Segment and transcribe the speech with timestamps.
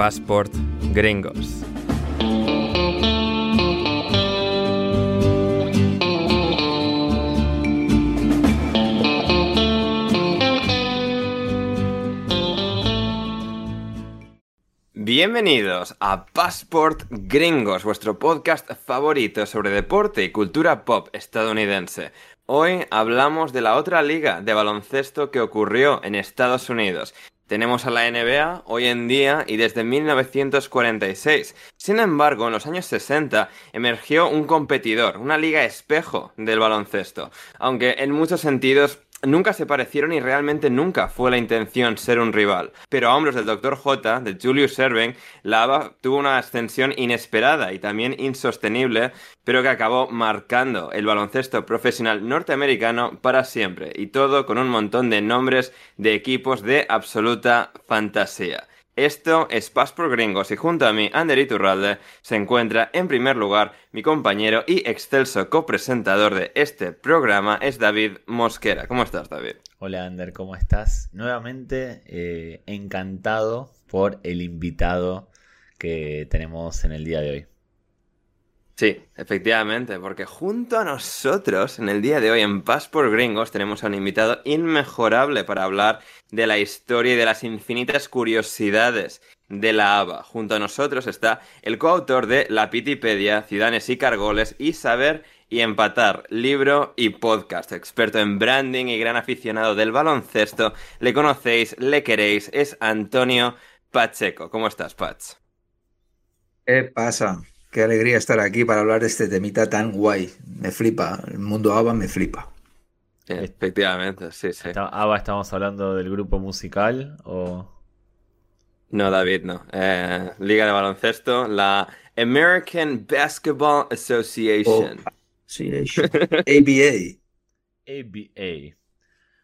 [0.00, 0.50] Passport
[0.94, 1.62] Gringos.
[14.94, 22.12] Bienvenidos a Passport Gringos, vuestro podcast favorito sobre deporte y cultura pop estadounidense.
[22.46, 27.14] Hoy hablamos de la otra liga de baloncesto que ocurrió en Estados Unidos.
[27.50, 31.56] Tenemos a la NBA hoy en día y desde 1946.
[31.76, 37.96] Sin embargo, en los años 60 emergió un competidor, una liga espejo del baloncesto, aunque
[37.98, 42.72] en muchos sentidos nunca se parecieron y realmente nunca fue la intención ser un rival.
[42.88, 43.76] Pero a hombros del Dr.
[43.76, 49.12] J, de Julius Erving, la ABA tuvo una ascensión inesperada y también insostenible,
[49.44, 55.10] pero que acabó marcando el baloncesto profesional norteamericano para siempre, y todo con un montón
[55.10, 58.66] de nombres de equipos de absoluta fantasía.
[59.00, 63.34] Esto es Paz por Gringos y junto a mí, Ander Iturralde, se encuentra en primer
[63.34, 68.86] lugar mi compañero y excelso copresentador de este programa es David Mosquera.
[68.88, 69.54] ¿Cómo estás, David?
[69.78, 71.08] Hola, Ander, ¿cómo estás?
[71.14, 75.30] Nuevamente eh, encantado por el invitado
[75.78, 77.49] que tenemos en el día de hoy.
[78.80, 83.50] Sí, efectivamente, porque junto a nosotros en el día de hoy en Paz por Gringos
[83.50, 86.00] tenemos a un invitado inmejorable para hablar
[86.30, 90.22] de la historia y de las infinitas curiosidades de la ABA.
[90.22, 95.60] Junto a nosotros está el coautor de La Pitipedia, Ciudadanos y Cargoles y Saber y
[95.60, 100.72] Empatar, libro y podcast, experto en branding y gran aficionado del baloncesto.
[101.00, 103.56] Le conocéis, le queréis, es Antonio
[103.90, 104.48] Pacheco.
[104.48, 105.34] ¿Cómo estás, Pach?
[106.64, 107.42] ¿Qué pasa?
[107.70, 110.30] Qué alegría estar aquí para hablar de este temita tan guay.
[110.60, 111.22] Me flipa.
[111.28, 112.52] El mundo ABBA me flipa.
[113.28, 114.70] Efectivamente, sí, sí.
[114.74, 117.80] ¿ABBA estamos hablando del grupo musical o...?
[118.90, 119.64] No, David, no.
[119.72, 124.98] Eh, Liga de baloncesto, la American Basketball Association.
[125.06, 125.10] Oh,
[125.46, 126.10] Association.
[126.12, 127.20] ABA.
[127.86, 128.76] ABA.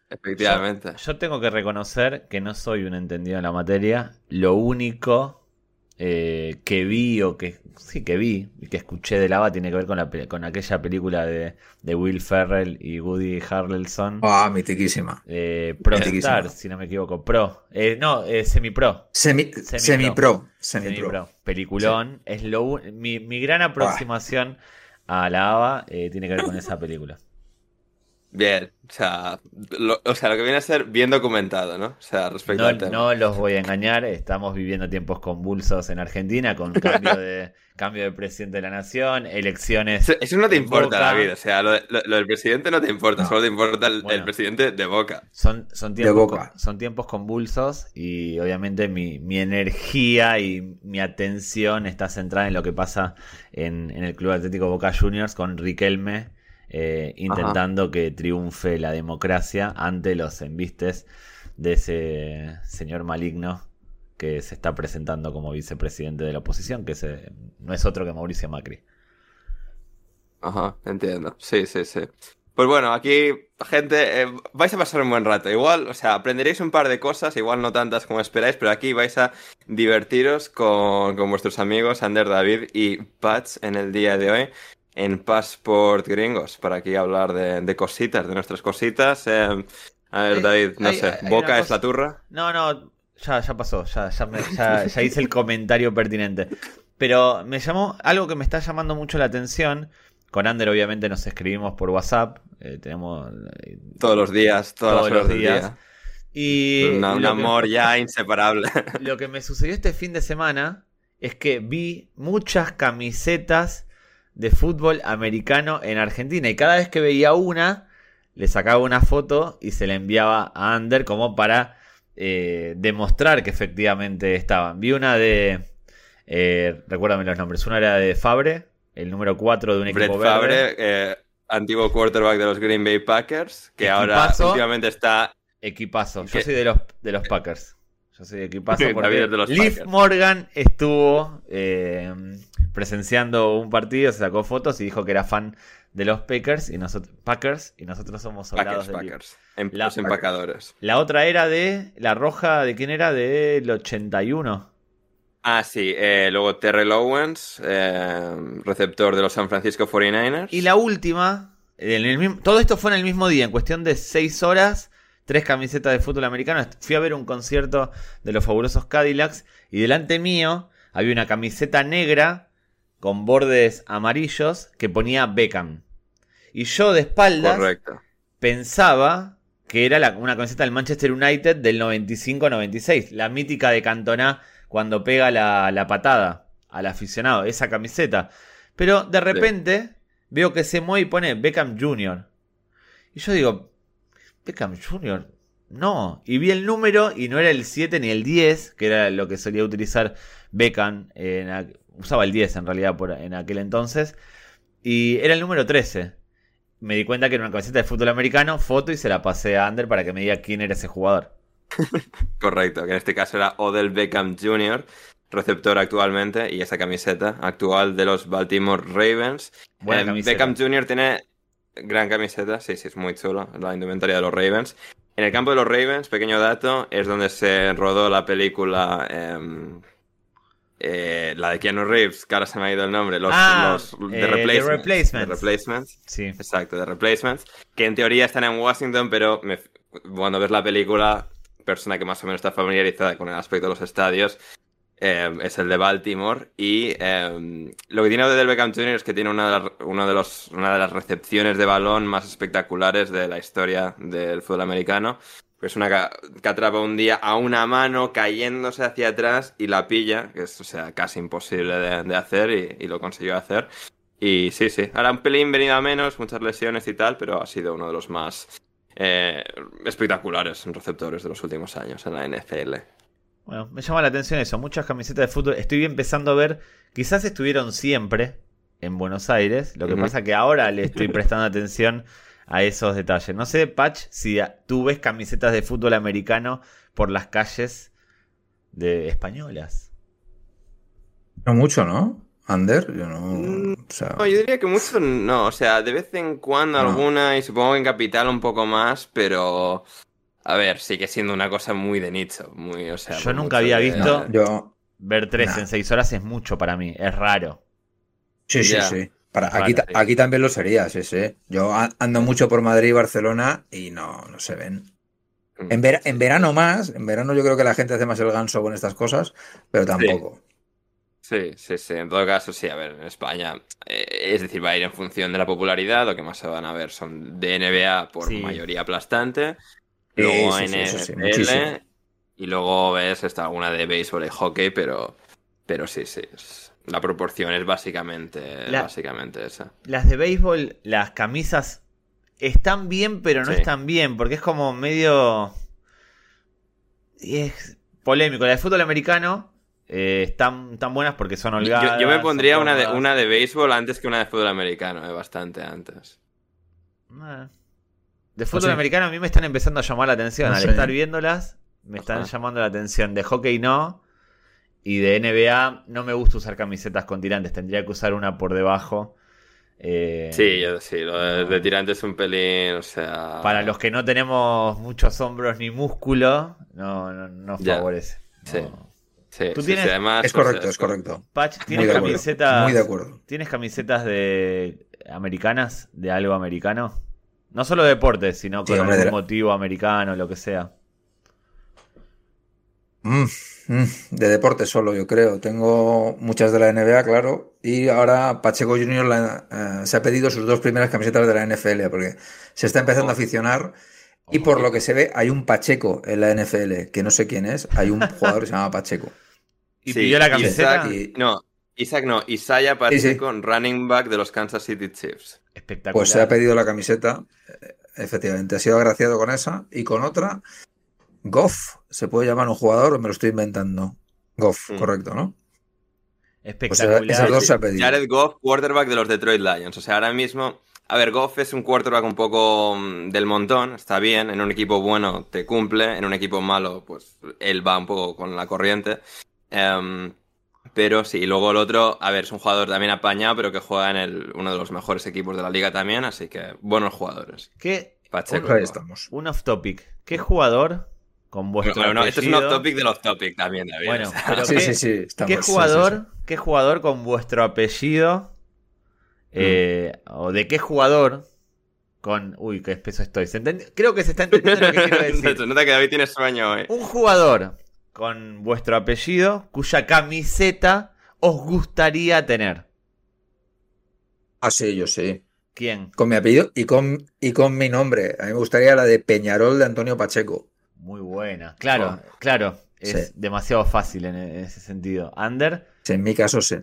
[0.09, 0.89] Efectivamente.
[0.97, 4.11] Yo, yo tengo que reconocer que no soy un entendido en la materia.
[4.27, 5.46] Lo único
[5.99, 9.77] eh, que vi o que sí que vi y que escuché de lava tiene que
[9.77, 14.19] ver con, la, con aquella película de, de, Will Ferrell y Woody Harrelson.
[14.23, 15.23] Ah, mitiquísima.
[15.27, 17.23] Eh, Pro Star, si no me equivoco.
[17.23, 17.63] Pro.
[17.71, 19.09] Eh, no, Semi Pro.
[19.11, 20.47] Semi, semi Pro.
[20.59, 21.29] Semi Pro.
[21.43, 22.21] Peliculón.
[22.25, 22.33] Sí.
[22.33, 24.57] Es lo, mi, mi gran aproximación
[25.07, 25.25] ah.
[25.25, 27.17] a la ABA tiene que ver con esa película.
[28.31, 29.39] Bien, o sea,
[29.79, 31.87] lo, o sea, lo que viene a ser bien documentado, ¿no?
[31.87, 32.91] O sea, respecto no, al tema.
[32.91, 38.03] No los voy a engañar, estamos viviendo tiempos convulsos en Argentina con cambio de, cambio
[38.03, 40.09] de presidente de la nación, elecciones.
[40.19, 43.23] Eso no te importa, David, o sea, lo, lo, lo, del presidente no te importa,
[43.23, 43.29] no.
[43.29, 45.23] solo te importa el, bueno, el, presidente de Boca.
[45.31, 46.53] Son, son, tiempos, de Boca.
[46.57, 52.61] son tiempos convulsos y obviamente mi, mi, energía y mi atención está centrada en lo
[52.61, 53.15] que pasa
[53.53, 56.36] en, en el Club Atlético Boca Juniors con Riquelme
[56.69, 57.91] eh, intentando Ajá.
[57.91, 61.05] que triunfe la democracia ante los embistes
[61.57, 63.61] de ese señor maligno
[64.17, 68.13] que se está presentando como vicepresidente de la oposición, que se, no es otro que
[68.13, 68.83] Mauricio Macri.
[70.41, 71.35] Ajá, entiendo.
[71.39, 72.01] Sí, sí, sí.
[72.55, 73.31] Pues bueno, aquí,
[73.67, 75.49] gente, eh, vais a pasar un buen rato.
[75.49, 78.93] Igual, o sea, aprenderéis un par de cosas, igual no tantas como esperáis, pero aquí
[78.93, 79.31] vais a
[79.67, 84.49] divertiros con, con vuestros amigos Ander David y Pats en el día de hoy
[84.97, 89.27] en Passport Gringos para aquí hablar de, de cositas, de nuestras cositas.
[89.27, 89.65] Eh,
[90.09, 91.75] a ver, David, no hay, sé, hay ¿Boca es cosa...
[91.75, 92.23] la turra?
[92.31, 96.49] No, no, ya, ya pasó, ya, ya, me, ya, ya, hice el comentario pertinente.
[96.97, 99.89] Pero me llamó algo que me está llamando mucho la atención.
[100.31, 102.39] Con Ander, obviamente, nos escribimos por WhatsApp.
[102.59, 103.31] Eh, tenemos.
[103.61, 105.61] Eh, todos los días, todas todos las los días.
[105.61, 105.77] Día.
[106.33, 106.97] Y.
[106.97, 108.67] Una, un amor que, ya inseparable.
[108.99, 110.85] Lo que me sucedió este fin de semana
[111.19, 113.86] es que vi muchas camisetas
[114.37, 116.47] de fútbol americano en Argentina.
[116.47, 117.89] Y cada vez que veía una,
[118.35, 121.77] le sacaba una foto y se la enviaba a Ander como para
[122.15, 124.79] eh, demostrar que efectivamente estaban.
[124.79, 125.65] Vi una de.
[126.27, 127.65] Eh, recuérdame los nombres.
[127.65, 130.75] Una era de Fabre, el número 4 de un Brett equipo Fabre, verde.
[130.77, 131.15] Eh,
[131.47, 135.33] antiguo quarterback de los Green Bay Packers, que Equipazo, ahora últimamente está.
[135.59, 136.25] Equipazo.
[136.25, 137.76] Yo soy de los, de los Packers.
[138.17, 139.85] Yo soy de equipazo porque de los Liv Packers.
[139.85, 142.11] Morgan estuvo eh,
[142.73, 145.55] presenciando un partido, se sacó fotos y dijo que era fan
[145.93, 149.37] de los Packers y nosotros Packers y nosotros somos soldados Packers, Packers.
[149.55, 150.75] Em, La, los empacadores.
[150.79, 154.69] La otra era de la roja de quién era del 81.
[155.43, 155.93] Ah, sí.
[155.95, 160.47] Eh, luego Terrell Owens, eh, receptor de los San Francisco 49ers.
[160.49, 163.83] Y la última, en el mismo, todo esto fue en el mismo día, en cuestión
[163.83, 164.89] de 6 horas
[165.27, 166.65] tres camisetas de fútbol americano.
[166.79, 167.91] Fui a ver un concierto
[168.23, 172.49] de los fabulosos Cadillacs y delante mío había una camiseta negra
[172.99, 175.83] con bordes amarillos que ponía Beckham.
[176.53, 177.59] Y yo de espaldas
[178.39, 179.37] pensaba
[179.67, 185.29] que era una camiseta del Manchester United del 95-96, la mítica de Cantona cuando pega
[185.29, 188.29] la, patada al aficionado, esa camiseta.
[188.77, 189.89] Pero de repente
[190.29, 192.27] veo que se mueve y pone Beckham Jr.
[193.13, 193.76] Y yo digo,
[194.47, 195.27] Beckham Jr.
[195.69, 196.23] No.
[196.25, 199.27] Y vi el número y no era el 7 ni el 10, que era lo
[199.27, 200.15] que solía utilizar
[200.51, 201.09] Beckham.
[201.97, 204.15] usaba el 10 en realidad por, en aquel entonces.
[204.81, 206.13] Y era el número 13.
[206.79, 209.57] Me di cuenta que era una camiseta de fútbol americano, foto y se la pasé
[209.57, 211.35] a Ander para que me diga quién era ese jugador.
[212.39, 214.85] Correcto, que en este caso era Odell Beckham Jr.,
[215.29, 219.51] receptor actualmente, y esa camiseta actual de los Baltimore Ravens.
[219.85, 220.85] Eh, Beckham Jr.
[220.85, 221.27] tiene
[221.83, 224.75] gran camiseta, sí, sí, es muy chulo, la indumentaria de los Ravens.
[225.15, 229.07] En el campo de los Ravens, pequeño dato, es donde se rodó la película...
[229.09, 229.81] Em,
[230.79, 233.77] eh, la de Keanu Reeves, que ahora se me ha ido el nombre, los, ah,
[234.11, 235.99] The, eh, replacements, replacements.
[236.05, 236.25] Sí.
[236.25, 237.45] Exacto, The Replacements,
[237.75, 239.41] que en teoría están en Washington, pero
[240.13, 241.29] cuando ves la película
[241.65, 244.37] persona que más o menos está familiarizada con el aspecto de los estadios
[244.99, 246.51] eh, es el de Baltimore.
[246.57, 248.95] Y eh, lo que tiene Del Beckham Jr.
[248.95, 252.25] es que tiene una de, las, de los, una de las recepciones de balón más
[252.25, 255.19] espectaculares de la historia del fútbol americano.
[255.61, 260.31] Es una que, atrapa un día a una mano cayéndose hacia atrás y la pilla,
[260.31, 263.67] que es o sea, casi imposible de, hacer y, lo consiguió hacer.
[264.19, 267.45] Y sí, sí, ahora un pelín venido a menos, muchas lesiones y tal, pero ha
[267.47, 268.61] sido uno de los más
[268.95, 269.43] eh,
[269.85, 272.75] espectaculares receptores de los últimos años en la NFL.
[273.47, 275.53] Bueno, me llama la atención eso, muchas camisetas de fútbol.
[275.53, 276.59] Estoy empezando a ver,
[276.93, 278.41] quizás estuvieron siempre
[278.81, 282.03] en Buenos Aires, lo que pasa que ahora le estoy prestando atención
[282.45, 283.33] a esos detalles.
[283.33, 286.59] No sé, Patch, si tú ves camisetas de fútbol americano
[286.93, 287.93] por las calles
[288.73, 289.93] de españolas.
[291.45, 292.21] No mucho, ¿no?
[292.47, 293.75] Ander, yo no, mm,
[294.17, 294.25] no.
[294.25, 295.45] yo diría que mucho no.
[295.45, 299.09] O sea, de vez en cuando alguna y supongo que en Capital un poco más,
[299.11, 299.85] pero.
[300.49, 302.49] A ver, sigue siendo una cosa muy de nicho.
[302.55, 304.25] Muy, o sea, yo nunca había visto.
[304.29, 304.73] yo...
[304.97, 307.63] Ver tres en seis horas es mucho para mí, es raro.
[308.47, 309.11] Sí, sí, sí.
[309.31, 311.35] Para, aquí, aquí también lo sería, sí, sí.
[311.49, 314.85] Yo ando mucho por Madrid y Barcelona y no, no se ven.
[315.59, 315.71] Mm.
[315.71, 318.61] En, en verano más, en verano yo creo que la gente hace más el ganso
[318.61, 319.33] con estas cosas,
[319.69, 320.41] pero tampoco.
[321.19, 321.93] Sí, sí, sí.
[321.93, 324.93] En todo caso, sí, a ver, en España, eh, es decir, va a ir en
[324.93, 326.05] función de la popularidad.
[326.05, 329.57] Lo que más se van a ver son de NBA por mayoría aplastante.
[330.17, 331.81] Luego NFL.
[332.37, 335.17] y luego ves esta alguna de béisbol y hockey, pero,
[335.65, 336.21] pero sí, sí.
[336.85, 339.71] la proporción es básicamente, básicamente esa.
[339.85, 341.83] Las de béisbol, las camisas
[342.39, 345.53] están bien, pero no están bien, porque es como medio.
[347.19, 348.45] Y es polémico.
[348.45, 349.51] La de fútbol americano
[349.87, 351.99] eh, están tan buenas porque son holgadas.
[351.99, 355.11] Yo, me pondría una de, una de béisbol antes que una de fútbol americano, eh,
[355.11, 356.19] bastante antes.
[357.11, 357.47] Eh.
[358.37, 360.53] De fútbol americano a mí me están empezando a llamar la atención.
[360.53, 363.15] Al estar viéndolas, me están llamando la atención.
[363.15, 364.03] De hockey no.
[364.83, 367.51] Y de NBA no me gusta usar camisetas con tirantes.
[367.51, 369.15] Tendría que usar una por debajo.
[369.81, 373.39] sí, yo, sí, lo de, tirantes es un pelín, o sea...
[373.41, 378.19] Para los que no tenemos muchos hombros ni músculo, no, no, favorece.
[378.43, 378.59] Sí.
[379.55, 379.89] ¿Tú tienes...
[380.23, 381.23] es correcto, es correcto.
[381.33, 382.63] Patch, ¿tienes camisetas?
[382.63, 383.19] Muy de acuerdo.
[383.25, 385.89] ¿Tienes camisetas de americanas?
[385.91, 387.06] ¿De algo americano?
[387.51, 390.71] No solo de deportes, sino con algún motivo americano, lo que sea.
[393.03, 393.23] Mm,
[393.67, 395.39] mm, de deporte solo, yo creo.
[395.39, 397.57] Tengo muchas de la NBA, claro.
[397.63, 399.07] Y ahora Pacheco Junior
[399.49, 402.15] eh, se ha pedido sus dos primeras camisetas de la NFL, porque
[402.53, 403.73] se está empezando a aficionar.
[404.29, 407.27] Y por lo que se ve, hay un Pacheco en la NFL, que no sé
[407.27, 407.67] quién es.
[407.77, 409.09] Hay un jugador que se llama Pacheco.
[409.85, 410.85] ¿Y pidió la camiseta?
[411.15, 411.41] No,
[411.77, 415.41] Isaac no, Isaiah Pacheco, running back de los Kansas City Chiefs.
[415.57, 415.93] Espectacular.
[415.93, 417.23] Pues se ha pedido la camiseta,
[417.61, 420.41] eh, efectivamente, ha sido agraciado con esa y con otra.
[421.23, 423.95] Goff, ¿se puede llamar un jugador o me lo estoy inventando?
[424.37, 424.77] Goff, mm.
[424.77, 425.33] correcto, ¿no?
[426.43, 426.99] Pues Espectacular.
[426.99, 427.83] Pues esas dos se ha pedido.
[427.83, 429.75] Jared Goff, quarterback de los Detroit Lions.
[429.77, 433.73] O sea, ahora mismo, a ver, Goff es un quarterback un poco mm, del montón,
[433.73, 437.79] está bien, en un equipo bueno te cumple, en un equipo malo, pues él va
[437.79, 438.99] un poco con la corriente.
[439.49, 440.13] Em,
[440.77, 443.57] pero sí, y luego el otro, a ver, es un jugador también apañado, pero que
[443.57, 446.93] juega en el, uno de los mejores equipos de la liga también, así que buenos
[446.93, 447.51] jugadores.
[447.57, 447.97] ¿Qué?
[448.11, 448.53] Pacheco.
[448.53, 449.07] Un, estamos.
[449.09, 449.91] Un off topic.
[450.05, 450.87] ¿Qué jugador
[451.31, 453.87] con vuestro bueno, no, esto es un off topic del off topic también, David.
[453.87, 458.35] Bueno, pero sí, ¿qué, sí, sí, ¿qué jugador, ¿qué jugador con vuestro apellido?
[459.31, 459.31] Mm.
[459.31, 461.27] Eh, ¿O de qué jugador
[462.01, 462.35] con.
[462.37, 463.25] Uy, qué espeso estoy.
[463.73, 465.47] Creo que se está entendiendo lo que quiero decir.
[465.47, 466.65] Nota que David tiene sueño hoy.
[466.69, 467.57] Un jugador
[467.97, 472.67] con vuestro apellido cuya camiseta os gustaría tener.
[474.39, 475.23] Ah, sí, yo sí.
[475.55, 475.89] ¿Quién?
[475.95, 478.15] Con mi apellido y con, y con mi nombre.
[478.19, 480.47] A mí me gustaría la de Peñarol de Antonio Pacheco.
[480.75, 481.55] Muy buena.
[481.57, 482.17] Claro, oh.
[482.19, 482.59] claro.
[482.79, 485.11] Es demasiado fácil en ese sentido.
[485.15, 485.65] ¿Ander?
[485.87, 486.57] en mi caso sí.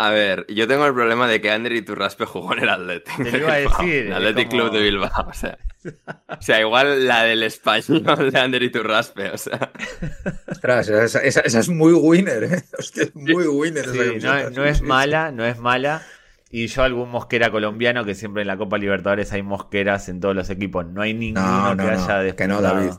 [0.00, 3.16] A ver, yo tengo el problema de que Ander y Turraspe jugó en el Athletic.
[3.16, 4.06] Te iba a decir.
[4.06, 5.26] El Athletic Club de Bilbao.
[5.28, 5.58] O sea,
[6.28, 9.30] o sea, igual la del español de Ander y Turraspe.
[9.30, 9.72] O sea.
[10.46, 12.64] Ostras, esa, es muy winner, ¿eh?
[12.78, 13.88] Hostia, es muy winner.
[14.22, 16.02] no, no es mala, no es mala.
[16.48, 20.36] Y yo algún mosquera colombiano, que siempre en la Copa Libertadores hay mosqueras en todos
[20.36, 20.86] los equipos.
[20.86, 22.92] No hay ninguno que haya no, Que no, David.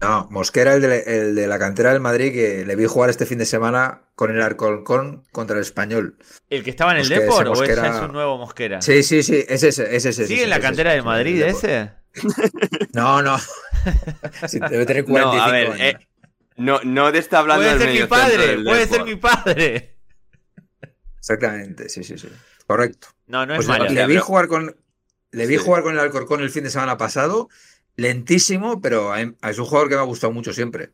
[0.00, 3.26] No, Mosquera, el de, el de, la cantera del Madrid, que le vi jugar este
[3.26, 6.16] fin de semana con el Arcolcón contra el Español.
[6.48, 8.80] ¿El que estaba en el Depor o ese es un nuevo Mosquera?
[8.80, 10.26] Sí, sí, sí, es ese, es ese.
[10.26, 11.90] ¿Sigue en la cantera del Madrid ese?
[12.94, 13.38] No, no.
[14.70, 16.08] debe tener 45 no, a ver, eh,
[16.56, 19.96] no, no te está hablando puede ser mi padre, puede ser mi padre.
[21.18, 22.28] Exactamente, sí, sí, sí.
[22.66, 23.08] Correcto.
[23.26, 23.84] No, no es pues malo.
[23.86, 24.76] Le vi jugar con,
[25.30, 27.48] le vi jugar con el Alcorcón el fin de semana pasado.
[28.00, 30.88] Lentísimo, pero es un jugador que me ha gustado mucho siempre.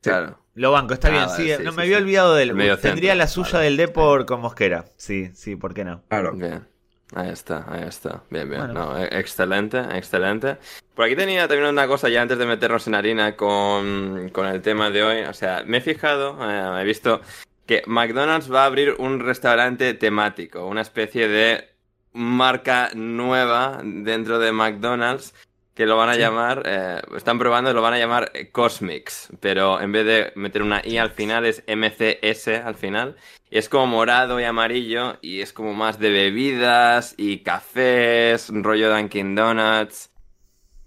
[0.00, 0.36] Claro.
[0.54, 1.28] Lo banco, está bien.
[1.30, 2.78] Sí, no me había olvidado de él.
[2.80, 4.84] Tendría la suya del Depor con Mosquera.
[4.96, 6.02] Sí, sí, ¿por qué no?
[6.08, 6.32] Claro.
[6.32, 6.66] Bien.
[7.14, 8.24] Ahí está, ahí está.
[8.30, 8.74] Bien, bien.
[8.74, 10.56] No, e-, excelente, excelente.
[10.96, 14.60] Por aquí tenía también una cosa ya antes de meternos en harina con, con el
[14.60, 15.20] tema de hoy.
[15.22, 17.20] O sea, me he fijado, eh, he visto
[17.64, 21.68] que McDonald's va a abrir un restaurante temático, una especie de
[22.12, 25.32] marca nueva dentro de McDonald's
[25.74, 29.92] que lo van a llamar, eh, están probando, lo van a llamar Cosmix, pero en
[29.92, 33.16] vez de meter una I al final es MCS al final.
[33.50, 38.90] Y es como morado y amarillo y es como más de bebidas y cafés, rollo
[38.90, 40.10] Dunkin' Donuts.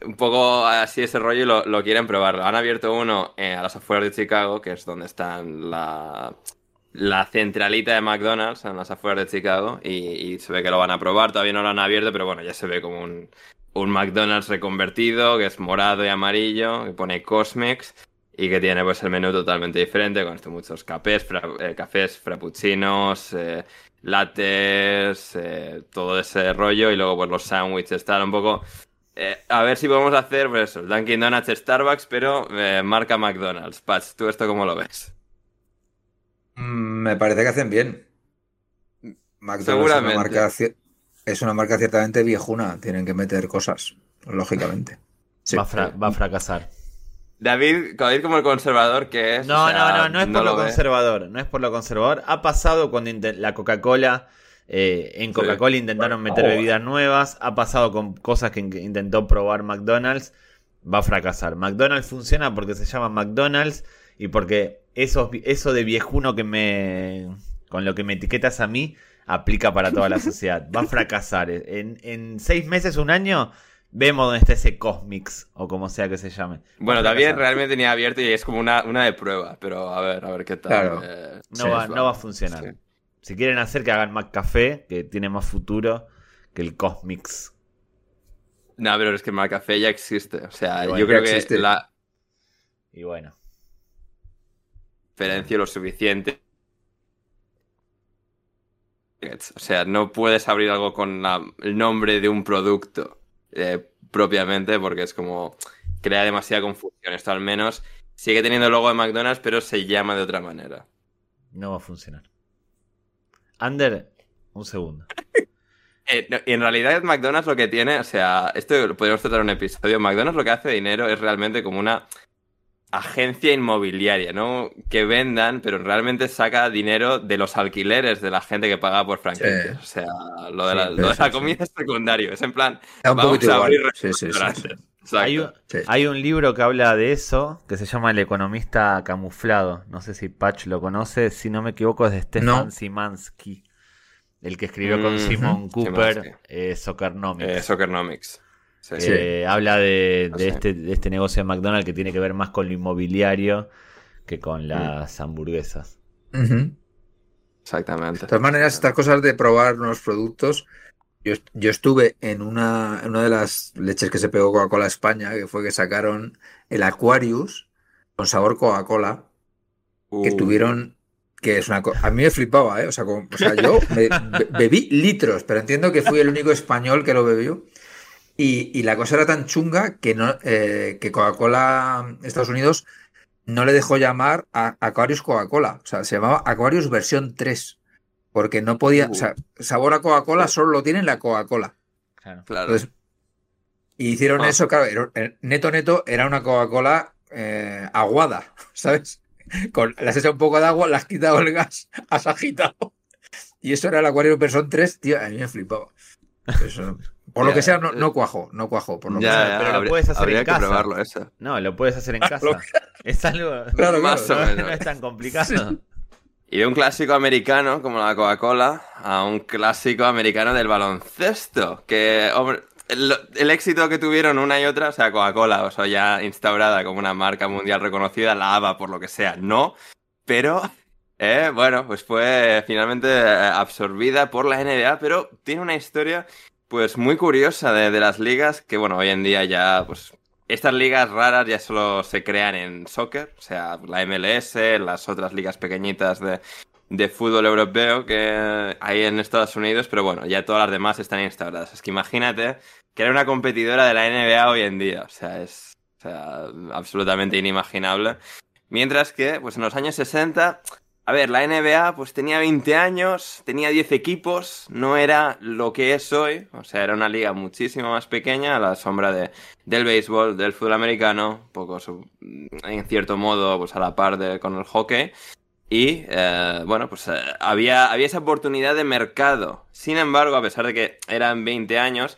[0.02, 2.40] Un poco así ese rollo y lo, quieren probar.
[2.42, 6.36] Han abierto uno eh, a las afueras de Chicago, que es donde están la,
[6.94, 10.92] la centralita de McDonald's en las afueras de Chicago y, se ve que lo van
[10.92, 11.32] a probar.
[11.32, 13.30] Todavía no lo han abierto, pero bueno, ya se ve como un,
[13.76, 17.94] un McDonald's reconvertido que es morado y amarillo, que pone Cosmex
[18.38, 21.26] y que tiene pues el menú totalmente diferente con esto muchos cafés,
[21.60, 23.64] eh, cafés frappuccinos, eh,
[24.02, 28.64] lattes, eh, todo ese rollo y luego pues los sándwiches, tal, un poco...
[29.50, 32.48] a ver si podemos hacer pues eso, Dunkin' Donuts, Starbucks, pero
[32.84, 33.82] marca McDonald's.
[33.82, 35.14] Patch, ¿tú esto cómo lo ves?
[36.56, 38.08] Mm, me parece que hacen bien.
[39.40, 40.50] McDonald's Es una, marca,
[41.26, 42.78] es una marca ciertamente viejuna.
[42.80, 44.98] Tienen que meter cosas, lógicamente.
[45.58, 46.70] Va, a fracasar.
[47.40, 49.48] David, David como el conservador que es.
[49.48, 51.30] No, no, no, no es por lo, conservador.
[51.30, 52.24] No es por lo conservador.
[52.26, 54.28] Ha pasado cuando la Coca-Cola.
[54.68, 57.38] Eh, en Coca-Cola intentaron meter bebidas nuevas.
[57.42, 60.34] Ha pasado con cosas que intentó probar McDonald's.
[60.92, 61.56] Va a fracasar.
[61.56, 63.84] McDonald's funciona porque se llama McDonald's
[64.18, 67.28] y porque eso, eso de viejuno que me.
[67.70, 70.68] con lo que me etiquetas a mí, aplica para toda la sociedad.
[70.76, 71.50] Va a fracasar.
[71.50, 73.52] En, en seis meses, un año,
[73.92, 76.62] vemos dónde está ese Cosmix, o como sea que se llame.
[76.80, 80.26] Bueno, también realmente tenía abierto y es como una, una de prueba, pero a ver,
[80.26, 81.00] a ver qué tal.
[81.04, 82.76] Eh, no, va, no va a funcionar.
[83.22, 86.08] Si quieren hacer que hagan más café, que tiene más futuro
[86.54, 87.54] que el Cosmix.
[88.78, 90.38] No, pero es que el café ya existe.
[90.46, 91.92] O sea, yo creo que la.
[92.92, 93.36] Y bueno
[95.16, 96.42] diferencia lo suficiente.
[99.34, 101.24] O sea, no puedes abrir algo con
[101.62, 103.20] el nombre de un producto
[103.52, 105.56] eh, propiamente porque es como
[106.02, 107.14] crea demasiada confusión.
[107.14, 107.84] Esto al menos
[108.16, 110.86] sigue teniendo el logo de McDonald's, pero se llama de otra manera.
[111.52, 112.24] No va a funcionar.
[113.60, 114.12] Ander,
[114.54, 115.06] un segundo.
[116.08, 120.00] Eh, y en realidad McDonald's lo que tiene, o sea, esto podríamos tratar un episodio.
[120.00, 122.06] McDonald's lo que hace dinero es realmente como una
[122.92, 124.70] agencia inmobiliaria, ¿no?
[124.90, 129.20] Que vendan, pero realmente saca dinero de los alquileres de la gente que paga por
[129.20, 129.78] franquicias.
[129.78, 130.06] O sea,
[130.52, 132.32] lo de la, comida es secundario.
[132.32, 133.82] Es en plan, vamos a abrir
[135.14, 135.52] hay, un,
[135.88, 139.84] hay, un, libro que habla de eso, que se llama El economista camuflado.
[139.88, 143.64] No sé si Patch lo conoce, si no me equivoco es de Stefan Simansky,
[144.42, 147.52] el que escribió con Simon Cooper eh, Soccernomics.
[147.52, 148.42] Eh, Soccernomics.
[148.92, 152.68] Eh, habla de, este, de, este, negocio de McDonald's que tiene que ver más con
[152.68, 153.70] lo inmobiliario
[154.26, 154.68] que con mm.
[154.68, 155.98] las hamburguesas.
[157.64, 158.22] Exactamente.
[158.22, 160.66] De todas maneras, estas cosas de probar nuevos productos.
[161.24, 161.34] Yo,
[161.72, 165.72] estuve en una, una, de las leches que se pegó Coca-Cola España, que fue que
[165.72, 166.38] sacaron
[166.70, 167.68] el Aquarius
[168.16, 169.24] con sabor Coca-Cola,
[170.12, 170.38] que uh.
[170.38, 170.96] tuvieron
[171.42, 172.88] que es una A mí me flipaba, ¿eh?
[172.88, 173.06] O sea,
[173.62, 173.80] yo
[174.52, 177.66] bebí litros, pero entiendo que fui el único español que lo bebió.
[178.38, 182.86] Y, la cosa era tan chunga que, no, eh, que Coca-Cola Estados Unidos
[183.46, 185.80] no le dejó llamar a Aquarius Coca-Cola.
[185.84, 187.80] O sea, se llamaba Aquarius versión 3.
[188.34, 189.08] Porque no podía.
[189.08, 191.76] O sea, sabor a Coca-Cola solo lo tiene la Coca-Cola.
[192.46, 192.76] Claro.
[193.98, 194.50] y hicieron ah.
[194.50, 195.12] eso, claro.
[195.42, 199.22] Neto Neto era una Coca-Cola eh, aguada, ¿sabes?
[199.72, 202.94] Con, le has echado un poco de agua, le has quitado el gas, has agitado.
[203.62, 205.88] Y eso era el Aquarius versión 3, tío, a mí me flipaba.
[206.66, 206.98] Eso.
[207.36, 208.98] Por lo que sea, no, no cuajo, no cuajo.
[208.98, 209.58] Por lo que sea.
[209.60, 211.28] pero lo puedes hacer en casa.
[211.38, 212.48] No, lo puedes hacer en casa.
[213.04, 214.56] es algo claro, más o menos.
[214.56, 215.78] No es tan complicado.
[216.48, 221.84] Y de un clásico americano como la Coca-Cola a un clásico americano del baloncesto.
[221.86, 226.24] Que, hombre, el, éxito que tuvieron una y otra, o sea, Coca-Cola, o sea, ya
[226.24, 229.76] instaurada como una marca mundial reconocida, la ABA por lo que sea, no.
[230.24, 230.62] Pero,
[231.20, 236.26] eh, bueno, pues fue finalmente eh, absorbida por la NBA, pero tiene una historia
[236.68, 240.14] pues muy curiosa de, las ligas que, bueno, hoy en día ya, pues,
[240.48, 245.34] estas ligas raras ya solo se crean en soccer, o sea, la MLS, las otras
[245.34, 246.40] ligas pequeñitas de,
[246.90, 251.22] de fútbol europeo que hay en Estados Unidos, pero bueno, ya todas las demás están
[251.22, 251.74] instauradas.
[251.74, 252.58] Es que imagínate
[252.94, 256.46] que era una competidora de la NBA hoy en día, o sea, es o sea,
[256.72, 258.18] absolutamente inimaginable.
[258.70, 260.62] Mientras que, pues en los años 60
[261.08, 265.94] a ver, la NBA pues tenía 20 años, tenía 10 equipos, no era lo que
[265.94, 269.30] es hoy, o sea, era una liga muchísimo más pequeña, a la sombra de,
[269.66, 271.78] del béisbol, del fútbol americano, poco
[272.22, 275.12] en cierto modo pues a la par de, con el hockey.
[275.70, 279.66] Y eh, bueno, pues eh, había, había esa oportunidad de mercado.
[279.72, 282.18] Sin embargo, a pesar de que eran 20 años,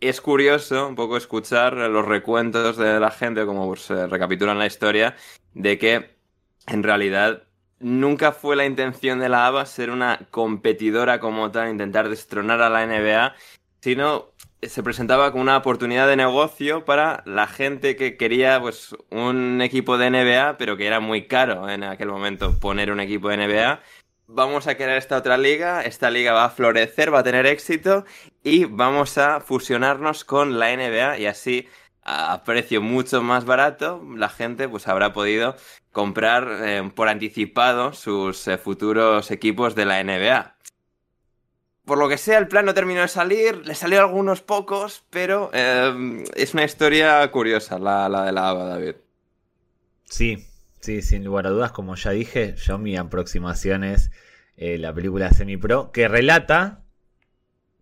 [0.00, 4.66] es curioso un poco escuchar los recuentos de la gente, como pues, se recapitulan la
[4.66, 5.16] historia,
[5.54, 6.16] de que
[6.66, 7.45] en realidad
[7.80, 12.70] nunca fue la intención de la ABA ser una competidora como tal, intentar destronar a
[12.70, 13.34] la NBA,
[13.80, 19.60] sino se presentaba como una oportunidad de negocio para la gente que quería pues un
[19.62, 23.36] equipo de NBA, pero que era muy caro en aquel momento poner un equipo de
[23.36, 23.80] NBA.
[24.28, 28.04] Vamos a crear esta otra liga, esta liga va a florecer, va a tener éxito
[28.42, 31.68] y vamos a fusionarnos con la NBA y así
[32.08, 35.56] a precio mucho más barato la gente pues habrá podido
[35.90, 40.54] comprar eh, por anticipado sus eh, futuros equipos de la NBA.
[41.84, 45.50] Por lo que sea, el plan no terminó de salir, le salió algunos pocos, pero
[45.52, 48.94] eh, es una historia curiosa la, la de la ABA, David.
[50.04, 50.46] Sí,
[50.80, 54.10] sí, sin lugar a dudas, como ya dije, yo mi aproximación es
[54.56, 56.85] la película Semi Pro, que relata,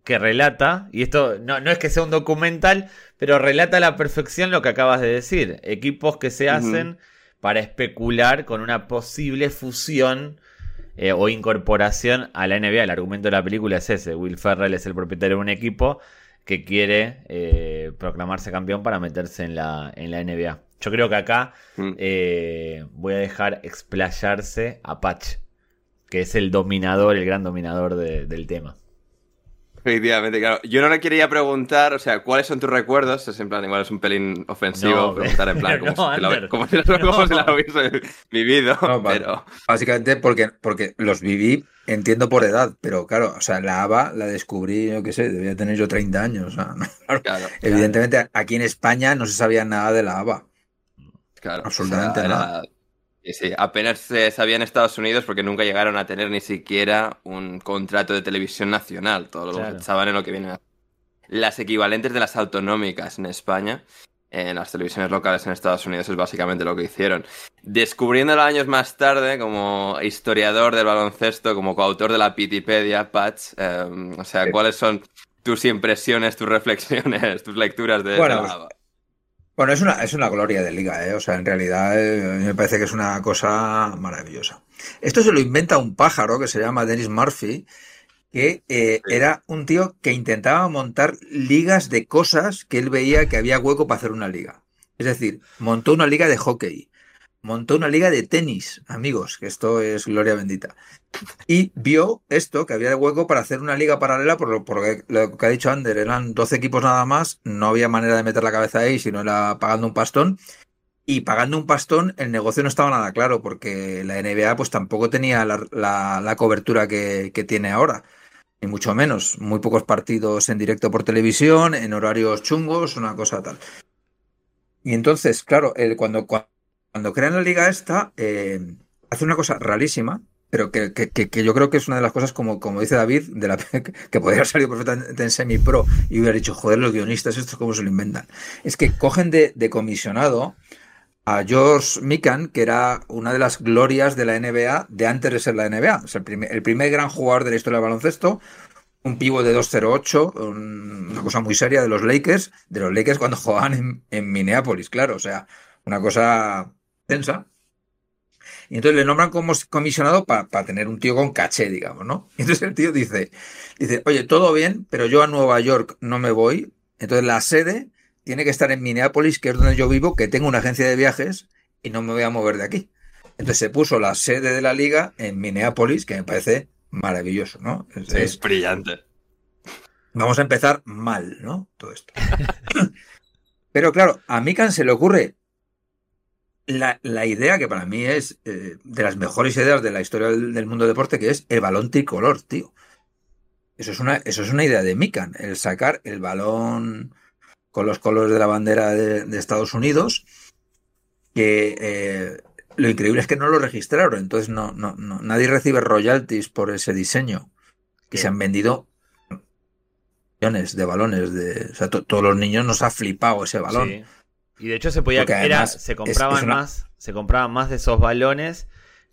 [0.05, 3.97] que relata, y esto no, no, es que sea un documental, pero relata a la
[3.97, 6.97] perfección lo que acabas de decir, equipos que se hacen
[7.41, 10.39] para especular con una posible fusión
[10.95, 12.83] eh, o incorporación a la NBA.
[12.83, 14.15] El argumento de la película es ese.
[14.15, 15.99] Will Ferrell es el propietario de un equipo
[16.45, 20.61] que quiere eh, proclamarse campeón para meterse en la, en la NBA.
[20.79, 21.93] Yo creo que acá mm.
[21.97, 25.37] eh, voy a dejar explayarse a Patch,
[26.09, 28.77] que es el dominador, el gran dominador del tema.
[29.85, 30.59] Efectivamente, claro.
[30.63, 33.27] Yo no le quería preguntar, o sea, ¿cuáles son tus recuerdos?
[33.27, 36.67] Es en plan, igual es un pelín ofensivo preguntar en plan, como, si, lo, como,
[36.67, 36.77] si,
[37.35, 38.75] lo, hubiese vivido.
[39.03, 39.45] pero...
[39.67, 44.25] Básicamente porque, porque los viví, entiendo por edad, pero claro, o sea, la ABA la
[44.25, 46.47] descubrí, yo qué sé, debía tener yo 30 años.
[46.47, 46.73] O sea,
[47.21, 50.47] claro, Evidentemente, aquí en España no se sabía nada de la ABA.
[51.39, 51.61] Claro.
[51.63, 52.63] Absolutamente nada.
[53.25, 57.17] Sí, sí, apenas se sabía en Estados Unidos porque nunca llegaron a tener ni siquiera
[57.23, 59.29] un contrato de televisión nacional.
[59.29, 60.59] Todos lo pensaban en lo que viene.
[61.27, 63.83] Las equivalentes de las autonómicas en España,
[64.29, 67.25] en las televisiones locales en Estados Unidos, es básicamente lo que hicieron.
[67.63, 74.19] Descubriéndolo años más tarde, como historiador del baloncesto, como coautor de la Pitipedia, Patch, em,
[74.19, 75.01] o sea, ¿cuáles son
[75.41, 78.67] tus impresiones, tus reflexiones, tus lecturas de, bueno,
[79.55, 81.13] bueno, es una, es una gloria de liga, ¿eh?
[81.13, 84.61] O sea, en realidad eh, me parece que es una cosa maravillosa.
[85.01, 87.65] Esto se lo inventa un pájaro que se llama Dennis Murphy,
[88.31, 93.37] que eh, era un tío que intentaba montar ligas de cosas que él veía que
[93.37, 94.61] había hueco para hacer una liga.
[94.97, 96.89] Es decir, montó una liga de hockey,
[97.45, 100.75] montó una liga de tenis, amigos, que esto es gloria bendita.
[101.47, 104.65] Y vio esto, que había hueco para hacer una liga paralela, por lo,
[105.07, 108.43] lo que ha dicho Ander, eran 12 equipos nada más, no había manera de meter
[108.43, 110.39] la cabeza ahí, sino era pagando un pastón.
[111.05, 115.11] Y pagando un pastón, el negocio no estaba nada claro, porque la NBA pues tampoco
[115.11, 118.03] tenía la, cobertura que, tiene ahora,
[118.59, 119.39] ni mucho menos.
[119.39, 123.59] Muy pocos partidos en directo por televisión, en horarios chungos, una cosa tal.
[124.83, 126.54] Y entonces, claro, cuando, cuando
[127.13, 128.59] crean la liga esta, eh,
[129.09, 132.59] hace una cosa rarísima, pero que, yo creo que es una de las cosas, como,
[132.59, 133.57] como dice David, de la
[134.09, 137.73] que podría haber salido perfectamente en semi-pro y hubiera dicho, joder, los guionistas, estos cómo
[137.73, 138.27] se lo inventan.
[138.63, 140.55] Es que cogen de, comisionado
[141.25, 145.39] a George Mikan, que era una de las glorias de la NBA de antes de
[145.39, 146.03] ser la NBA.
[146.03, 148.39] O sea, el, primer, el primer gran jugador de la historia del baloncesto,
[149.03, 153.35] un pivo de 2.08, una cosa muy seria de los Lakers, de los Lakers cuando
[153.43, 155.47] jugaban en, en Minneapolis, claro, o sea,
[155.85, 156.74] una cosa
[157.05, 157.47] tensa.
[158.69, 162.29] Y entonces le nombran como comisionado para tener un tío con caché, digamos, ¿no?
[162.37, 163.31] Y entonces el tío dice,
[163.79, 166.73] dice, oye, todo bien, pero yo a Nueva York no me voy.
[166.99, 167.89] Entonces la sede
[168.23, 170.95] tiene que estar en Minneapolis, que es donde yo vivo, que tengo una agencia de
[170.95, 171.47] viajes
[171.83, 172.89] y no me voy a mover de aquí.
[173.37, 177.87] Entonces se puso la sede de la liga en Minneapolis, que me parece maravilloso, ¿no?
[177.95, 179.01] Es, brillante.
[180.13, 181.67] Vamos a empezar mal, ¿no?
[181.77, 182.13] Todo esto.
[183.73, 185.35] Pero claro, a Mikan se le ocurre
[186.67, 190.65] la, idea que para mí es eh, de las mejores ideas de la historia del,
[190.65, 192.73] mundo deporte, que es el balón tricolor, tío.
[193.77, 197.13] Eso es una, eso es una idea de Mikan, el sacar el balón
[197.71, 200.25] con los colores de la bandera de, Estados Unidos,
[201.33, 202.37] que eh,
[202.77, 206.93] lo increíble es que no lo registraron, entonces no, no, nadie recibe royalties por ese
[206.93, 207.49] diseño,
[208.09, 208.87] que se han vendido
[210.39, 214.05] millones de balones, de, o sea, todos los niños nos ha flipado ese balón.
[214.59, 218.67] Y de hecho se podía era, se compraban más, se compraban más de esos balones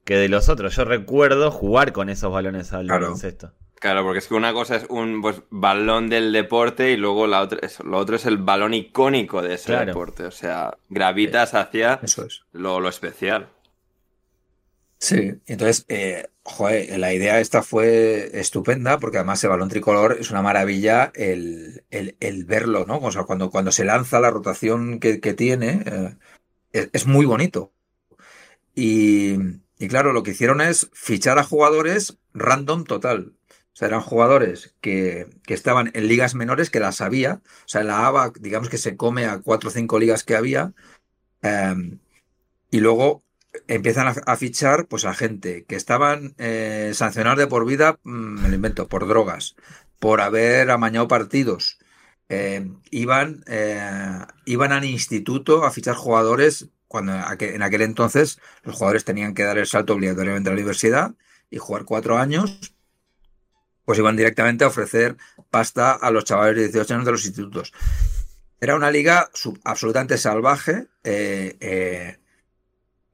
[0.05, 0.76] que de los otros.
[0.76, 3.52] Yo recuerdo jugar con esos balones al baloncesto.
[3.83, 7.40] Claro, porque es que una cosa es un pues, balón del deporte y luego la
[7.40, 10.24] otra, lo otro es el balón icónico de ese deporte.
[10.24, 12.00] O sea, gravitas hacia
[12.52, 13.48] lo, lo especial.
[15.02, 20.30] Sí, entonces, eh, joder, la idea esta fue estupenda porque además el balón tricolor es
[20.30, 22.98] una maravilla el, el, verlo, ¿no?
[22.98, 25.82] O sea, cuando, cuando se lanza la rotación que, tiene,
[26.72, 27.72] eh, es, muy bonito.
[28.76, 29.34] Y,
[29.78, 33.34] y, claro, lo que hicieron es fichar a jugadores random total.
[33.50, 37.42] O sea, eran jugadores que, que estaban en ligas menores que las había.
[37.44, 40.74] O sea, la ABA, digamos que se come a cuatro o cinco ligas que había.
[41.42, 41.98] Em,
[42.70, 43.24] y luego
[43.74, 48.48] empiezan a, fichar pues a gente que estaban eh, sancionados de por vida, mm, me
[48.48, 49.56] lo invento, por drogas,
[49.98, 51.78] por haber amañado partidos.
[52.28, 59.04] Eh, iban, eh, iban al instituto a fichar jugadores cuando en aquel entonces los jugadores
[59.04, 61.14] tenían que dar el salto obligatoriamente a la universidad
[61.50, 62.74] y jugar cuatro años,
[63.87, 65.16] pues iban directamente a ofrecer
[65.50, 67.72] pasta a los chavales de 18 años de los institutos.
[68.61, 69.30] Era una liga
[69.64, 70.88] absolutamente salvaje.
[71.04, 72.18] Eh,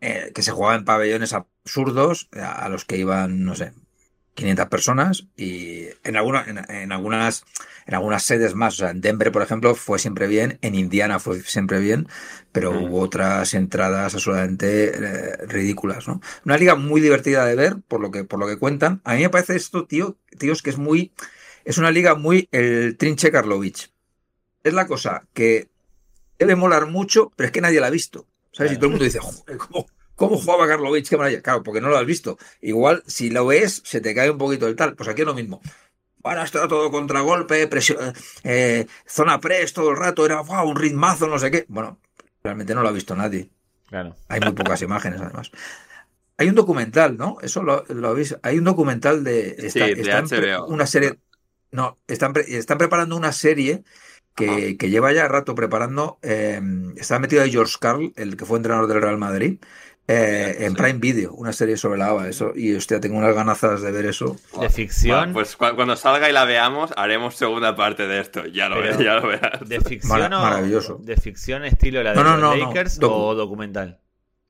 [0.01, 3.73] eh, que se jugaba en pabellones absurdos a, los que iban, no sé,
[4.35, 7.45] 500 personas y en, alguna, en, algunas,
[7.85, 8.75] en algunas sedes más.
[8.75, 12.07] O sea, en Denver, por ejemplo, fue siempre bien, en Indiana fue siempre bien,
[12.53, 12.85] pero mm.
[12.85, 16.21] hubo otras entradas absolutamente eh, ridículas, ¿no?
[16.45, 19.01] Una liga muy divertida de ver, por lo que, por lo que cuentan.
[19.03, 21.13] A mí me parece esto, tío, tíos, que es muy.
[21.65, 23.91] Es una liga muy el Trinche Karlovich.
[24.63, 25.69] Es la cosa que
[26.39, 28.28] debe molar mucho, pero es que nadie la ha visto.
[28.59, 28.73] ¿Sabes?
[28.73, 29.21] Y todo el mundo dice,
[29.57, 31.09] ¿cómo, ¿cómo jugaba Karlovich?
[31.09, 31.43] Qué maravilla.
[31.43, 32.39] Claro, porque no lo has visto.
[32.61, 34.97] Igual, si lo ves, se te cae un poquito el tal.
[34.97, 35.61] Pues aquí es lo mismo.
[36.25, 41.39] Ahora está todo contragolpe, presión, eh, zona press todo el rato, era un ritmazo, no
[41.39, 41.65] sé qué.
[41.69, 42.01] Bueno,
[42.43, 43.49] realmente no lo ha visto nadie.
[43.87, 44.17] Claro.
[44.27, 45.53] Hay muy pocas imágenes, además.
[46.37, 47.39] Hay un documental, ¿no?
[47.41, 48.37] Eso lo, lo habéis.
[48.43, 49.71] Hay un documental de.
[49.71, 51.19] sí, de Una serie.
[51.71, 53.85] No, están, están preparando una serie
[54.39, 56.19] que, lleva ya rato preparando.
[56.23, 56.61] Eh,
[56.97, 59.59] está metido ahí George Carl, el que fue entrenador del Real Madrid.
[60.11, 62.53] Eh, en Prime Video, una serie sobre la ABA, eso.
[62.55, 64.37] Y hostia, tengo unas ganazas de ver eso.
[64.59, 65.35] ¿De ficción?
[65.35, 68.47] pues cuando salga y la veamos, haremos segunda parte de esto.
[68.47, 69.69] Ya lo, ya lo verás.
[69.69, 70.99] ¿De ficción Maravilloso.
[71.03, 74.01] ¿De ficción estilo la de los Lakers o documental?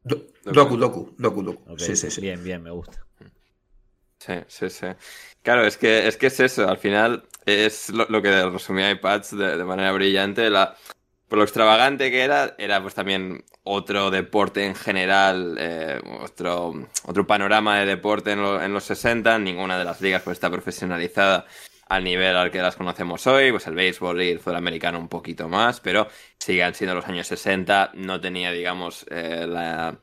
[0.05, 1.79] docu, docu, docu, docu.
[1.79, 2.20] sí, sí, sí.
[2.20, 3.05] Bien, bien, me gusta.
[4.20, 4.87] Sí, sí, sí.
[5.42, 6.68] Claro, es que es, que es eso.
[6.68, 10.51] Al final es lo, que resumía iPads de, manera brillante.
[10.51, 10.77] La,
[11.29, 17.27] por lo extravagante que era, era pues también otro deporte en general, eh, otro, otro
[17.27, 19.39] panorama de deporte en, en, los 60.
[19.39, 21.47] Ninguna de las ligas pues está profesionalizada
[21.89, 23.51] al nivel al que las conocemos hoy.
[23.51, 26.09] Pues el béisbol y el fútbol americano un poquito más, pero
[26.39, 27.93] siguen siendo los años 60.
[27.95, 29.99] No tenía, digamos, eh, la,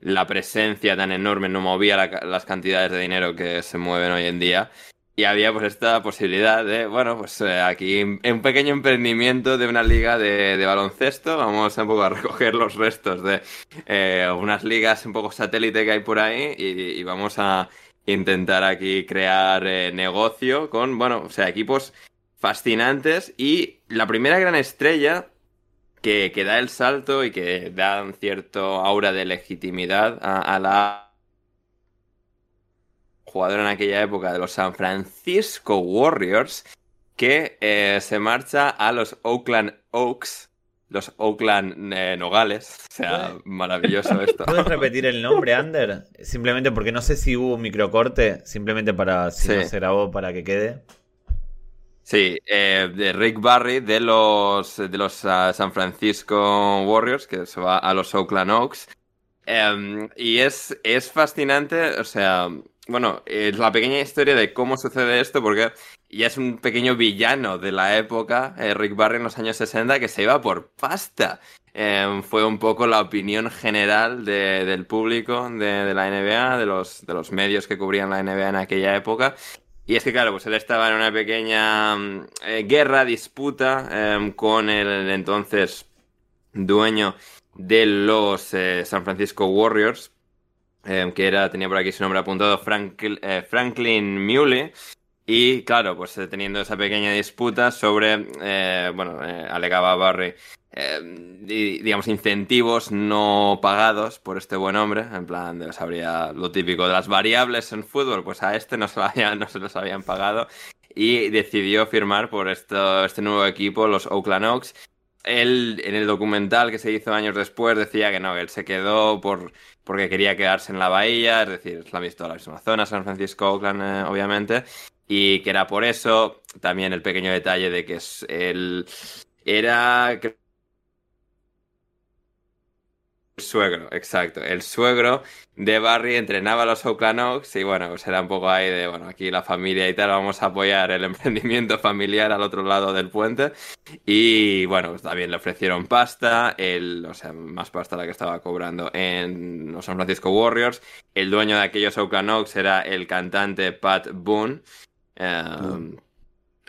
[0.00, 4.38] la, presencia tan enorme, no movía las cantidades de dinero que se mueven hoy en
[4.38, 4.70] día.
[5.18, 9.82] Y había pues esta posibilidad de, bueno, pues eh, aquí un pequeño emprendimiento de una
[9.82, 11.36] liga de, baloncesto.
[11.36, 13.42] Vamos un poco a recoger los restos de
[13.86, 17.68] eh, unas ligas un poco satélite que hay por ahí y, vamos a
[18.06, 21.92] intentar aquí crear eh, negocio con, bueno, o sea, equipos
[22.38, 25.30] fascinantes y la primera gran estrella
[26.00, 31.07] que, que da el salto y que da cierto aura de legitimidad a la
[33.28, 36.64] jugador en aquella época de los San Francisco Warriors,
[37.16, 40.50] que eh, se marcha a los Oakland Oaks,
[40.88, 42.86] los Oakland eh, Nogales.
[42.90, 44.44] O sea, maravilloso esto.
[44.44, 46.04] ¿Puedes repetir el nombre, Ander?
[46.22, 50.32] Simplemente porque no sé si hubo un microcorte, simplemente para si no se grabó para
[50.32, 50.82] que quede.
[52.02, 57.60] Sí, eh, de Rick Barry de los, de los ah, San Francisco Warriors, que se
[57.60, 58.88] va a los Oakland Oaks.
[59.44, 62.48] Em, y es, es fascinante, o sea,
[62.88, 65.72] bueno, es la pequeña historia de cómo sucede esto, porque
[66.08, 70.00] ya es un pequeño villano de la época, eh, Rick Barry en los años 60,
[70.00, 71.40] que se iba por pasta.
[71.74, 77.14] Em, fue un poco la opinión general del público de, la NBA, de los, de
[77.14, 79.36] los medios que cubrían la NBA en aquella época.
[79.86, 84.32] Y es que, claro, pues él estaba en una pequeña mm, eh, guerra, disputa em,
[84.32, 85.86] con el entonces
[86.52, 87.14] dueño
[87.54, 90.10] de los eh, San Francisco Warriors,
[90.84, 94.72] em, que era, tenía por aquí su nombre apuntado, eh, Franklin Muley.
[95.26, 98.16] Y claro, pues teniendo esa pequeña disputa sobre,
[98.92, 100.34] bueno, alegaba Barry
[100.72, 105.02] eh, digamos, incentivos no pagados por este buen hombre.
[105.12, 108.86] En plan, de, habría lo típico de las variables en fútbol, pues a este no
[108.88, 109.00] se,
[109.36, 110.46] no se los habían pagado.
[110.94, 114.74] Y decidió firmar por esto, este nuevo equipo, los Oakland Oaks.
[115.24, 118.64] Él, en el documental que se hizo años después, decía que no, que él se
[118.64, 119.52] quedó por,
[119.88, 123.04] porque quería quedarse en la bahía, es decir, la ha visto la misma zona, San
[123.04, 124.64] Francisco, Oakland, eh, obviamente,
[125.08, 128.84] y que era por eso, también el pequeño detalle de que es, él
[129.46, 130.20] era,
[133.40, 134.42] suegro, exacto.
[134.42, 135.22] El suegro
[135.56, 138.86] de Barry entrenaba a los Oakland Oaks y bueno, pues era un poco ahí de,
[138.86, 142.92] bueno, aquí la familia y tal, vamos a apoyar el emprendimiento familiar al otro lado
[142.92, 143.52] del puente.
[144.06, 148.40] Y bueno, pues también le ofrecieron pasta, el, o sea, más pasta la que estaba
[148.40, 150.82] cobrando en los San Francisco Warriors.
[151.14, 154.60] El dueño de aquellos Oakland Oaks era el cantante Pat Boone.
[155.16, 155.96] Eh,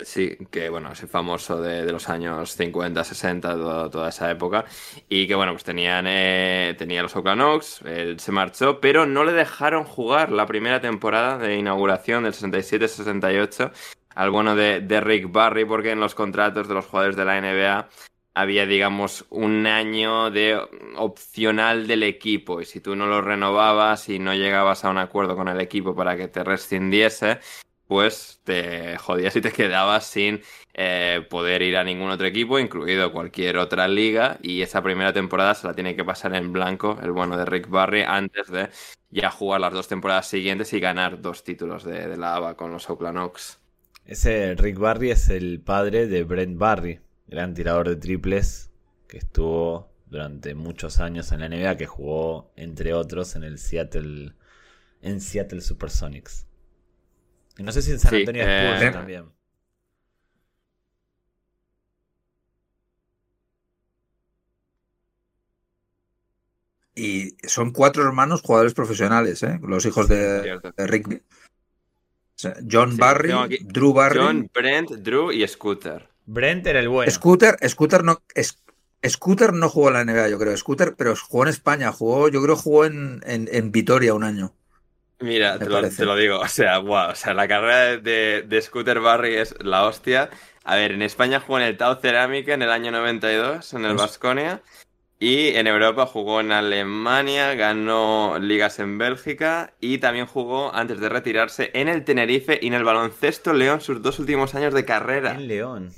[0.01, 3.55] Sí, que bueno, es famoso de, los años 50, 60,
[3.89, 4.65] toda esa época.
[5.09, 9.33] Y que bueno, pues tenían eh, tenía los Oakland él se marchó, pero no le
[9.33, 13.71] dejaron jugar la primera temporada de inauguración del 67-68
[14.15, 17.39] al bueno de, de Rick Barry, porque en los contratos de los jugadores de la
[17.39, 17.89] NBA
[18.33, 20.59] había, digamos, un año de
[20.97, 22.61] opcional del equipo.
[22.61, 25.95] Y si tú no lo renovabas y no llegabas a un acuerdo con el equipo
[25.95, 27.39] para que te rescindiese,
[27.89, 30.41] pues te jodías y te quedabas sin
[30.75, 35.55] eh, poder ir a ningún otro equipo, incluido cualquier otra liga, y esa primera temporada
[35.55, 38.69] se la tiene que pasar en blanco el bueno de Rick Barry antes de
[39.09, 42.87] ya jugar las dos temporadas siguientes y ganar dos títulos de, la ABA con los
[42.91, 43.57] Oakland Oaks.
[44.05, 48.69] Ese Rick Barry es el padre de Brent Barry, gran tirador de triples
[49.07, 54.33] que estuvo durante muchos años en la NBA, que jugó entre otros en el Seattle
[55.01, 56.48] en Seattle Supersonics.
[57.59, 59.25] Y no sé si en San Antonio eh, también.
[66.95, 69.59] Y son cuatro hermanos jugadores profesionales, ¿eh?
[69.61, 71.21] los hijos de, Rick.
[72.69, 74.19] John Barry, Drew Barry.
[74.19, 76.07] John, Brent, Drew y Scooter.
[76.25, 77.11] Brent era el bueno.
[77.11, 78.21] Scooter, Scooter no,
[79.05, 80.55] Scooter no jugó en la NBA, yo creo.
[80.55, 81.91] Scooter, pero jugó en España.
[81.91, 84.53] Jugó, yo creo jugó en, en Vitoria un año.
[85.21, 89.53] Mira, te lo, digo, o sea, wow, o sea, la carrera de, Scooter Barry es
[89.59, 90.29] la hostia.
[90.63, 93.95] A ver, en España jugó en el Tau Cerámica en el año 92, en el
[93.95, 94.61] Vasconia.
[95.21, 101.09] Y en Europa jugó en Alemania, ganó ligas en Bélgica y también jugó, antes de
[101.09, 105.31] retirarse, en el Tenerife y en el baloncesto León sus dos últimos años de carrera.
[105.33, 105.93] En León.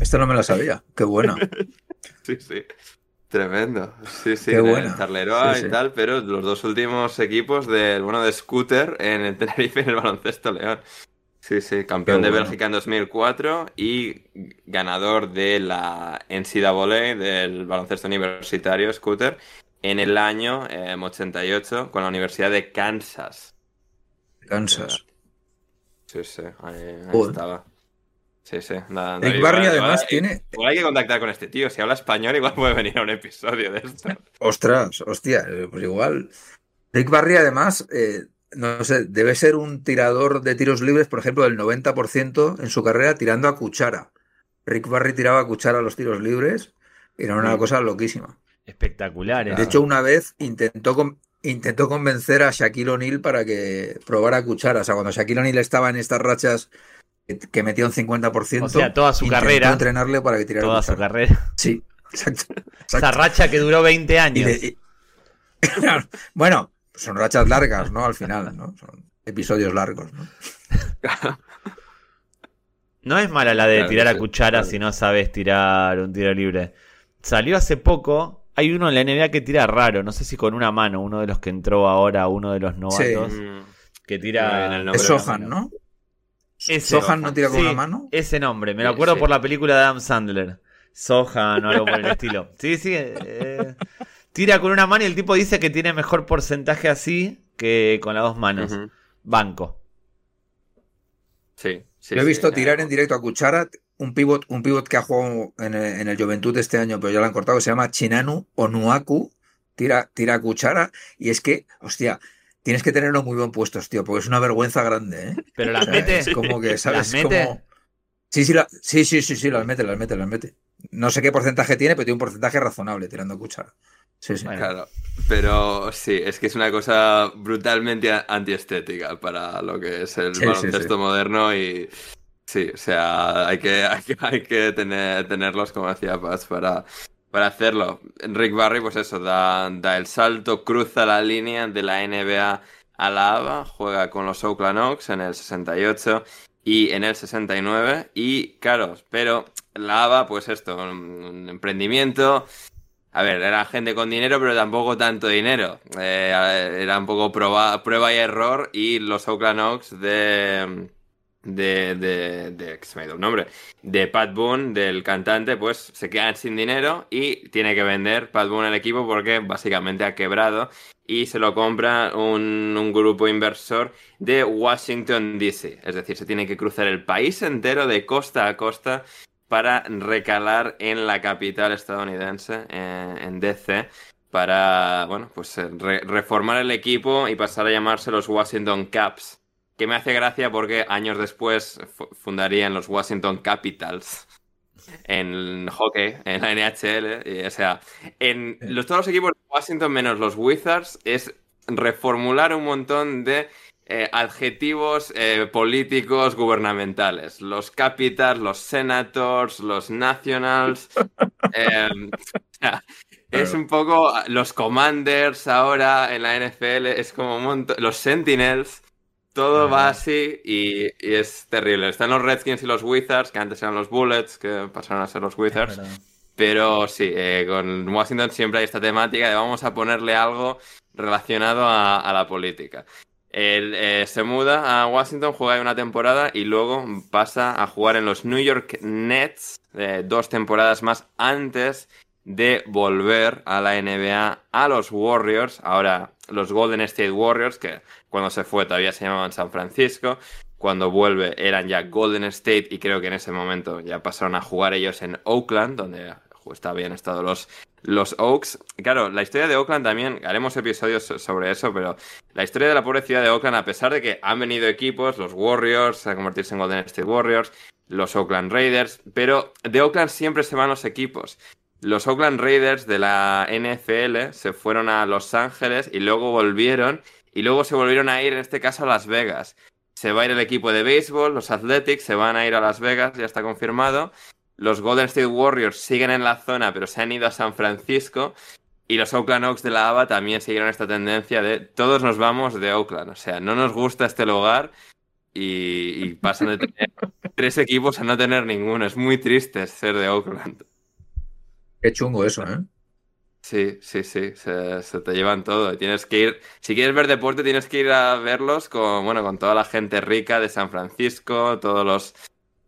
[0.00, 0.84] Esto no me lo sabía.
[0.94, 1.34] Qué bueno.
[2.22, 2.64] sí, sí.
[3.34, 3.92] Tremendo.
[4.06, 8.96] Sí, sí, Qué Charleroa y tal, pero los dos últimos equipos del bueno de Scooter
[9.00, 10.78] en el Tenerife y en el baloncesto León.
[11.40, 14.22] Sí, sí, campeón de Bélgica en 2004 y
[14.66, 19.36] ganador de la NCAA del baloncesto universitario Scooter
[19.82, 20.68] en el año
[21.02, 23.52] 88 eh, con la Universidad de Kansas.
[24.46, 25.06] Kansas.
[26.06, 27.64] Sí, sí, ahí estaba.
[28.44, 28.74] Sí, sí.
[28.90, 30.44] Nada, Rick Barry además tiene.
[30.52, 31.70] Igual hay que contactar con este tío.
[31.70, 34.10] Si habla español, igual puede venir a un episodio de esto.
[34.38, 36.28] Ostras, hostia, eh, pues igual.
[36.92, 41.44] Rick Barry además, eh, no sé, debe ser un tirador de tiros libres, por ejemplo,
[41.44, 44.12] del 90% en su carrera tirando a cuchara.
[44.66, 46.74] Rick Barry tiraba a cuchara los tiros libres
[47.16, 48.38] y era una cosa loquísima.
[48.66, 49.56] Espectacular.
[49.56, 54.82] De hecho, una vez intentó, intentó convencer a Shaquille O'Neal para que probara cuchara.
[54.82, 56.70] O sea, cuando Shaquille O'Neal estaba en estas rachas
[57.26, 58.62] que metió un 50%.
[58.64, 59.72] O sea, toda su carrera.
[59.72, 60.66] entrenarle para que tirara.
[60.66, 61.52] Toda su carrera.
[61.56, 62.54] Sí, exacto.
[62.86, 64.50] Esa racha que duró 20 años.
[66.34, 68.04] bueno, son rachas largas, ¿no?
[68.04, 68.74] Al final, ¿no?
[69.26, 70.26] episodios largos, ¿no?
[73.02, 76.74] no es mala la de tirar a cuchara si no sabes tirar un tiro libre.
[77.22, 78.42] Salió hace poco.
[78.54, 81.20] Hay uno en la NBA que tira raro, no sé si con una mano, uno
[81.20, 83.32] de los que entró ahora, uno de los novatos,
[84.06, 84.80] que tira...
[84.92, 85.70] Es Sohan, ¿no?
[86.56, 88.08] ¿Sohan no tira con una mano?
[88.10, 90.60] Ese nombre, me lo acuerdo por la película de Adam Sandler.
[90.92, 92.50] Sohan o algo por el estilo.
[92.58, 92.92] Sí, sí.
[92.94, 93.74] Eh,
[94.32, 98.14] tira con una mano y el tipo dice que tiene mejor porcentaje así que con
[98.14, 98.72] las dos manos.
[99.22, 99.80] Banco.
[101.56, 105.02] Sí, Yo he visto tirar en directo a Cuchara un pivot, un pivot que ha
[105.02, 109.32] jugado en el, Juventud este año, pero ya lo han cortado, se llama Chinanu Onuaku.
[109.76, 112.20] Tira, tira a Cuchara y es que, hostia,
[112.64, 115.36] tienes que tenerlo muy buen puestos, tío, porque es una vergüenza grande, ¿eh?
[115.54, 116.18] Pero las mete.
[116.18, 117.14] Es como que, ¿sabes?
[117.22, 117.62] Como...
[118.30, 120.56] Sí, sí, sí, sí, sí, sí, las mete, las mete, las mete.
[120.90, 123.72] No sé qué porcentaje tiene, pero tiene un porcentaje razonable tirando cuchara.
[124.18, 124.46] Sí, sí.
[124.46, 124.88] Claro.
[125.28, 130.98] Pero sí, es que es una cosa brutalmente antiestética para lo que es el baloncesto
[130.98, 131.88] moderno y
[132.46, 133.84] sí, o sea, hay que,
[134.20, 136.84] hay que, tener, tenerlos, como decía Paz, para,
[137.34, 137.98] para hacerlo.
[138.20, 142.62] Rick Barry, pues eso, da, da el salto, cruza la línea de la NBA
[142.96, 146.22] a la ABA, juega con los Oakland Oaks en el 68
[146.62, 152.46] y en el 69 y claro, pero la ABA, pues esto, un, emprendimiento.
[153.10, 155.80] A ver, era gente con dinero, pero tampoco tanto dinero.
[155.98, 158.70] Eh, era un poco prueba, prueba y error.
[158.72, 160.88] Y los Oakland Oaks de.
[161.44, 163.46] De, de, de, se me ha ido un nombre,
[163.82, 168.48] de Pat Boone, del cantante, pues se quedan sin dinero y tiene que vender Pat
[168.48, 170.70] Boone el equipo porque básicamente ha quebrado
[171.06, 175.80] y se lo compra un, un, grupo inversor de Washington DC.
[175.84, 179.04] Es decir, se tiene que cruzar el país entero de costa a costa
[179.48, 183.88] para recalar en la capital estadounidense, eh, en DC,
[184.30, 189.43] para, bueno, pues eh, reformar el equipo y pasar a llamarse los Washington Caps.
[189.76, 191.80] Que me hace gracia porque años después
[192.12, 194.28] fundarían los Washington Capitals
[195.04, 197.22] en hockey, en la NHL.
[197.28, 197.80] Y, o sea,
[198.18, 201.34] en los, todos los equipos de Washington menos los Wizards es
[201.66, 203.48] reformular un montón de
[203.86, 207.40] eh, adjetivos eh, políticos gubernamentales.
[207.40, 210.88] Los capitals, los senators, los nationals.
[211.52, 212.10] Em,
[213.30, 217.76] es un poco los commanders ahora en la NFL, es como un montón.
[217.78, 218.83] Los sentinels.
[219.34, 221.90] Todo va así y, es terrible.
[221.90, 225.20] Están los Redskins y los Wizards, que antes eran los Bullets, que pasaron a ser
[225.20, 225.78] los Wizards.
[226.34, 230.58] Pero sí, eh, con Washington siempre hay esta temática de vamos a ponerle algo
[230.94, 232.86] relacionado a la política.
[233.34, 238.04] Él eh, se muda a Washington, juega una temporada y luego pasa a jugar en
[238.04, 241.88] los New York Nets eh, dos temporadas más antes
[242.22, 247.80] de volver a la NBA a los Warriors, ahora los Golden State Warriors, que
[248.14, 250.18] cuando se fue todavía se llamaban San Francisco,
[250.56, 254.40] cuando vuelve eran ya Golden State y creo que en ese momento ya pasaron a
[254.40, 256.14] jugar ellos en Oakland, donde
[256.62, 257.48] habían estado los
[257.82, 258.60] los Oaks.
[258.76, 261.96] Claro, la historia de Oakland también, haremos episodios sobre eso, pero
[262.34, 265.18] la historia de la pobre ciudad de Oakland, a pesar de que han venido equipos,
[265.18, 267.50] los Warriors, a convertirse en Golden State Warriors,
[267.88, 271.36] los Oakland Raiders, pero de Oakland siempre se van los equipos.
[271.80, 277.02] Los Oakland Raiders de la NFL se fueron a Los Ángeles y luego volvieron,
[277.34, 279.56] y luego se volvieron a ir, en este caso, a Las Vegas.
[279.94, 282.60] Se va a ir el equipo de béisbol, los Athletics se van a ir a
[282.60, 284.12] Las Vegas, ya está confirmado.
[284.56, 288.34] Los Golden State Warriors siguen en la zona, pero se han ido a San Francisco.
[288.86, 292.60] Y los Oakland Oaks de la ABA también siguieron esta tendencia de todos nos vamos
[292.60, 293.10] de Oakland.
[293.10, 294.72] O sea, no nos gusta este lugar
[295.32, 296.92] y, pasan de tener
[297.34, 298.84] tres equipos a no tener ninguno.
[298.84, 300.64] Es muy triste ser de Oakland.
[301.80, 302.58] Qué chungo eso, ¿eh?
[303.44, 305.76] Sí, sí, sí, se, te llevan todo.
[305.76, 309.36] Tienes que ir, si quieres ver deporte, tienes que ir a verlos con, bueno, con
[309.36, 312.14] toda la gente rica de San Francisco, todos los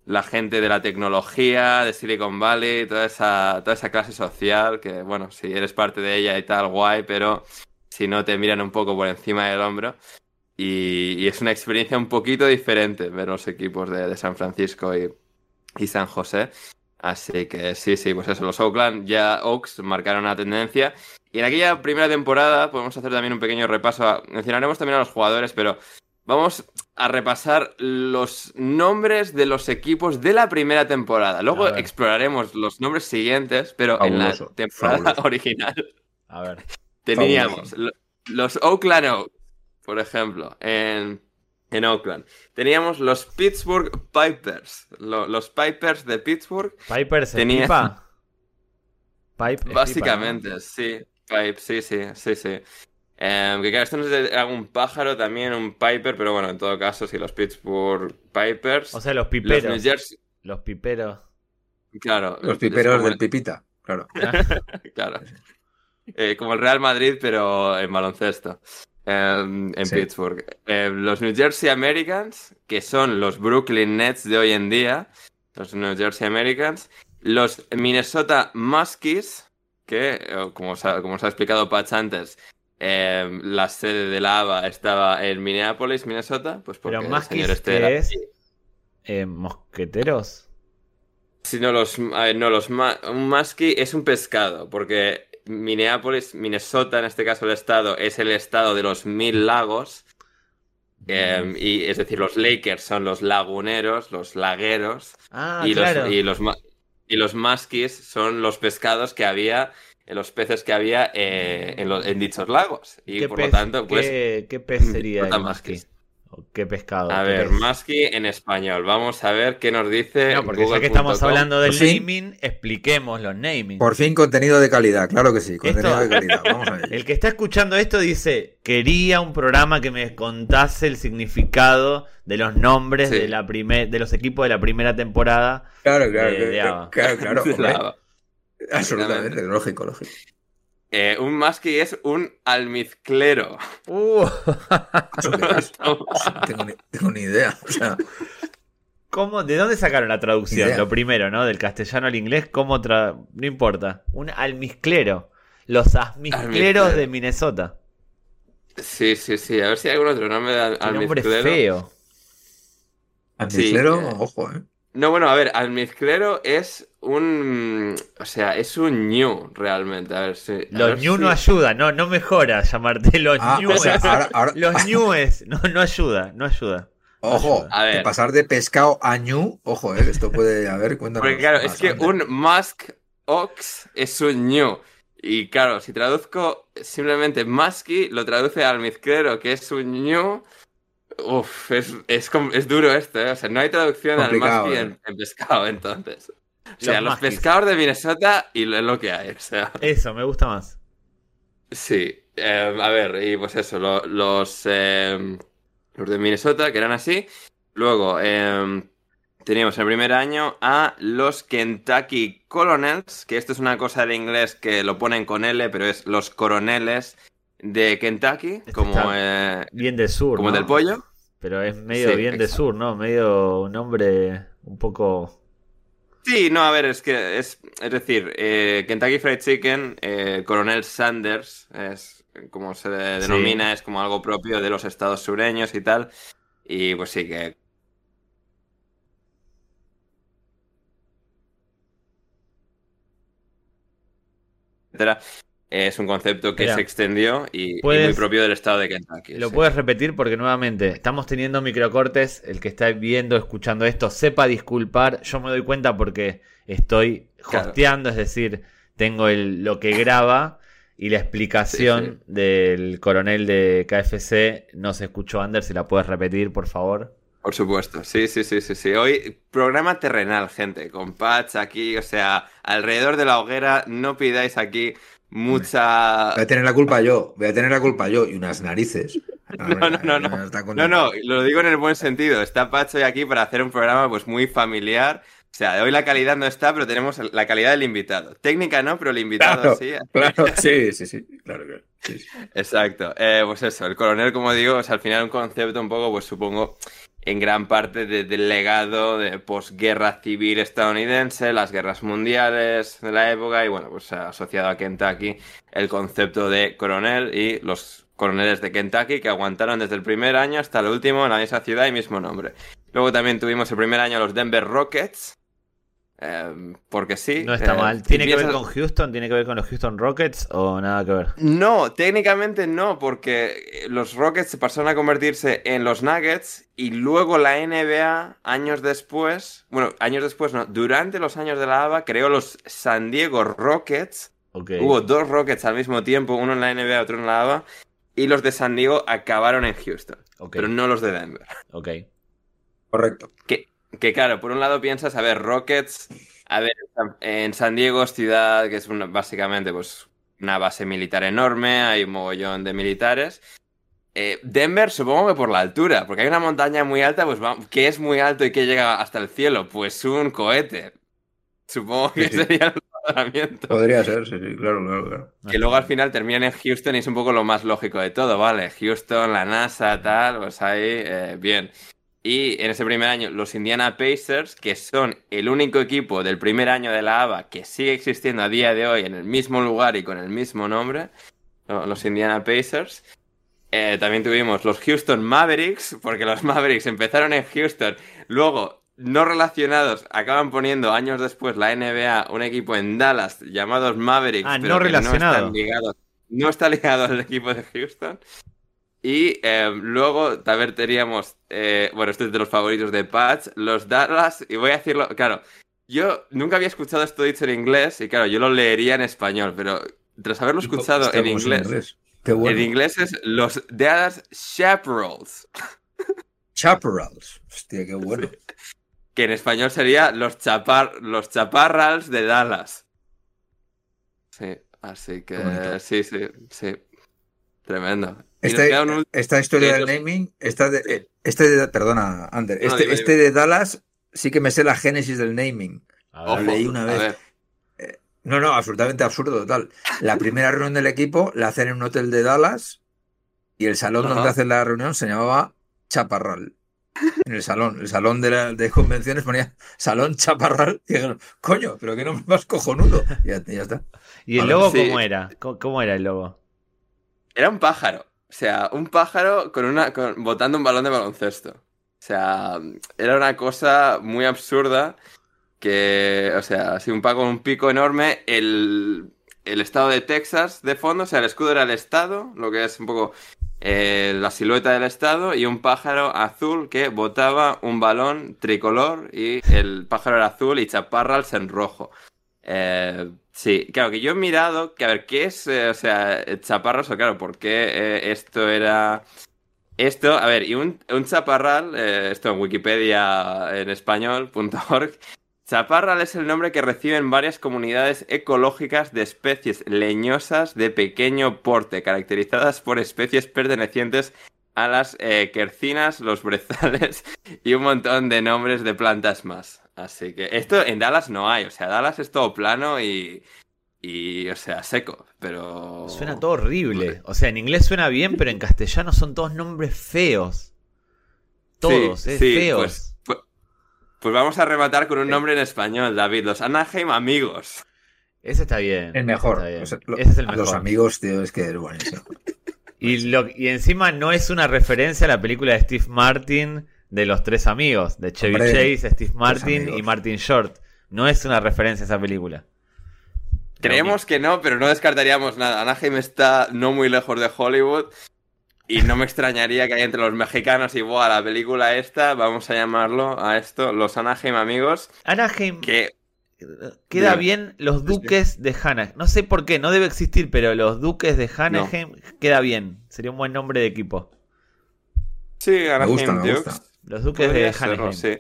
[0.05, 5.01] la gente de la tecnología, de Silicon Valley, toda esa, toda esa clase social, que
[5.01, 7.45] bueno, si eres parte de ella y tal, guay, pero
[7.89, 9.97] si no te miran un poco por encima del hombro.
[10.59, 15.11] Y, es una experiencia un poquito diferente ver los equipos de, San Francisco y,
[15.79, 16.51] y, San José.
[16.99, 20.95] Así que sí, sí, pues eso, los Oakland ya Oaks marcaron una tendencia.
[21.31, 24.23] Y en aquella primera temporada podemos hacer también un pequeño repaso.
[24.29, 25.79] Mencionaremos también a los jugadores, pero
[26.27, 26.65] Vamos
[26.97, 31.41] a repasar los nombres de los equipos de la primera temporada.
[31.41, 35.75] Luego exploraremos los nombres siguientes, pero en la temporada original.
[36.27, 36.65] A ver.
[37.05, 37.77] Teníamos
[38.27, 39.33] los Oakland Oaks,
[39.85, 41.23] por ejemplo, en,
[41.71, 42.25] en Oakland.
[42.55, 44.89] Teníamos los Pittsburgh Pipers.
[44.99, 46.75] los Pipers de Pittsburgh.
[46.93, 47.67] ¿Pipers tenía...
[49.37, 50.99] Pipe Básicamente, sí.
[51.29, 52.61] Pipe, sí, sí, sí, sí.
[53.19, 56.59] Eh, que claro, esto no es de algún pájaro también, un Piper, pero bueno, en
[56.59, 58.95] todo caso, si los Pittsburgh Pipers.
[58.95, 59.65] O sea, los piperos.
[59.65, 60.19] Los, New Jersey...
[60.43, 61.19] los piperos.
[62.01, 62.39] Claro.
[62.43, 64.07] Los piperos del Pipita, claro.
[64.95, 65.21] claro.
[66.15, 68.61] Eh, como el Real Madrid, pero en baloncesto.
[69.07, 70.45] Em, en Pittsburgh.
[70.67, 75.09] Em, los New Jersey Americans, que son los Brooklyn Nets de hoy en día,
[75.55, 76.91] los New Jersey Americans,
[77.21, 79.49] los Minnesota Muskies,
[79.87, 82.37] que, eh, como os ha, como os ha explicado Patch antes,
[82.81, 87.97] em, la sede de la ABA estaba en Minneapolis, Minnesota, pues porque Pero Muskies, este
[87.97, 88.11] es
[89.05, 90.49] eh, mosqueteros.
[91.45, 97.25] Sí, no, los, no, los un muskie es un pescado, porque Minneapolis, Minnesota, en este
[97.25, 100.05] caso el estado, es el estado de los mil lagos.
[101.09, 105.15] Em, y es decir, los Lakers son los laguneros, los lagueros.
[105.31, 106.03] Ah, y, claro.
[106.05, 106.39] los, y, los,
[107.07, 109.73] y los muskies son los pescados que había,
[110.07, 113.01] los peces que había eh, en, en, dichos lagos.
[113.07, 114.07] Y por lo tanto, pues.
[114.07, 115.87] ¿Qué, qué pez sería el?
[116.53, 117.11] ¿Qué pescado?
[117.13, 117.51] A ¿Qué ver?
[117.51, 118.85] Musky en español.
[118.85, 120.35] Vamos a ver qué nos dice.
[120.35, 123.79] No, porque ya que estamos hablando del naming, expliquemos los naming.
[123.79, 126.43] Por fin contenido de calidad, claro que sí, contenido esto, de calidad.
[126.45, 126.93] Vamos a ver.
[126.93, 132.37] El que está escuchando esto dice, quería un programa que me contase el significado de
[132.37, 133.19] los nombres sí.
[133.19, 135.71] de, la primer, de los equipos de la primera temporada.
[135.83, 137.95] Claro, claro, de, de claro, claro, claro
[138.73, 140.11] Absolutamente, lógico, lógico.
[140.99, 143.59] Eh, un musky es un almizclero.
[143.87, 144.25] Uh.
[146.47, 147.55] tengo, ni, tengo, ni, idea.
[147.69, 147.99] O sea,
[149.11, 150.69] ¿Cómo, ¿De dónde sacaron la traducción?
[150.69, 150.79] Idea.
[150.79, 151.45] Lo primero, ¿no?
[151.45, 153.15] Del castellano al inglés, ¿cómo tra...
[153.35, 154.05] No importa.
[154.15, 155.31] Un almizclero.
[155.67, 157.77] Los almizcleros de Minnesota.
[158.79, 159.61] Sí, sí, sí.
[159.61, 160.93] A ver si hay algún otro nombre de almizclero.
[160.95, 161.93] nombre feo.
[163.37, 164.63] Almizclero, sí, ojo, eh.
[164.95, 167.97] No, bueno, a ver, almizclero es un.
[168.19, 170.15] O sea, es un ñu realmente.
[170.15, 170.53] A ver si.
[170.53, 171.23] A los ver ñu si...
[171.23, 173.81] no ayuda, no, no mejora llamarte los ah, ñues.
[173.81, 174.53] O sea, ahora, ahora...
[174.55, 176.91] Los ñues, no, no ayuda, no ayuda.
[177.21, 177.97] Ojo, a ver.
[177.97, 181.27] de pasar de pescado a ñu, ojo, eh, esto puede haber, cuéntanos.
[181.27, 182.91] Porque claro, es que un musk
[183.25, 184.79] ox es un ñu.
[185.17, 190.43] Y claro, si traduzco simplemente musky, lo traduce al almizclero, que es un ñu.
[191.25, 193.31] Uf, es, es, es, duro esto, ¿eh?
[193.31, 194.81] O sea, no hay traducción al musky ¿eh?
[194.81, 196.31] en, en, pescado, entonces.
[196.73, 199.73] O sea, los, los pescadores de Minnesota y lo, lo, que hay, o sea.
[199.81, 200.79] Eso, me gusta más.
[201.71, 205.39] Sí, eh, a ver, y pues eso, lo, los, eh,
[205.95, 207.27] los de Minnesota, que eran así.
[207.75, 208.83] Luego, eh,
[209.45, 214.15] teníamos en el primer año a los Kentucky Colonels, que esto es una cosa de
[214.15, 217.17] inglés que lo ponen con L, pero es los coroneles
[217.61, 220.57] de Kentucky, Este como eh, bien de sur, como ¿no?
[220.57, 221.05] del pollo.
[221.39, 222.97] Pero es medio Sí, bien de sur, ¿no?
[222.97, 225.41] Medio un nombre un poco.
[226.27, 230.83] Sí, no, a ver, es que es, es decir, eh, Kentucky Fried Chicken, eh, Coronel
[230.83, 233.21] Sanders, es como se Sí.
[233.23, 236.11] denomina, es como algo propio de los estados sureños y tal.
[236.65, 237.57] Y pues sí, que
[245.71, 248.89] es un concepto que Mira, se extendió y, y puedes- muy propio del estado de
[248.89, 249.35] Kentucky.
[249.35, 249.55] Lo sí.
[249.55, 252.43] puedes repetir porque nuevamente estamos teniendo microcortes.
[252.47, 255.23] El que está viendo, escuchando esto, sepa disculpar.
[255.23, 257.69] Yo me doy cuenta porque estoy Claro.
[257.71, 258.63] hosteando, es decir,
[258.97, 260.59] tengo el, lo que graba
[260.97, 265.67] y la explicación del coronel de KFC no se escuchó, Anders.
[265.67, 267.15] Si la puedes repetir, por favor.
[267.43, 268.93] Por supuesto, sí, sí, sí, sí, sí.
[268.95, 274.57] Hoy programa terrenal, gente, con Patch aquí, o sea, alrededor de la hoguera, no pidáis
[274.59, 274.95] aquí
[275.37, 276.33] mucha...
[276.35, 279.21] Voy a tener la culpa yo, voy a tener la culpa yo y unas narices.
[279.59, 280.75] No, no, no, no.
[280.75, 282.43] No, no, lo digo en el buen sentido.
[282.43, 285.23] Está Patch hoy aquí para hacer un programa pues muy familiar.
[285.25, 288.35] O sea, hoy la calidad no está, pero tenemos la calidad del invitado.
[288.35, 289.93] Técnica no, pero el invitado Claro, sí.
[290.11, 291.83] claro, sí, sí, sí, claro, claro.
[292.01, 292.27] sí, sí.
[292.55, 293.15] Exacto.
[293.17, 296.25] Eh, pues eso, el coronel, como digo, es al final un concepto un poco, pues
[296.25, 296.77] supongo,
[297.27, 303.31] en gran parte de- del legado de posguerra civil estadounidense, las guerras mundiales de la
[303.33, 305.37] época y bueno, pues asociado a Kentucky
[305.73, 310.61] el concepto de coronel y los coroneles de Kentucky que aguantaron desde el primer año
[310.61, 312.55] hasta el último en la misma ciudad y mismo nombre.
[312.93, 315.35] Luego también tuvimos el primer año los Denver Rockets.
[316.19, 317.45] Eh, porque sí.
[317.45, 318.03] No está eh, mal.
[318.03, 319.13] ¿Tiene que ver con Houston?
[319.13, 321.27] ¿Tiene que ver con los Houston Rockets o nada que ver?
[321.37, 327.39] No, técnicamente no, porque los Rockets se pasaron a convertirse en los Nuggets y luego
[327.39, 332.29] la NBA, años después, bueno, años después no, durante los años de la ABA, creó
[332.29, 334.33] los San Diego Rockets.
[334.53, 334.71] Ok.
[334.81, 337.65] Hubo dos Rockets al mismo tiempo, uno en la NBA, otro en la ABA,
[338.15, 341.47] y los de San Diego acabaron en Houston, ok, pero no los de Denver.
[341.73, 341.89] ok.
[342.89, 343.33] Correcto.
[343.47, 346.09] Que, que claro, por un lado piensas, a ver, Rockets,
[346.49, 346.73] a ver,
[347.21, 350.09] en San Diego es ciudad que es una- básicamente, pues,
[350.41, 353.43] una base militar enorme, hay un mogollón de militares.
[354.15, 357.39] Eh, Denver, supongo que por la altura, porque hay una montaña muy alta, pues
[357.71, 360.95] que es muy alto y que llega hasta el cielo, pues un cohete.
[361.69, 362.75] Supongo que sería el
[363.05, 363.69] razonamiento.
[363.69, 365.33] Podría ser, sí, sí, claro, claro, claro.
[365.51, 368.11] Que luego al final terminan en Houston y es un poco lo más lógico de
[368.11, 368.71] todo, ¿vale?
[368.71, 371.71] Houston, la NASA, tal, pues ahí, eh, bien.
[372.27, 376.69] Y en ese primer año, los Indiana Pacers, que son el único equipo del primer
[376.69, 379.95] año de la ABA que sigue existiendo a día de hoy en el mismo lugar
[379.95, 381.11] y con el mismo nombre,
[381.69, 383.05] los Indiana Pacers.
[383.71, 387.97] Eh, también tuvimos los Houston Mavericks, porque los Mavericks empezaron en Houston,
[388.27, 394.49] luego no relacionados acaban poniendo años después la NBA un equipo en Dallas llamados Mavericks,
[394.51, 395.53] ah, pero no, relacionado.
[396.31, 398.19] no está ligado al equipo de Houston.
[399.07, 403.87] Y eh, luego también teníamos, eh, bueno, este es de los favoritos de Patch, los
[403.87, 405.43] Dallas, y voy a decirlo, claro,
[405.87, 409.55] yo nunca había escuchado esto dicho en inglés, y claro, yo lo leería en español,
[409.57, 409.81] pero
[410.21, 415.47] tras haberlo escuchado en inglés, en inglés, es los Dallas Chaparrals.
[416.55, 418.29] Chaparrals, hostia, qué bueno.
[419.15, 422.87] que en español sería los, chapar, los Chaparrals de Dallas.
[424.31, 426.75] Sí, así que sí, sí, sí.
[427.67, 428.17] Tremendo.
[428.41, 428.71] Este,
[429.13, 434.31] esta historia del naming, esta de, este de, perdona, Ander, este, este de Dallas sí
[434.31, 435.85] que me sé la génesis del naming.
[436.13, 437.17] Lo leí una vez.
[437.79, 439.71] Eh, no, no, absolutamente absurdo, total.
[440.01, 442.83] La primera reunión del equipo la hacen en un hotel de Dallas
[443.59, 445.53] y el salón donde hacen la reunión se llamaba
[445.89, 446.53] Chaparral.
[447.25, 450.81] En el salón, el salón de, de convenciones ponía Salón Chaparral.
[450.89, 453.05] Y dijeron, coño, pero qué nombre más cojonudo.
[453.25, 453.83] Y ya, está.
[454.25, 455.31] ¿Y el logo cómo era?
[455.39, 456.46] ¿Cómo era el logo?
[457.37, 458.07] Era un pájaro.
[458.29, 459.93] O sea, un pájaro con una.
[460.17, 461.51] botando un balón de baloncesto.
[461.51, 462.61] O sea,
[462.99, 464.97] era una cosa muy absurda.
[465.61, 468.25] Que, o sea, así un paco un pico enorme.
[468.27, 469.13] El,
[469.45, 472.65] el estado de Texas de fondo, o sea, el escudo era el estado, lo que
[472.65, 473.13] es un poco
[473.61, 479.41] eh, la silueta del estado y un pájaro azul que botaba un balón tricolor y
[479.53, 481.91] el pájaro era azul y chaparrals en rojo.
[482.43, 486.25] Eh, Sí, claro, que yo he mirado, que a ver, ¿qué es, eh, o sea,
[486.41, 489.05] chaparros o claro, por qué eh, esto era...
[489.77, 494.99] Esto, a ver, y un, chaparral, eh, esto en Wikipedia en español.org,
[495.47, 501.83] chaparral es el nombre que reciben varias comunidades ecológicas de especies leñosas de pequeño porte,
[501.83, 504.15] caracterizadas por especies pertenecientes
[504.55, 507.05] a las quercinas, los brezales
[507.45, 509.66] y un montón de nombres de plantas más.
[509.77, 513.23] Así que esto en Dallas no hay, o sea, Dallas es todo plano y,
[513.83, 515.87] y, o sea, seco, pero...
[515.91, 517.03] Suena todo horrible.
[517.05, 520.55] O sea, en inglés suena bien, pero en castellano son todos nombres feos.
[521.59, 522.59] Todos, eh, feos.
[522.59, 523.19] Pues, pues,
[524.01, 526.25] pues, vamos a rematar con un nombre en español, David.
[526.25, 527.67] Los Anaheim Amigos.
[528.23, 528.93] Ese está bien.
[528.95, 529.47] El mejor.
[529.47, 530.39] Ese es el mejor.
[530.39, 532.03] Los amigos, tío, es que es buenísimo.
[532.79, 536.67] y, lo, y encima no es una referencia a la película de Steve Martin
[536.97, 540.59] de los tres amigos, de Chevy Chase, Steve Martin y Martin Short.
[540.89, 542.45] No es una referencia a esa película.
[543.61, 545.61] Creemos que no, pero no descartaríamos nada.
[545.61, 547.93] Anaheim está no muy lejos de Hollywood
[548.67, 552.55] y no me extrañaría que hay entre los mexicanos igual la película esta, vamos a
[552.55, 554.89] llamarlo a esto, los Anaheim amigos.
[555.05, 555.61] Anaheim.
[555.61, 555.97] Que
[556.89, 558.95] queda bien los duques de Anaheim.
[558.97, 562.79] No sé por qué, no debe existir, pero los duques de Anaheim queda bien.
[562.89, 564.11] Sería un buen nombre de equipo.
[565.39, 566.63] Sí, Anaheim Dukes.
[566.87, 567.93] Los duques de Anaheim.
[567.93, 568.19] Sí.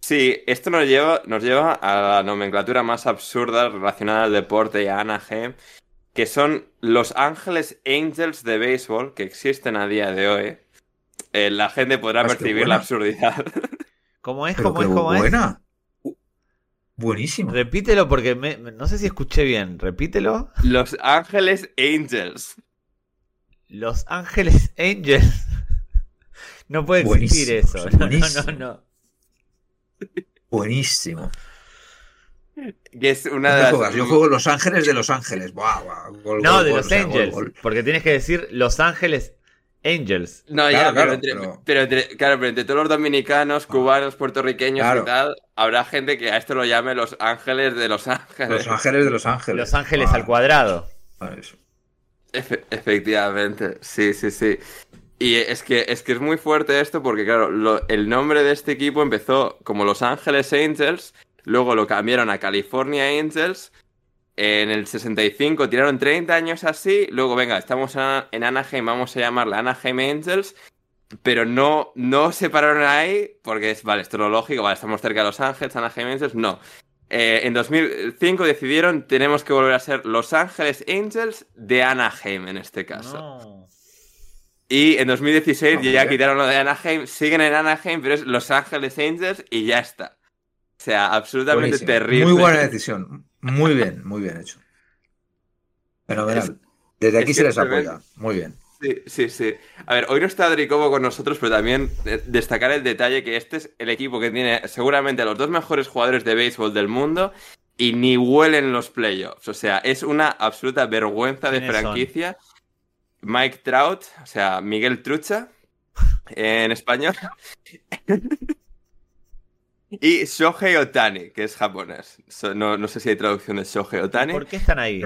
[0.00, 0.42] sí.
[0.46, 5.00] esto nos lleva, nos lleva a la nomenclatura más absurda relacionada al deporte y a
[5.00, 5.54] Anaheim,
[6.14, 10.58] que son los Ángeles Angels de béisbol que existen a día de hoy.
[11.32, 13.44] Eh, la gente podrá percibir la absurdidad.
[14.20, 14.56] ¿Cómo es?
[14.56, 14.88] ¿Cómo es?
[14.88, 15.60] ¿Cómo buena.
[16.96, 17.52] Buenísimo.
[17.52, 19.78] Repítelo porque no sé si escuché bien.
[19.78, 20.52] Repítelo.
[20.62, 22.56] Los Ángeles Angels.
[23.68, 25.47] Los Ángeles Angels.
[26.68, 27.86] No puede existir eso.
[27.98, 28.82] No, no, no,
[30.50, 31.30] Buenísimo.
[33.00, 33.94] Que es una de las...
[33.94, 35.52] Yo juego Los Ángeles de Los Ángeles.
[35.54, 37.34] no, de Los Angels.
[37.62, 39.34] Porque tienes que decir Los Ángeles
[39.84, 40.44] Angels.
[40.48, 41.96] No, ya, pero, entre, pero...
[42.16, 46.54] claro, pero entre todos los dominicanos, cubanos, puertorriqueños y tal, habrá gente que a esto
[46.54, 48.66] lo llame Los Ángeles de Los Ángeles.
[48.66, 49.56] Los Ángeles de Los Ángeles.
[49.56, 50.88] Los Ángeles al cuadrado.
[52.32, 54.58] efectivamente, sí, sí, sí.
[55.18, 58.72] Y es que, es que es muy fuerte esto porque, claro, el nombre de este
[58.72, 61.12] equipo empezó como Los Ángeles Angels,
[61.44, 63.72] luego lo cambiaron a California Angels,
[64.36, 69.58] en el 65 tiraron 30 años así, luego, venga, estamos en Anaheim, vamos a llamarla
[69.58, 70.54] Anaheim Angels,
[71.24, 75.00] pero no, no se pararon ahí porque es, vale, esto es lo lógico, vale, estamos
[75.00, 76.60] cerca de Los Ángeles, Anaheim Angels, no.
[77.10, 82.58] eh, en 2005 decidieron tenemos que volver a ser Los Ángeles Angels de Anaheim en
[82.58, 83.66] este caso.
[84.68, 88.98] Y en 2016 ya quitaron lo de Anaheim, siguen en Anaheim, pero es Los Ángeles
[88.98, 90.18] Angels y ya está.
[90.78, 92.26] O sea, absolutamente terrible.
[92.26, 93.24] Muy buena decisión.
[93.40, 94.58] Muy bien, muy bien hecho.
[96.06, 96.26] Pero
[97.00, 98.00] Desde aquí se les apoya.
[98.16, 98.54] Muy bien.
[98.80, 99.54] Sí, sí, sí.
[99.86, 103.36] A ver, hoy no está Adricobo con nosotros, pero también eh, destacar el detalle que
[103.36, 106.86] este es el equipo que tiene seguramente a los dos mejores jugadores de béisbol del
[106.86, 107.32] mundo
[107.76, 109.48] y ni huelen los playoffs.
[109.48, 112.38] O sea, es una absoluta vergüenza de franquicia.
[113.20, 115.48] Mike Trout, o sea, Miguel Trucha
[116.26, 117.14] en español.
[119.90, 122.18] y Shohei Otani, que es japonés.
[122.54, 124.32] No, sé si hay traducción de Shohei Otani.
[124.32, 125.02] ¿Por qué están ahí?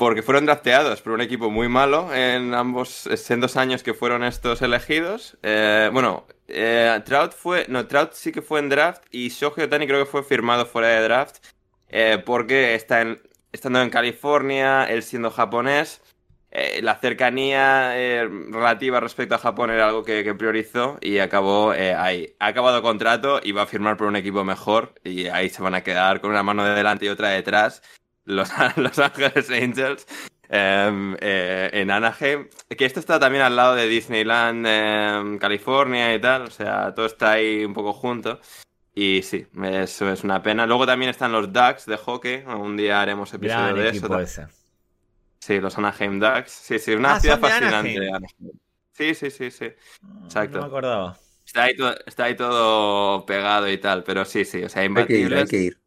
[0.00, 4.24] porque fueron drafteados por un equipo muy malo en ambos, en dos años que fueron
[4.24, 5.36] estos elegidos.
[5.42, 9.86] Eh, bueno, eh, Trout fue, no, Trout sí que fue en draft y Shohei Otani
[9.86, 11.44] creo que fue firmado fuera de draft
[11.90, 13.20] eh, porque está en,
[13.52, 16.00] estando en California, él siendo japonés,
[16.82, 17.94] la cercanía
[18.50, 22.34] relativa respecto a Japón era algo que, que priorizó y acabó ahí.
[22.40, 25.74] Ha acabado contrato y va a firmar por un equipo mejor y ahí se van
[25.74, 27.82] a quedar con una mano de delante y otra detrás
[28.24, 30.06] los, los Ángeles Angels
[30.48, 32.48] em, eh, en Anaheim.
[32.68, 36.42] Que esto está también al lado de Disneyland, em, California y tal.
[36.42, 38.40] O sea, todo está ahí un poco junto.
[38.94, 40.66] Y sí, eso es una pena.
[40.66, 42.44] Luego también están los Ducks de hockey.
[42.44, 44.59] Un día haremos episodio de eso.
[45.40, 46.52] Sí, los Anaheim Ducks.
[46.52, 47.98] Sí, sí, una ah, ciudad fascinante.
[48.92, 49.72] Sí, sí, sí, sí.
[50.02, 50.58] Mm, Exacto.
[50.58, 51.18] No me acordaba.
[51.44, 55.40] Está ahí, todo, está ahí todo pegado y tal, pero sí, sí, o sea, imbatibles.
[55.40, 55.80] Hay que ir, hay que ir.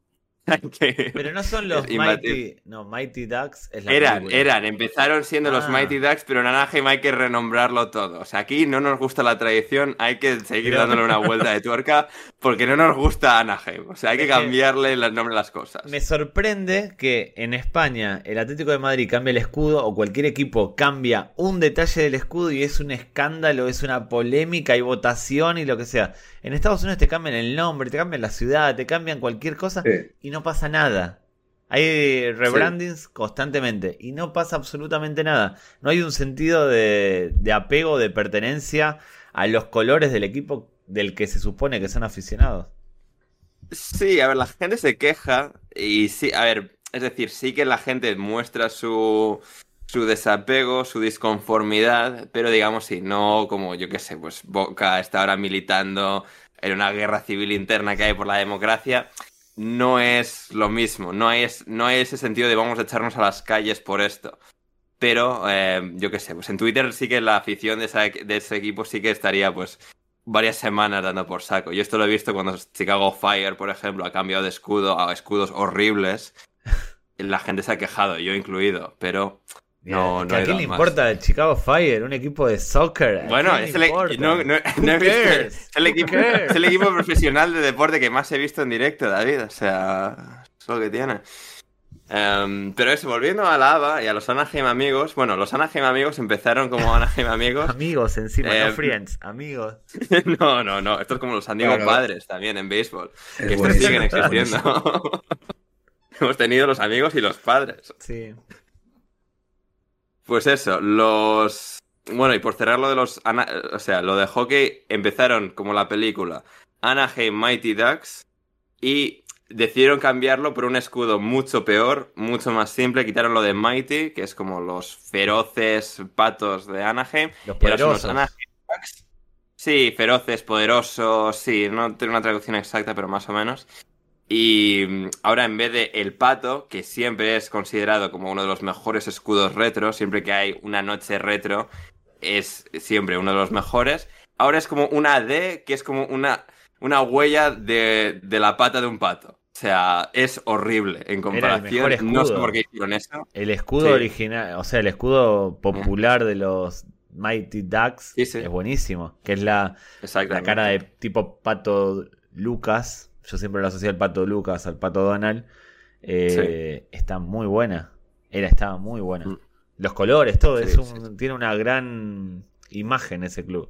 [1.13, 3.69] Pero no son los Mighty, no, Mighty Ducks.
[3.71, 5.69] eran, eran, empezaron siendo los ah.
[5.69, 8.19] Mighty Ducks, pero en Anaheim hay que renombrarlo todo.
[8.19, 11.61] O sea, aquí no nos gusta la tradición, hay que seguir dándole una vuelta de
[11.61, 13.89] tuerca porque no nos gusta Anaheim.
[13.89, 15.85] O sea, hay que cambiarle el nombre a las cosas.
[15.85, 20.75] Me sorprende que en España el Atlético de Madrid cambie el escudo o cualquier equipo
[20.75, 25.63] cambia un detalle del escudo y es un escándalo, es una polémica y votación y
[25.63, 26.15] lo que sea.
[26.41, 29.83] En Estados Unidos te cambian el nombre, te cambian la ciudad, te cambian cualquier cosa
[30.21, 31.21] y no pasa nada.
[31.69, 35.57] Hay rebrandings constantemente y no pasa absolutamente nada.
[35.81, 38.99] No hay un sentido de, de, apego, de pertenencia
[39.31, 42.67] a los colores del equipo del que se supone que son aficionados.
[43.71, 47.65] Sí, a ver, la gente se queja y sí, a ver, es decir, sí que
[47.65, 49.39] la gente muestra su,
[49.87, 55.21] su desapego, su disconformidad, pero digamos sí, no como yo qué sé, pues Boca está
[55.21, 56.25] ahora militando
[56.61, 59.09] en una guerra civil interna que hay por la democracia,
[59.55, 63.21] no es lo mismo, no hay, no hay ese sentido de vamos a echarnos a
[63.21, 64.39] las calles por esto.
[64.99, 67.87] Pero eh, yo qué sé, pues en Twitter sí que la afición de,
[68.25, 69.79] de ese equipo sí que estaría pues
[70.25, 71.71] varias semanas dando por saco.
[71.71, 75.11] Yo esto lo he visto cuando Chicago Fire, por ejemplo, ha cambiado de escudo a
[75.11, 76.33] escudos horribles.
[77.17, 79.41] La gente se ha quejado, yo incluido, pero
[79.83, 82.03] no, no ¿A quién le importa el Chicago Fire?
[82.03, 83.25] Un equipo de soccer.
[83.27, 88.09] Bueno, es el, no, no, es, el equipo, es el equipo profesional de deporte que
[88.09, 89.43] más he visto en directo, David.
[89.43, 91.19] O sea, es lo que tiene.
[92.09, 95.15] Um, pero eso, volviendo a la ABA y a los Anaheim amigos.
[95.15, 97.69] Bueno, los Anaheim amigos empezaron como Anaheim amigos.
[97.69, 99.77] amigos encima, no em, friends, amigos.
[100.39, 100.99] no, no, no.
[100.99, 103.11] Esto es como los amigos padres también en béisbol.
[103.37, 105.23] que estos siguen existiendo.
[106.19, 107.93] Hemos tenido los amigos y los padres.
[107.99, 108.35] Sí.
[110.25, 111.79] Pues eso, los...
[112.11, 113.21] Bueno, y por cerrar lo de los...
[113.73, 116.43] O sea, lo de hockey empezaron como la película
[116.81, 118.25] Anaheim Mighty Ducks
[118.81, 123.05] y decidieron cambiarlo por un escudo mucho peor, mucho más simple.
[123.05, 127.31] Quitaron lo de Mighty, que es como los feroces patos de Anaheim.
[127.45, 128.05] Los poderosos.
[128.05, 129.05] Anaheim Ducks.
[129.55, 133.65] Sí, feroces, poderosos, sí, no tengo una traducción exacta, pero más o menos.
[134.35, 138.47] Y mm, ahora en vez de el pato, que siempre es considerado como uno de
[138.47, 141.69] los mejores escudos retro, siempre que hay una noche retro,
[142.19, 144.09] es siempre uno de los mejores.
[144.39, 146.47] Ahora es como una D, que es como una,
[146.81, 149.37] una huella de, la pata de un pato.
[149.37, 152.11] O sea, es horrible en comparación.
[152.11, 153.27] no sé por qué hicieron eso.
[153.33, 159.15] El escudo original, o sea, el escudo popular de los Mighty Ducks es buenísimo.
[159.23, 164.25] Que es la, la cara de tipo pato Lucas, yo siempre lo asocié al pato
[164.25, 165.45] Lucas, al pato Donald,
[166.01, 167.91] eh, está muy buena.
[168.29, 169.25] Era, estaba muy buena.
[169.25, 169.39] Mm.
[169.77, 170.77] Los colores, todo, es
[171.17, 173.69] tiene una gran imagen ese club.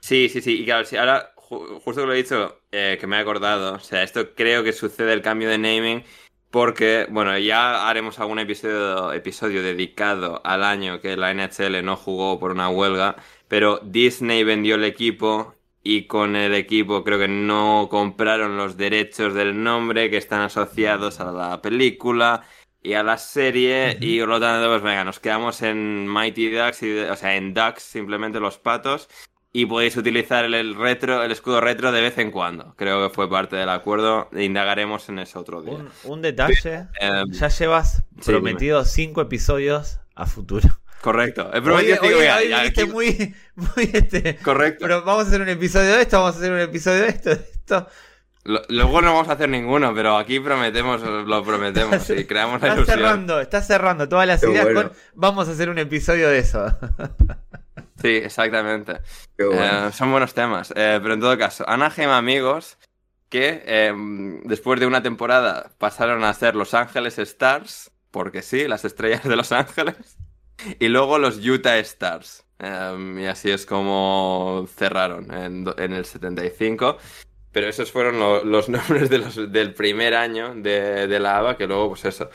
[0.00, 0.62] Sí, sí, sí.
[0.62, 3.80] Y claro, si ahora, justo que lo he dicho, eh, que me he acordado, o
[3.80, 6.04] sea, esto creo que sucede el cambio de naming
[6.50, 12.40] porque, bueno, ya haremos algún episodio, episodio dedicado al año que la NHL no jugó
[12.40, 17.88] por una huelga, pero Disney vendió el equipo y con el equipo creo que no
[17.90, 22.42] compraron los derechos del nombre que están asociados a la película
[22.82, 26.82] y a la serie y por lo tanto pues venga, nos quedamos en Mighty Ducks,
[27.10, 29.08] o sea, en Ducks simplemente los patos
[29.52, 32.74] y podéis utilizar el, retro, el escudo retro de vez en cuando.
[32.76, 34.28] Creo que fue parte del acuerdo.
[34.32, 35.78] Indagaremos en eso otro día.
[36.04, 36.86] Un, detalle.
[37.00, 40.68] Em, ya llevas prometido cinco episodios a futuro.
[41.00, 41.50] Correcto.
[41.52, 44.80] He prometido cinco muy, muy este, Correcto.
[44.82, 47.30] Pero vamos a hacer un episodio de esto, vamos a hacer un episodio de esto,
[47.30, 47.86] de esto.
[48.42, 52.80] Luego no vamos a hacer ninguno, pero aquí prometemos, lo prometemos y creamos la está
[52.80, 52.98] ilusión.
[52.98, 56.66] cerrando, está cerrando todas las ideas con vamos a hacer un episodio de eso.
[58.00, 59.00] Sí, exactamente.
[59.36, 60.72] Eh, son buenos temas.
[60.74, 62.78] Eh, pero en todo caso, Anaheim amigos,
[63.28, 68.86] que em, después de una temporada pasaron a ser Los Ángeles Stars, porque sí, las
[68.86, 70.16] estrellas de Los Ángeles,
[70.78, 72.44] y luego los Utah Stars.
[72.58, 76.98] Em, y así es como cerraron en, el 75.
[77.52, 78.18] Pero esos fueron
[78.50, 82.30] los nombres del primer año de, de la ABA, que luego, pues eso,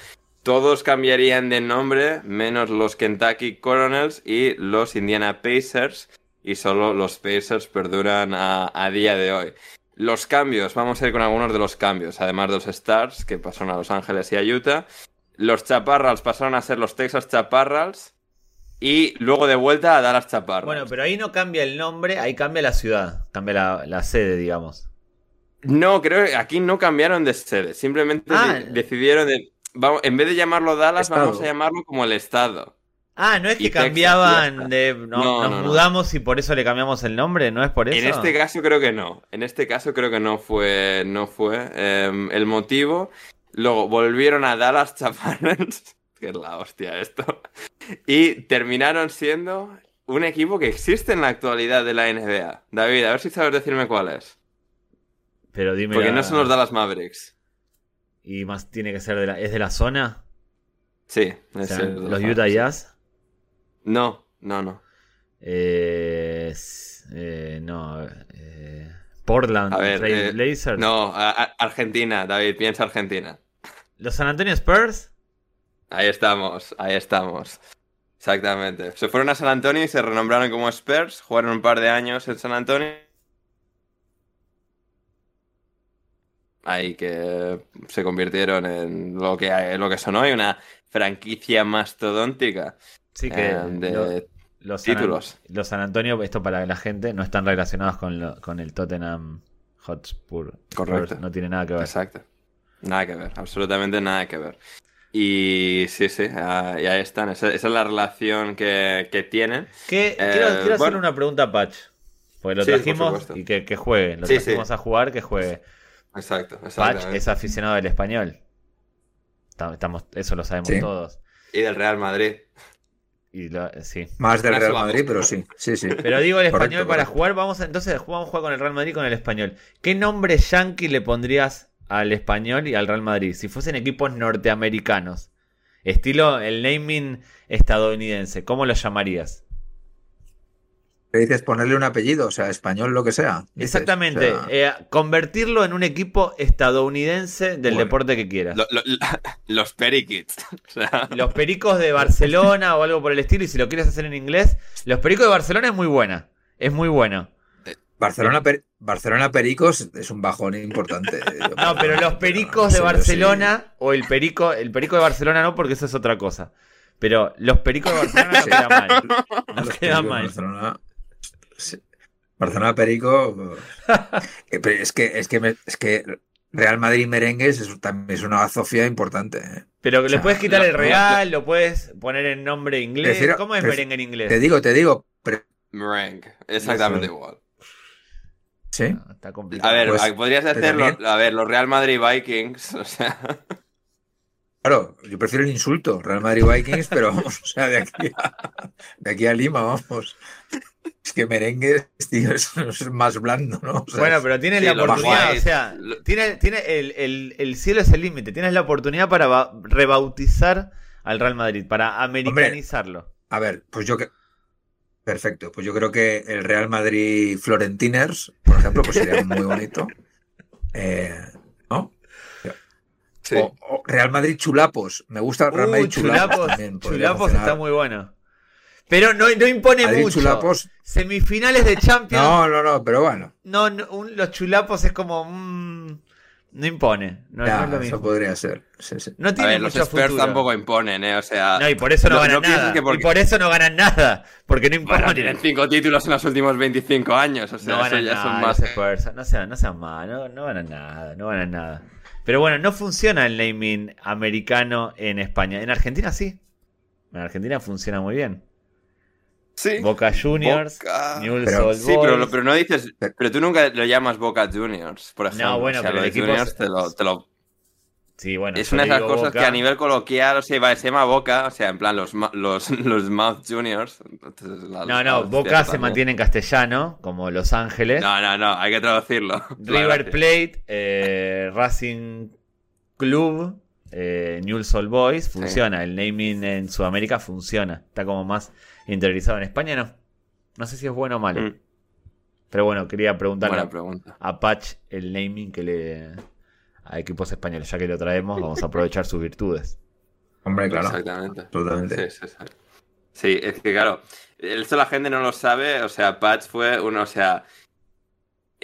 [0.45, 6.07] todos cambiarían de nombre, menos los Kentucky Coronels y los Indiana Pacers,
[6.43, 9.53] y solo los Pacers perduran a, día de hoy.
[9.95, 13.39] Los cambios, vamos a ir con algunos de los cambios, además de los Stars, que
[13.39, 14.86] pasaron a Los Ángeles y a Utah.
[15.36, 18.13] Los Chaparrals pasaron a ser los Texas Chaparrals.
[18.80, 20.65] Y luego de vuelta a Dallas Chaparrals.
[20.65, 24.89] Bueno, pero ahí no cambia el nombre, ahí cambia la ciudad, cambia la, sede, digamos.
[25.63, 27.73] No, creo que aquí no cambiaron de sede.
[27.73, 28.59] Simplemente ah.
[28.69, 29.51] decidieron de
[30.03, 32.78] en vez de llamarlo Dallas, vamos a llamarlo como el estado.
[33.17, 34.93] Ah, no es que cambiaban de.
[35.07, 37.97] No, nos mudamos y por eso le cambiamos el nombre, ¿no es por eso?
[37.97, 39.23] En este caso creo que no.
[39.32, 41.03] En este caso creo que no fue.
[41.05, 43.11] No fue em, el motivo.
[43.53, 45.95] Luego volvieron a Dallas Chaparrals,
[46.26, 47.41] que es la hostia esto.
[48.07, 52.63] Y terminaron siendo un equipo que existe en la actualidad de la NBA.
[52.71, 54.39] David, a ver si sabes decirme cuál es.
[55.51, 55.95] Pero dime.
[55.95, 57.36] Porque no son los Dallas Mavericks.
[58.23, 59.39] Y más tiene que ser de la.
[59.39, 60.23] ¿Es de la zona?
[61.07, 62.97] Sí, es ¿Los Utah Jazz?
[63.84, 64.82] No, no, no.
[65.41, 66.53] Eh,
[67.13, 68.03] eh, no.
[68.34, 68.91] Eh,
[69.26, 70.80] Portland, eh, Blazers.
[70.80, 73.39] No, Argentina, David, piensa Argentina.
[73.97, 75.11] ¿Los San Antonio Spurs?
[75.95, 77.59] Ahí estamos, ahí estamos.
[78.17, 78.91] Exactamente.
[78.95, 82.27] Se fueron a San Antonio y se renombraron como Spurs, jugaron un par de años
[82.27, 83.05] en San Antonio
[86.65, 90.57] ahí que se convirtieron en lo que, lo que son hoy, una
[90.89, 92.75] franquicia mastodóntica
[93.13, 94.27] sí, que eh, de
[94.59, 95.37] los títulos.
[95.47, 99.41] los San Antonio, esto para la gente, no están relacionados con, con el Tottenham
[99.77, 100.57] Hotspur.
[100.75, 101.17] Correcto.
[101.19, 101.83] No tiene nada que ver.
[101.83, 102.21] Exacto.
[102.81, 104.57] Nada que ver, absolutamente nada que ver.
[105.18, 107.30] Y sí, sí, ahí están.
[107.30, 109.66] Esa, es la relación que, tienen.
[109.88, 111.76] quiero, eh, hacer una pregunta a Patch.
[112.41, 114.18] Porque lo trajimos y que, juegue.
[114.18, 115.61] Lo trajimos a jugar, que juegue.
[116.18, 118.41] Exacto, Patch es aficionado del español.
[119.72, 121.20] Estamos, eso lo sabemos todos.
[121.53, 122.36] Y del Real Madrid.
[123.32, 123.49] Y
[123.84, 124.09] sí.
[124.18, 125.45] Más del Real Madrid, pero sí.
[125.55, 125.88] sí, sí.
[126.03, 128.93] Pero digo el español para jugar, vamos entonces vamos a jugar con el Real Madrid
[128.93, 129.55] con el español.
[129.82, 135.31] ¿Qué nombre yankee le pondrías al español y al Real Madrid si fuesen equipos norteamericanos?
[135.83, 139.45] Estilo el naming estadounidense, ¿cómo lo llamarías?
[141.19, 143.45] dices ponerle un apellido, o sea, español, lo que sea.
[143.55, 144.33] Exactamente.
[144.49, 148.57] Eh, convertirlo en un equipo estadounidense del deporte que quieras.
[149.47, 150.36] los Periquits.
[151.15, 153.43] Los Pericos de Barcelona o algo por el estilo.
[153.43, 156.29] Y si lo quieres hacer en inglés, los Pericos de Barcelona es muy buena.
[156.57, 157.29] Es muy bueno.
[157.97, 158.41] Barcelona,
[158.79, 161.19] Barcelona Pericos es un bajón importante.
[161.57, 165.73] no, pero los Pericos de Barcelona o el Perico, el Perico de Barcelona no, porque
[165.73, 166.51] eso es otra cosa.
[166.99, 169.03] Pero los Pericos de Barcelona no quedan mal.
[169.55, 170.79] No quedan mal.
[172.37, 173.57] Barcelona Perico.
[174.51, 176.03] Eh, es que, es que, es que
[176.51, 179.39] Real Madrid Merengues es, también es una azofia importante.
[179.39, 179.65] ¿eh?
[179.81, 183.19] Pero le puedes quitar el Real, lo puedes poner en nombre inglés.
[183.37, 184.29] ¿Cómo es merengue en inglés?
[184.29, 185.05] Te digo, te digo.
[185.71, 187.37] Merengue, exactamente igual.
[188.72, 188.95] Sí.
[189.11, 189.70] está complicado.
[189.70, 190.97] A ver, pues, podrías hacerlo.
[191.05, 193.18] A ver, los Real Madrid Vikings, o sea.
[194.66, 198.34] Claro, yo prefiero el insulto, Real Madrid Vikings, pero vamos, o sea, de aquí a,
[198.97, 200.18] de aquí a Lima, vamos.
[201.05, 202.49] Es que merengue, tío, es,
[202.91, 203.86] más blando, ¿no?
[203.95, 208.53] bueno, pero tienes la oportunidad, o sea, tiene, tiene el, cielo es el límite, tienes
[208.53, 210.72] la oportunidad para rebautizar
[211.03, 213.13] al Real Madrid, para americanizarlo.
[213.30, 214.09] a ver, pues yo que...
[215.06, 219.88] Perfecto, pues yo creo que el Real Madrid Florentiners, por ejemplo, pues sería muy bonito.
[220.78, 221.18] Eh,
[221.70, 221.93] ¿No?
[223.32, 225.06] O, Real Madrid Chulapos.
[225.08, 226.51] Me gusta Real Madrid uh, Chulapos.
[226.82, 228.14] Chulapos, está muy bueno.
[228.89, 230.20] Pero no, no impone mucho.
[230.84, 232.22] Semifinales de Champions.
[232.22, 233.32] No, no, no, pero bueno.
[233.45, 235.24] No, los chulapos es como.
[235.24, 236.01] Mm,
[236.56, 237.26] no impone.
[237.32, 237.84] No, es lo mismo.
[237.84, 238.64] Eso podría ser.
[239.18, 241.18] No tiene los Spurs tampoco imponen, ¿eh?
[241.18, 241.60] O sea.
[241.60, 242.74] No, y por eso no, ganan nada.
[242.76, 244.24] Y por eso no ganan nada.
[244.45, 245.14] Porque no imponen.
[245.14, 247.51] tienen cinco títulos en los últimos 25 años.
[247.51, 248.60] O sea, no ya son más.
[249.14, 250.08] No sean, no sean más.
[250.08, 251.16] No, no ganan nada.
[251.16, 251.82] No ganan nada.
[252.24, 255.62] Pero bueno, no funciona el naming americano en España.
[255.62, 256.39] En Argentina sí.
[257.14, 258.43] En Argentina funciona muy bien.
[259.56, 259.80] Sí.
[259.80, 260.80] Boca Juniors,
[261.22, 262.93] pero, Sí, pero, no dices.
[262.99, 265.49] Pero tú nunca lo llamas Boca Juniors, por ejemplo.
[265.49, 267.28] No, bueno, pero el equipo Juniors te lo,
[268.18, 268.58] Sí, bueno.
[268.58, 271.51] Es una de esas cosas que a nivel coloquial, o sea, se llama Boca, o
[271.51, 274.01] sea, en plan los, los, los Mouth Juniors.
[274.88, 278.01] no, no, Boca se mantiene en castellano, como Los Ángeles.
[278.01, 279.43] No, no, no, hay que traducirlo.
[279.60, 282.30] River Plate, eh, Racing
[282.95, 285.84] Club, eh, Newell's Old Boys, funciona.
[285.84, 287.84] El naming en Sudamérica funciona.
[287.86, 288.53] Está como más
[288.88, 289.38] interiorizado.
[289.38, 289.93] En España no.
[290.57, 291.41] No sé si es bueno o malo.
[291.41, 291.55] Mm.
[292.49, 293.67] Pero bueno, quería preguntarle
[294.19, 296.15] a Patch el naming que le
[296.86, 297.69] a equipos españoles.
[297.69, 299.79] Ya que lo traemos, vamos a aprovechar sus virtudes.
[300.43, 300.88] Hombre, claro.
[300.88, 301.43] Exactamente.
[301.43, 302.09] Totalmente.
[302.11, 302.36] Sí, sí,
[303.11, 303.39] sí.
[303.41, 304.01] es que claro,
[304.38, 305.81] esto la gente no lo sabe.
[305.81, 307.43] O sea, Patch fue uno, o sea,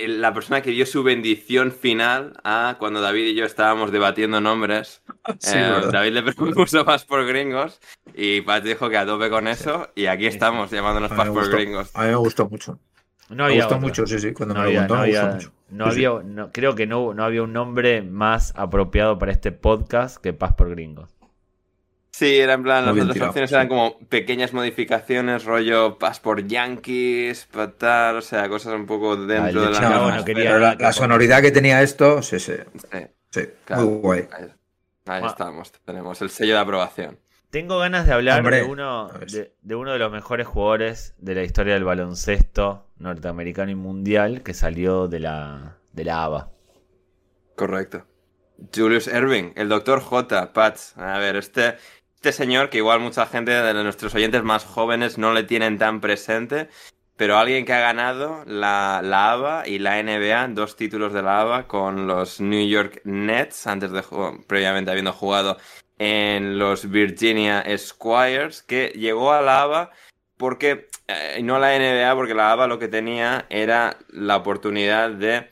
[0.08, 5.02] la persona que dio su bendición final a cuando David y yo estábamos debatiendo nombres.
[5.54, 7.80] Eh, David le propuso más por gringos
[8.16, 11.92] y Pat dijo que a tope con eso y aquí estamos llamándonos más por gringos.
[11.94, 12.80] A mí me gustó mucho.
[13.30, 15.38] No había me gustó mucho, sí, sí, cuando me había, no había,
[15.70, 16.12] No había,
[16.52, 20.72] creo que no, no había un nombre más apropiado para este podcast que Paz por
[20.72, 21.21] Gringos.
[22.22, 27.50] Sí, era en plan, las otras opciones eran como pequeñas modificaciones, rollo Passport Yankees,
[27.80, 30.24] tal, o sea, cosas un poco dentro de la...
[30.24, 32.54] Pero la, sonoridad que tenía esto, sí, sí.
[33.32, 33.42] Sí,
[33.72, 34.28] muy guay.
[35.08, 37.18] Ahí, estamos, tenemos el sello de aprobación.
[37.50, 39.10] Tengo ganas de hablar de, uno,
[39.64, 44.54] de, uno de los mejores jugadores de la historia del baloncesto norteamericano y mundial que
[44.54, 46.52] salió de la, de la ABA.
[47.56, 48.06] Correcto.
[48.76, 50.96] Julius Erving, el doctor J, Pats.
[50.98, 51.78] A ver, este
[52.22, 56.02] este señor, que igual mucha gente de nuestros oyentes más jóvenes no le tienen tan
[56.02, 56.70] presente,
[57.18, 61.42] pero alguien que ha ganado la, la ABA y la NBA, dos títulos de la
[61.42, 64.04] ABA con los New York Nets, antes de
[64.46, 65.58] previamente habiendo jugado
[65.98, 69.92] en los Virginia Squires, que llegó a la ABA
[70.38, 75.50] porque, eh, no la NBA, porque la ABA lo que tenía era la oportunidad de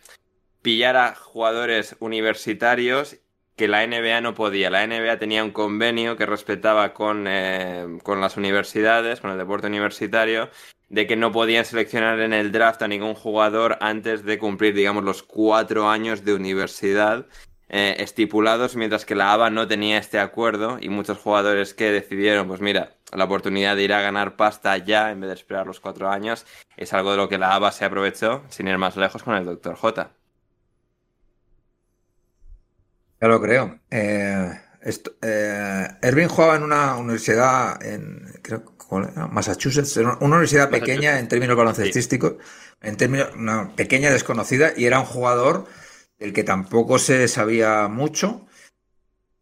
[0.61, 3.17] pillar a jugadores universitarios
[3.59, 4.69] que la NBA no podía.
[4.69, 9.67] La NBA tenía un convenio que respetaba con, eh, con las universidades, con el deporte
[9.67, 10.49] universitario,
[10.87, 15.03] de que no podían seleccionar en el draft a ningún jugador antes de cumplir, digamos,
[15.03, 17.25] los cuatro años de universidad
[17.67, 22.47] eh, estipulados, mientras que la ABA no tenía este acuerdo y muchos jugadores que decidieron,
[22.47, 25.81] pues mira, la oportunidad de ir a ganar pasta ya en vez de esperar los
[25.81, 26.45] cuatro años,
[26.77, 29.43] es algo de lo que la ABA se aprovechó, sin ir más lejos, con el
[29.43, 29.75] Dr.
[29.75, 30.11] J.
[33.21, 33.79] Ya lo creo.
[33.89, 34.51] Eh,
[35.21, 38.63] eh, jugaba en una universidad en creo,
[39.31, 42.35] Massachusetts, una universidad pequeña en términos baloncestísticos,
[42.81, 45.67] en términos una pequeña desconocida y era un jugador
[46.17, 48.47] del que tampoco se sabía mucho.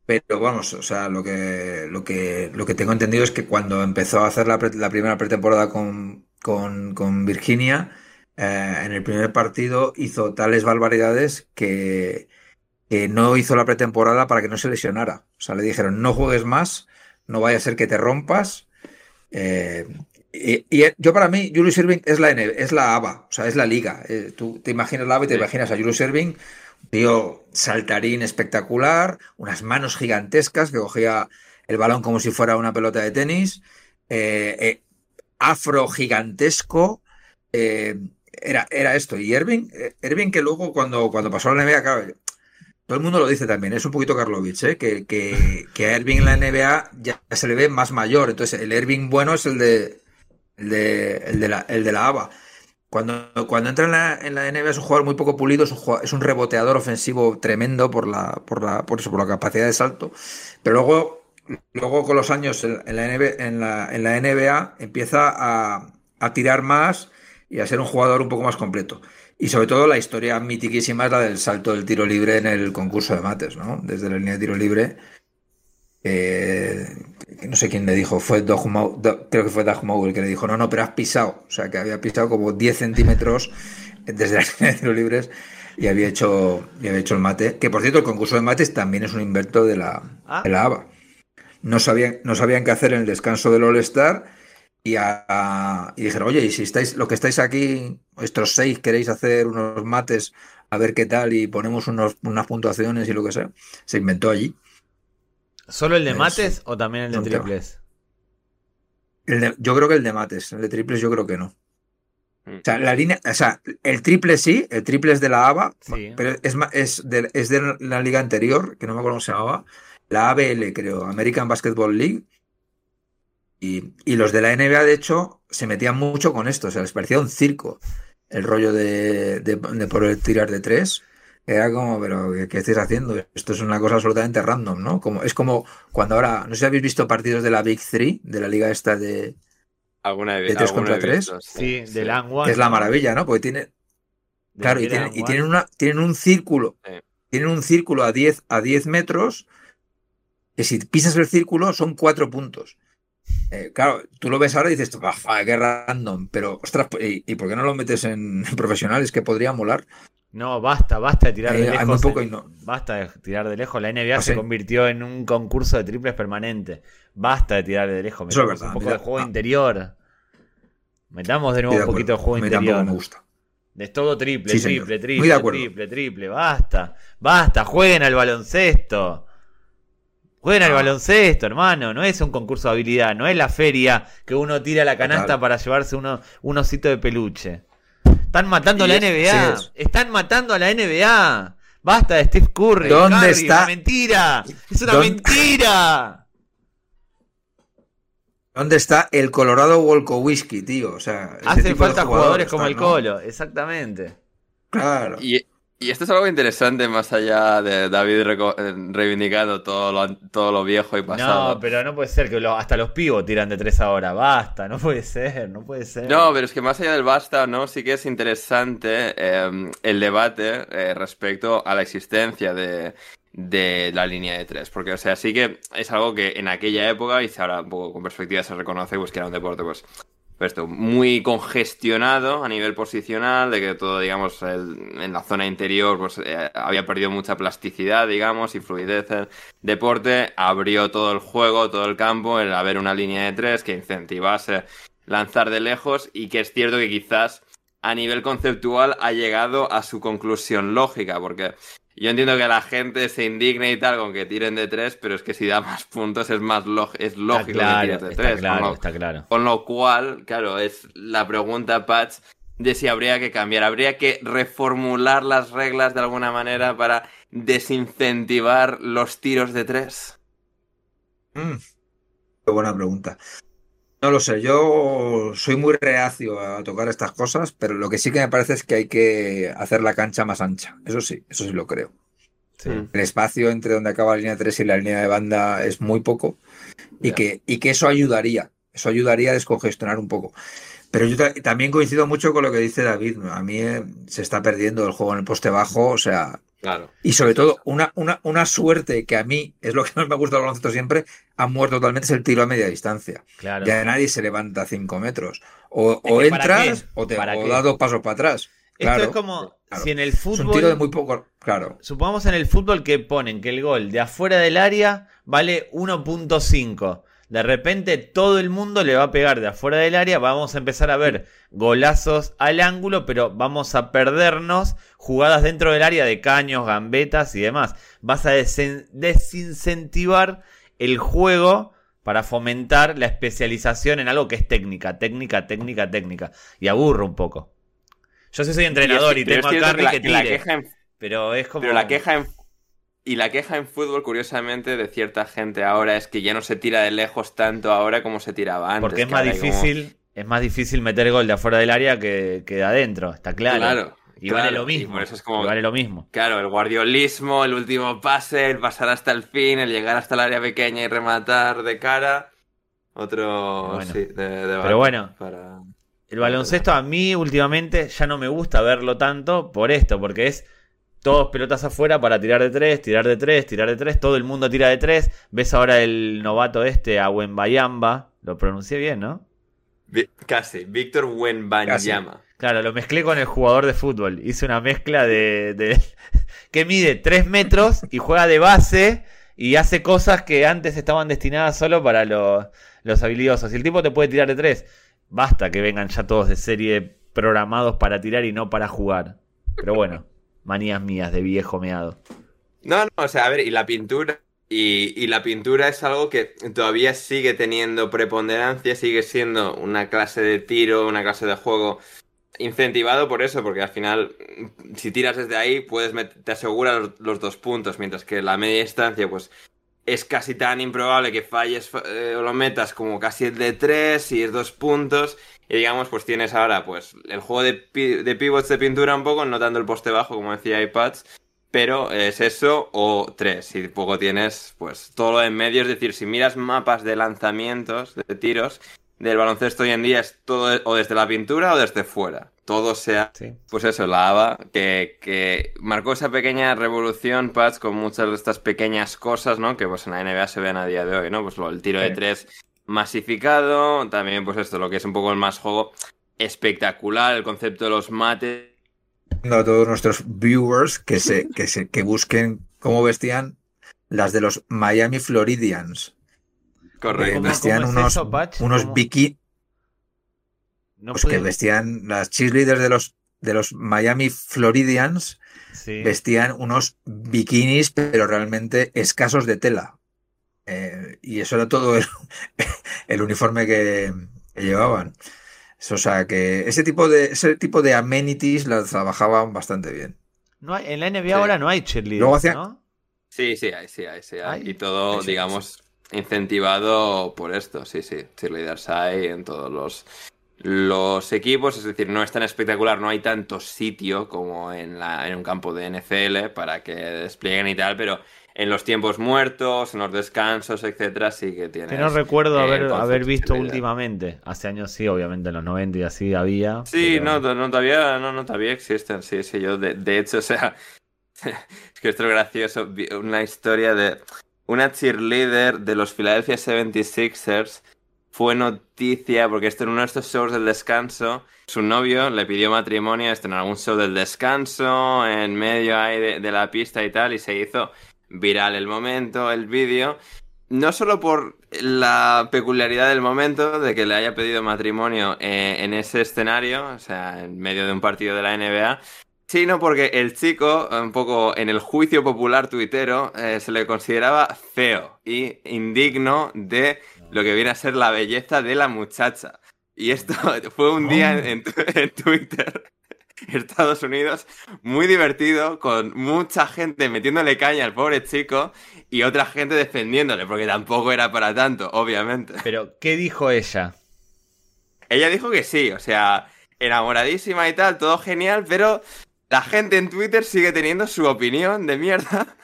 [0.05, 3.83] Pero vamos, o sea, lo que, lo que, lo que tengo entendido es que cuando
[3.83, 7.91] empezó a hacer la, primera pretemporada con, con, Virginia,
[8.37, 12.29] eh, en el primer partido hizo tales barbaridades que,
[12.89, 15.25] que no hizo la pretemporada para que no se lesionara.
[15.37, 16.87] O sea, le dijeron, no juegues más,
[17.27, 18.67] no vaya a ser que te rompas.
[19.31, 19.87] Eh,
[20.31, 20.65] y,
[20.97, 24.03] yo para mí, Julius Irving es la, es la ABA, o sea, es la liga.
[24.07, 26.33] Eh, tú te imaginas la ABA y te imaginas a Julius Irving,
[26.89, 31.29] tío saltarín espectacular, unas manos gigantescas que cogía
[31.67, 33.61] el balón como si fuera una pelota de tenis,
[34.09, 34.81] eh,
[35.39, 37.01] afro gigantesco.
[37.51, 39.17] era, era esto.
[39.17, 39.69] Y Irving,
[40.01, 42.13] Irving que luego cuando, cuando pasó a la NBA, claro,
[42.87, 44.77] todo el mundo lo dice también, es un poquito Karlovich, ¿eh?
[44.77, 48.29] que, que, a Erving en la NBA ya se le ve más mayor.
[48.29, 50.01] Entonces, el Erving bueno es el de,
[50.55, 52.29] el de, el de, la, el de la ABA.
[52.89, 55.71] Cuando, cuando entra en la, en la, NBA es un jugador muy poco pulido, es
[55.73, 59.65] un, es un reboteador ofensivo tremendo por la, por la, por eso, por la capacidad
[59.65, 60.13] de salto.
[60.63, 61.33] Pero luego,
[61.73, 66.33] luego con los años en, la, NBA, en, la, en la NBA empieza a, a
[66.33, 67.11] tirar más
[67.49, 69.01] y a ser un jugador un poco más completo.
[69.39, 72.73] Y sobre todo la historia mitiquísima es la del salto del tiro libre en el
[72.73, 73.79] concurso de mates, ¿no?
[73.83, 74.97] Desde la línea de tiro libre.
[77.47, 78.63] no sé quién le dijo, fue Doug
[79.29, 81.43] creo que fue Doug el que le dijo, no, no, pero has pisado.
[81.47, 83.51] O sea, que había pisado como 10 centímetros
[84.05, 85.29] desde la línea de tiro libres
[85.77, 87.57] y había hecho, y había hecho el mate.
[87.57, 90.41] Que por cierto, el concurso de mates también es un invento de la, ah.
[90.43, 90.87] de la ABA.
[91.61, 94.25] No sabían, no sabían qué hacer en el descanso del All-Star
[94.87, 99.09] y, a, y dijeron, oye, y si estáis, lo que estáis aquí, estos seis, queréis
[99.09, 100.33] hacer unos mates
[100.69, 103.51] a ver qué tal y ponemos unos, unas puntuaciones y lo que sea,
[103.85, 104.55] se inventó allí.
[105.67, 107.79] ¿Solo el de mates o también el de triples?
[109.57, 111.53] yo creo que el de mates, el de triples yo creo que no.
[112.45, 112.55] Mm.
[112.55, 115.75] O sea, la línea, o sea, el triple sí, el triple es de la ABA,
[116.15, 119.33] pero es, es, de, es de la liga anterior, que no me acuerdo cómo se
[119.33, 119.65] llamaba,
[120.07, 122.23] la ABL, creo, American Basketball League.
[123.59, 126.83] Y, y, los de la NBA, de hecho, se metían mucho con esto, o sea,
[126.83, 127.79] les parecía un circo
[128.29, 131.03] el rollo de, de, de por el tirar de tres.
[131.45, 133.15] Era como, pero ¿qué, estáis haciendo?
[133.33, 134.99] Esto es una cosa absolutamente random, ¿no?
[134.99, 138.19] Como, es como cuando ahora, no sé si habéis visto partidos de la Big Three,
[138.23, 139.33] de la liga esta de,
[140.03, 141.31] alguna de 3 contra 3.
[141.39, 143.25] Sí, de la Es la maravilla, ¿no?
[143.25, 143.69] Porque tiene.
[144.59, 146.75] Claro, y, tienen, y tienen, una, tienen un círculo.
[147.29, 149.47] Tienen un círculo a 10, a 10 metros.
[150.55, 152.77] Que si pisas el círculo son 4 puntos.
[153.49, 154.97] Eh, claro, tú lo ves ahora y dices,
[155.45, 159.11] qué random, pero ostras, ¿y, ¿y, por qué no lo metes en, profesionales?
[159.11, 159.85] Que podría molar.
[160.33, 162.01] No, basta, basta de tirar de eh, lejos.
[162.65, 163.81] Basta de tirar de lejos.
[163.81, 166.81] La NBA ah, se convirtió en un concurso de triples permanente.
[167.15, 168.27] Basta de tirar de lejos.
[168.27, 169.23] Metamos un poco de juego ah.
[169.23, 169.95] interior.
[171.09, 172.85] Metamos de nuevo un poquito de juego interior.
[172.85, 173.23] Me gusta.
[173.77, 176.27] Es todo triple, triple, triple, triple, triple.
[176.27, 177.63] Basta, basta.
[177.63, 179.26] Jueguen al baloncesto.
[180.47, 180.75] Jueguen al ah.
[180.75, 181.93] baloncesto, hermano.
[181.93, 183.13] No es un concurso de habilidad.
[183.13, 186.97] No es la feria que uno tira la canasta para llevarse uno, un osito de
[186.97, 187.63] peluche.
[188.05, 189.57] Están matando a la NBA.
[189.75, 191.57] Están matando a la NBA.
[191.81, 192.87] Basta de Steve Curry.
[192.87, 193.33] ¿Dónde está?
[193.33, 194.45] Es una mentira.
[194.71, 196.27] Es una mentira.
[198.53, 200.93] ¿Dónde está el Colorado Whisky, tío?
[200.93, 204.15] O sea, Hacen falta jugadores, como el Colo, exactamente.
[204.69, 205.17] Claro.
[205.19, 205.45] Y
[205.79, 210.63] y esto es algo interesante más allá de David eh, reivindicando todo lo, todo lo
[210.63, 211.53] viejo y pasado.
[211.53, 214.13] No, pero no puede ser que hasta los pibos tiran de tres ahora.
[214.13, 216.09] Basta, no puede ser, no puede ser.
[216.09, 217.67] No, pero es que más allá del basta, ¿no?
[217.67, 222.95] Sí que es interesante em, el debate eh, respecto a la existencia de,
[223.33, 224.71] de la línea de tres.
[224.71, 227.93] Porque, o sea, sí que es algo que en aquella época, y ahora un poco
[227.93, 229.85] con perspectiva se reconoce, pues que era un deporte, pues
[230.39, 236.19] esto, muy congestionado a nivel posicional, de que todo, digamos, en la zona interior pues,
[236.23, 239.29] eh, había perdido mucha plasticidad, digamos, y fluidez el
[239.61, 243.73] deporte, abrió todo el juego, todo el campo, el haber una línea de tres que
[243.73, 244.63] incentivase
[245.07, 247.41] lanzar de lejos y que es cierto que quizás
[247.81, 251.55] a nivel conceptual ha llegado a su conclusión lógica, porque
[251.99, 255.15] yo entiendo que la gente se indigne y tal con que tiren de tres, pero
[255.15, 256.63] es que si da más puntos es más
[256.99, 258.39] es lógico que tiren de tres.
[258.39, 259.25] Claro, con, lo, está claro.
[259.27, 262.19] con lo cual, claro, es la pregunta, Patch,
[262.59, 263.63] de si habría que cambiar.
[263.63, 270.19] Habría que reformular las reglas de alguna manera para desincentivar los tiros de tres.
[271.33, 271.55] Mm,
[272.45, 273.17] qué buena pregunta.
[274.01, 278.11] No lo sé, yo soy muy reacio a tocar estas cosas, pero lo que sí
[278.11, 280.77] que me parece es que hay que hacer la cancha más ancha.
[280.85, 281.91] Eso sí, eso sí lo creo.
[282.93, 286.01] El espacio entre donde acaba la línea 3 y la línea de banda es muy
[286.01, 286.37] poco
[287.01, 290.33] y, que, y que eso ayudaría, eso ayudaría a descongestionar un poco.
[290.91, 293.17] Pero yo también coincido mucho con lo que dice David.
[293.31, 296.89] A mí eh, se está perdiendo el juego en el poste bajo, o sea, Claro.
[297.03, 300.15] Y sobre todo, una, una, una, suerte que a mí es lo que más me
[300.15, 303.23] gusta del baloncesto siempre, ha muerto totalmente es el tiro a media distancia.
[303.37, 303.65] Claro.
[303.65, 305.41] Ya nadie se levanta a 5 metros.
[305.69, 308.49] O, o entras o te da dos pasos para atrás.
[308.79, 310.39] Esto es como si en el fútbol.
[310.39, 311.27] Es un tiro de muy poco.
[311.39, 311.77] Claro.
[311.81, 317.03] Supongamos en el fútbol que ponen que el gol de afuera del área vale 1.5.
[317.29, 320.59] De repente todo el mundo le va a pegar de afuera del área, vamos a
[320.59, 326.21] empezar a ver golazos al ángulo, pero vamos a perdernos jugadas dentro del área de
[326.21, 327.75] caños, gambetas y demás.
[328.01, 330.43] Vas a desincentivar
[330.79, 331.73] el juego
[332.03, 336.31] para fomentar la especialización en algo que es técnica, técnica, técnica, técnica.
[336.57, 337.53] Y aburro un poco.
[338.31, 340.41] Yo sí soy entrenador y, tengo a Carly que, tire,
[340.97, 341.63] pero es como...
[341.63, 342.36] Pero la queja en
[343.07, 346.57] y la queja en fútbol, curiosamente, de cierta gente ahora es que ya no se
[346.57, 348.81] tira de lejos tanto ahora como se tiraba antes.
[348.81, 352.63] Porque es más difícil, es más difícil meter gol de afuera del área que, de
[352.65, 353.59] adentro, está claro.
[353.59, 353.95] Claro.
[354.19, 354.99] Y vale lo mismo.
[354.99, 356.09] eso es como, vale lo mismo.
[356.11, 360.19] Claro, el guardiolismo, el último pase, el pasar hasta el fin, el llegar hasta el
[360.19, 362.31] área pequeña y rematar de cara.
[362.93, 363.79] Otro.
[363.83, 365.15] sí, de, Pero bueno,
[366.09, 370.45] el baloncesto a mí últimamente ya no me gusta verlo tanto por esto, porque es
[371.07, 374.25] todos pelotas afuera para tirar de tres, tirar de tres, tirar de tres, todo el
[374.25, 375.09] mundo tira de tres.
[375.31, 379.25] Ves ahora el novato este, a Wenbayamba, lo pronuncié bien, ¿no?
[380.25, 382.25] Casi, Víctor Wenbayama.
[382.35, 384.19] Claro, lo mezclé con el jugador de fútbol.
[384.21, 385.81] Hice una mezcla de, de
[386.51, 389.05] que mide tres metros y juega de base
[389.37, 392.47] y hace cosas que antes estaban destinadas solo para los,
[392.83, 393.53] los habilidosos.
[393.53, 394.65] Y el tipo te puede tirar de tres.
[395.07, 399.15] Basta que vengan ya todos de serie programados para tirar y no para jugar.
[399.55, 400.05] Pero bueno,
[400.47, 401.97] manías mías de viejo meado.
[402.63, 404.21] No, no, o sea, a ver, y la pintura.
[404.49, 406.23] Y, la pintura es algo que
[406.55, 411.79] todavía sigue teniendo preponderancia, sigue siendo una clase de tiro, una clase de juego
[412.39, 414.15] incentivado por eso, porque al final,
[414.75, 415.93] si tiras desde ahí, puedes
[416.23, 419.31] te asegura los, dos puntos, mientras que la media distancia, pues
[419.85, 424.11] es casi tan improbable que falles eh, o lo metas como casi el de tres
[424.13, 425.17] y es dos puntos.
[425.49, 429.25] Y digamos, pues tienes ahora pues el juego de, de pivots de pintura un poco,
[429.25, 431.05] no tanto el poste bajo, como decía iPads,
[431.51, 433.55] pero es eso o tres.
[433.55, 435.61] Y poco tienes, pues todo lo en medio.
[435.61, 438.59] Es decir, si miras mapas de lanzamientos, de tiros,
[438.99, 442.31] del baloncesto hoy en día es todo o desde la pintura o desde fuera.
[442.45, 443.11] Todo sea,
[443.49, 448.39] pues eso, la ABA, que, que, marcó esa pequeña revolución, Pats, con muchas de estas
[448.39, 449.57] pequeñas cosas, ¿no?
[449.57, 451.23] Que pues en la NBA se ven a día de hoy, ¿no?
[451.23, 452.27] Pues lo, el tiro de tres
[452.67, 455.71] masificado, también pues esto, lo que es un poco el más juego
[456.17, 458.51] espectacular, el concepto de los mates.
[459.23, 463.37] A todos nuestros viewers que se, que se, que busquen cómo vestían
[463.89, 465.95] las de los Miami Floridians.
[466.79, 467.21] Correcto.
[467.21, 467.99] vestían unos,
[468.39, 469.17] unos bikini.
[470.85, 475.19] pues que vestían las cheerleaders de los de los Miami Floridians
[475.65, 479.79] vestían unos bikinis, pero realmente escasos de tela.
[480.47, 481.85] Eh, y eso era todo el,
[483.01, 483.93] uniforme que,
[484.35, 484.93] llevaban.
[485.71, 489.97] O sea que ese tipo de ese tipo de amenities las trabajaban bastante bien.
[490.39, 492.61] No en la NBA ahora no hay cheerleaders, ¿no?
[493.09, 494.47] Sí, sí, hay, sí, hay, sí, hay.
[494.49, 498.05] Y todo, digamos, incentivado por esto, sí, sí.
[498.15, 499.85] Cheerleaders hay en todos los,
[500.37, 505.07] los equipos, es decir, no es tan espectacular, no hay tanto sitio como en, la,
[505.07, 507.99] en un campo de NFL para que desplieguen y tal, pero
[508.37, 511.69] en los tiempos muertos, en los descansos, etcétera, sí que tiene.
[511.69, 514.19] Que no recuerdo haber, haber visto últimamente.
[514.25, 516.63] Hace años sí, obviamente en los 90 y así había.
[516.67, 520.21] Sí, no, no, todavía, no, no, todavía existen, sí, sí, yo de, de hecho, o
[520.21, 520.55] sea,
[521.25, 522.69] es que esto es gracioso,
[523.01, 523.97] una historia de
[524.45, 527.63] una cheerleader de los Philadelphia 76ers
[528.11, 532.51] fue noticia porque esto en uno de estos shows del descanso, su novio le pidió
[532.51, 537.13] matrimonio esto en algún show del descanso, en medio ahí de la pista y tal,
[537.13, 537.71] y se hizo
[538.09, 539.97] viral el momento, el vídeo,
[540.49, 545.73] no solo por la peculiaridad del momento de que le haya pedido matrimonio eh, en
[545.73, 548.79] ese escenario, o sea, en medio de un partido de la NBA,
[549.27, 554.27] sino porque el chico, un poco en el juicio popular tuitero, eh, se le consideraba
[554.27, 556.79] feo y indigno de
[557.11, 559.39] lo que viene a ser la belleza de la muchacha.
[559.75, 560.13] Y esto
[560.55, 561.43] fue un día en
[561.91, 562.71] Twitter
[563.33, 564.27] Estados Unidos,
[564.61, 568.51] muy divertido, con mucha gente metiéndole caña al pobre chico
[568.89, 572.33] y otra gente defendiéndole, porque tampoco era para tanto, obviamente.
[572.43, 573.75] Pero, ¿qué dijo ella?
[574.89, 576.27] Ella dijo que sí, o sea,
[576.59, 578.81] enamoradísima y tal, todo genial, pero
[579.29, 582.37] la gente en Twitter sigue teniendo su opinión de mierda.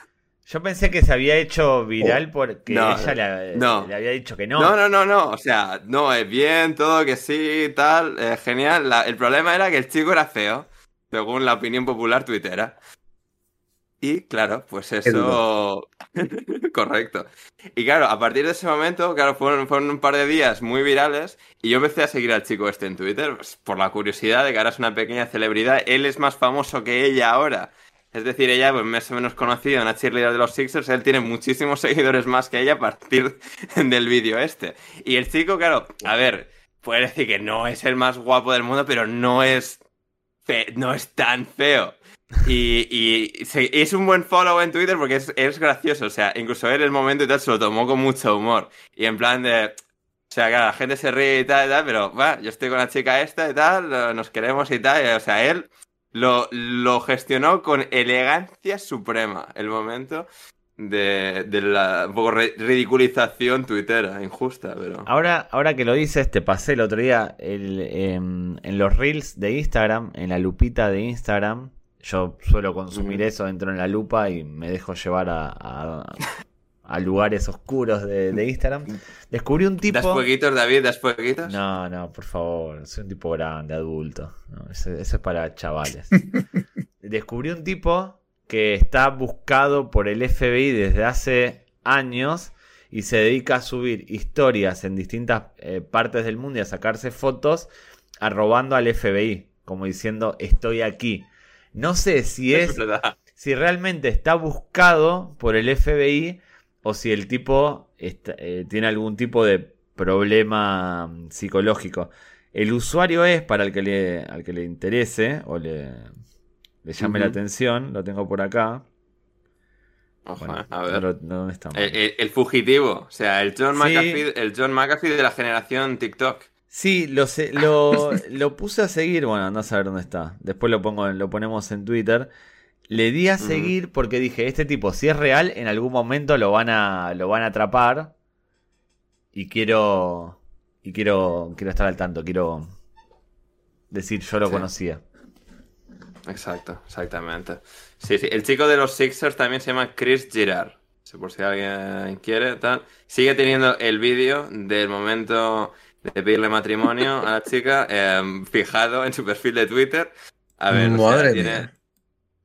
[0.46, 4.60] Yo pensé que se había hecho viral oh, porque ella le, había dicho que no.
[4.60, 5.30] No, no, no, no.
[5.30, 8.92] O sea, no, es bien, todo que sí, tal, genial.
[9.06, 10.68] el problema era que el chico era feo,
[11.10, 12.78] según la opinión popular tuitera.
[14.04, 15.88] Y claro, pues eso.
[16.74, 17.24] Correcto.
[17.74, 20.82] Y claro, a partir de ese momento, claro, fueron, fueron, un par de días muy
[20.82, 21.38] virales.
[21.62, 24.52] Y yo empecé a seguir al chico este en Twitter, pues, por la curiosidad de
[24.52, 25.80] que ahora es una pequeña celebridad.
[25.86, 27.72] Él es más famoso que ella ahora.
[28.14, 31.18] Es decir, ella, pues más o menos conocida, una cheerleader de los Sixers, él tiene
[31.18, 33.40] muchísimos seguidores más que ella a partir
[33.76, 34.74] del vídeo este.
[35.04, 36.48] Y el chico, claro, a ver,
[36.80, 39.80] puede decir que no es el más guapo del mundo, pero no es,
[40.76, 41.94] no es tan feo.
[42.46, 43.32] Y, y,
[43.72, 46.06] es un buen follow en Twitter porque es, gracioso.
[46.06, 48.70] O sea, incluso él el momento y tal se lo tomó con mucho humor.
[48.94, 49.66] Y en plan de.
[49.66, 52.68] O sea, claro, la gente se ríe y tal y tal, pero va, yo estoy
[52.68, 55.16] con la chica esta y tal, nos queremos y tal.
[55.16, 55.70] o sea, él
[56.14, 60.26] lo, lo gestionó con elegancia suprema el momento
[60.76, 62.06] de, la
[62.56, 65.02] ridiculización tuitera, injusta, pero...
[65.06, 70.12] Ahora, ahora que lo dices, te pasé el otro día en, los reels de Instagram,
[70.14, 71.70] en la lupita de Instagram.
[72.00, 76.14] Yo suelo consumir eso, entro en la lupa y me dejo llevar a a
[77.00, 78.84] lugares oscuros de, Instagram.
[79.30, 79.98] Descubrí un tipo.
[79.98, 80.82] ¿Das fueguitos, David?
[80.82, 81.52] ¿Das fueguitos?
[81.52, 82.86] No, no, por favor.
[82.86, 84.34] Soy un tipo grande, adulto.
[84.70, 86.08] eso, es para chavales.
[87.00, 92.52] Descubrí un tipo que está buscado por el FBI desde hace años
[92.90, 97.10] y se dedica a subir historias en distintas eh, partes del mundo y a sacarse
[97.10, 97.68] fotos
[98.20, 101.24] arrobando al FBI, como diciendo estoy aquí.
[101.72, 102.76] No sé si es,
[103.34, 106.40] si realmente está buscado por el FBI
[106.84, 109.58] o si el tipo eh, tiene algún tipo de
[109.96, 112.10] problema psicológico.
[112.52, 115.90] El usuario es, para el que le, al que le interese o le,
[116.84, 118.84] le llame la atención, lo tengo por acá.
[120.26, 121.18] a ver.
[121.20, 121.76] ¿dónde estamos?
[121.78, 126.44] El, fugitivo, o sea, el John, McAfee, el John McAfee de la generación TikTok.
[126.68, 127.24] Sí, lo,
[127.54, 130.36] lo, lo, puse a seguir, bueno, no a saber dónde está.
[130.40, 132.28] Después lo pongo, lo ponemos en Twitter.
[132.88, 136.50] Le di a seguir porque dije, este tipo, si es real, en algún momento lo
[136.50, 138.14] van a, lo van a atrapar.
[139.32, 140.38] Y quiero,
[140.82, 142.68] y quiero, quiero estar al tanto, quiero
[143.90, 145.00] decir, yo lo conocía.
[146.28, 147.58] Exacto, exactamente.
[147.98, 150.72] Sí, sí, el chico de los Sixers también se llama Chris Girard.
[151.18, 152.82] Por si alguien quiere, tal.
[153.06, 159.12] Sigue teniendo el vídeo del momento de pedirle matrimonio a la chica em, fijado en
[159.12, 160.12] su perfil de Twitter.
[160.58, 161.70] A ver, Madre tiene,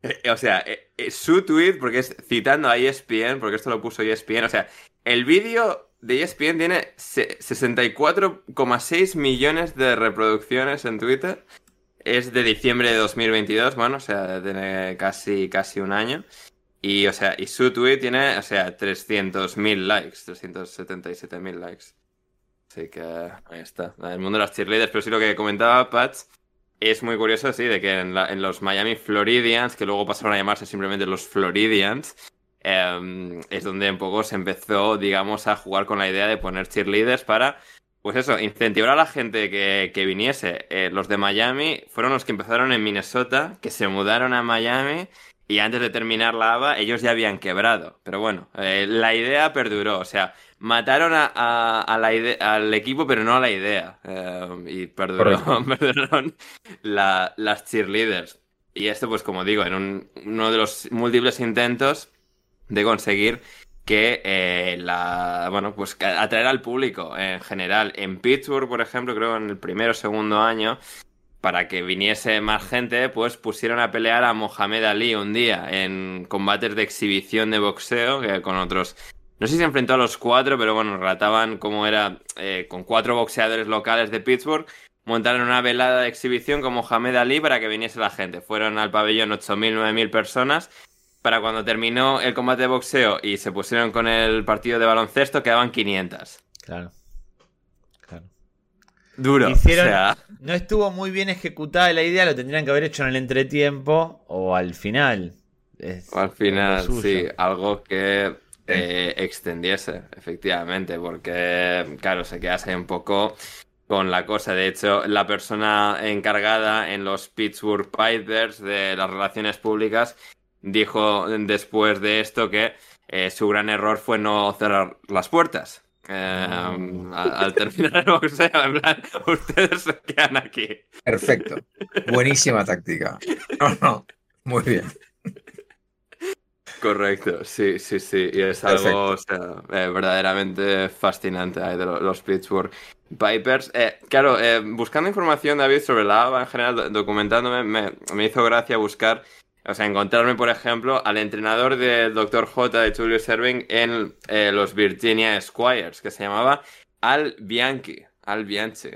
[0.31, 4.01] o sea, eh, eh, su tweet, porque es citando a ESPN, porque esto lo puso
[4.01, 4.67] ESPN, o sea,
[5.05, 11.45] el vídeo de ESPN tiene 64,6 millones de reproducciones en Twitter.
[11.99, 16.23] Es de diciembre de 2022, bueno, o sea, tiene casi, casi un año.
[16.81, 21.87] Y, o sea, y su tweet tiene, o sea, 300.000 likes, 377.000 likes.
[22.69, 23.95] Así que ahí está.
[24.01, 26.19] El mundo de las cheerleaders, pero sí lo que comentaba Patch
[26.79, 30.65] es muy curioso, sí, de que en, los Miami Floridians, que luego pasaron a llamarse
[30.65, 32.15] simplemente los Floridians,
[32.61, 36.67] em, es donde un poco se empezó, digamos, a jugar con la idea de poner
[36.67, 37.59] cheerleaders para,
[38.01, 40.67] pues eso, incentivar a la gente que, que viniese.
[40.69, 45.07] Eh, los de Miami fueron los que empezaron en Minnesota, que se mudaron a Miami
[45.49, 47.99] y antes de terminar la ABA ellos ya habían quebrado.
[48.03, 53.39] Pero bueno, eh, la idea perduró, o sea, mataron a, al equipo, pero no a
[53.39, 53.99] la idea.
[54.03, 56.35] Eh, y perdieron
[56.83, 58.39] las cheerleaders.
[58.73, 62.11] Y esto, pues como digo, en uno de los múltiples intentos
[62.67, 63.41] de conseguir
[63.85, 69.35] que eh, la bueno pues atraer al público en general en Pittsburgh por ejemplo creo
[69.35, 70.77] en el primero o segundo año
[71.41, 76.25] para que viniese más gente pues pusieron a pelear a Mohamed Ali un día en
[76.29, 78.95] combates de exhibición de boxeo que con otros
[79.39, 82.83] no sé si se enfrentó a los cuatro, pero bueno, relataban cómo era eh, con
[82.83, 84.65] cuatro boxeadores locales de Pittsburgh.
[85.05, 88.41] Montaron una velada de exhibición con Mohamed Ali para que viniese la gente.
[88.41, 90.69] Fueron al pabellón 8.000, 9.000 personas.
[91.21, 95.41] Para cuando terminó el combate de boxeo y se pusieron con el partido de baloncesto,
[95.41, 96.39] quedaban 500.
[96.61, 96.91] Claro.
[98.07, 98.25] Claro.
[99.15, 99.49] Duro.
[100.39, 104.23] No estuvo muy bien ejecutada la idea, lo tendrían que haber hecho en el entretiempo
[104.27, 105.35] o al final.
[106.11, 107.25] o al final, sí.
[107.37, 108.35] Algo que
[108.69, 113.35] eh, extendiese, efectivamente, porque, claro, se quedase un poco
[113.87, 114.53] con la cosa.
[114.53, 120.15] De hecho, la persona encargada en los Pittsburgh Pipers de las relaciones públicas
[120.61, 122.73] dijo después de esto que
[123.07, 125.83] eh, su gran error fue no cerrar las puertas.
[126.07, 126.47] Eh,
[127.13, 130.67] al, terminar el boxeo, en plan, ustedes se quedan aquí.
[131.03, 131.55] Perfecto.
[132.11, 133.17] Buenísima táctica.
[133.59, 134.05] No, no.
[134.43, 134.85] Muy bien.
[136.81, 138.29] Correcto, sí, sí, sí.
[138.31, 142.71] Y es algo eh, verdaderamente fascinante de los, Pittsburgh
[143.09, 143.71] Pipers.
[143.73, 148.77] Eh, claro, eh, buscando información, David, sobre la ABA en general, documentándome, me, hizo gracia
[148.77, 149.23] buscar,
[149.65, 152.45] o sea, encontrarme, por ejemplo, al entrenador del Dr.
[152.45, 154.15] J de Julius Serving en
[154.55, 156.61] los Virginia Squires, que se llamaba
[157.01, 158.05] Al Bianchi.
[158.23, 158.91] Al Bianchi.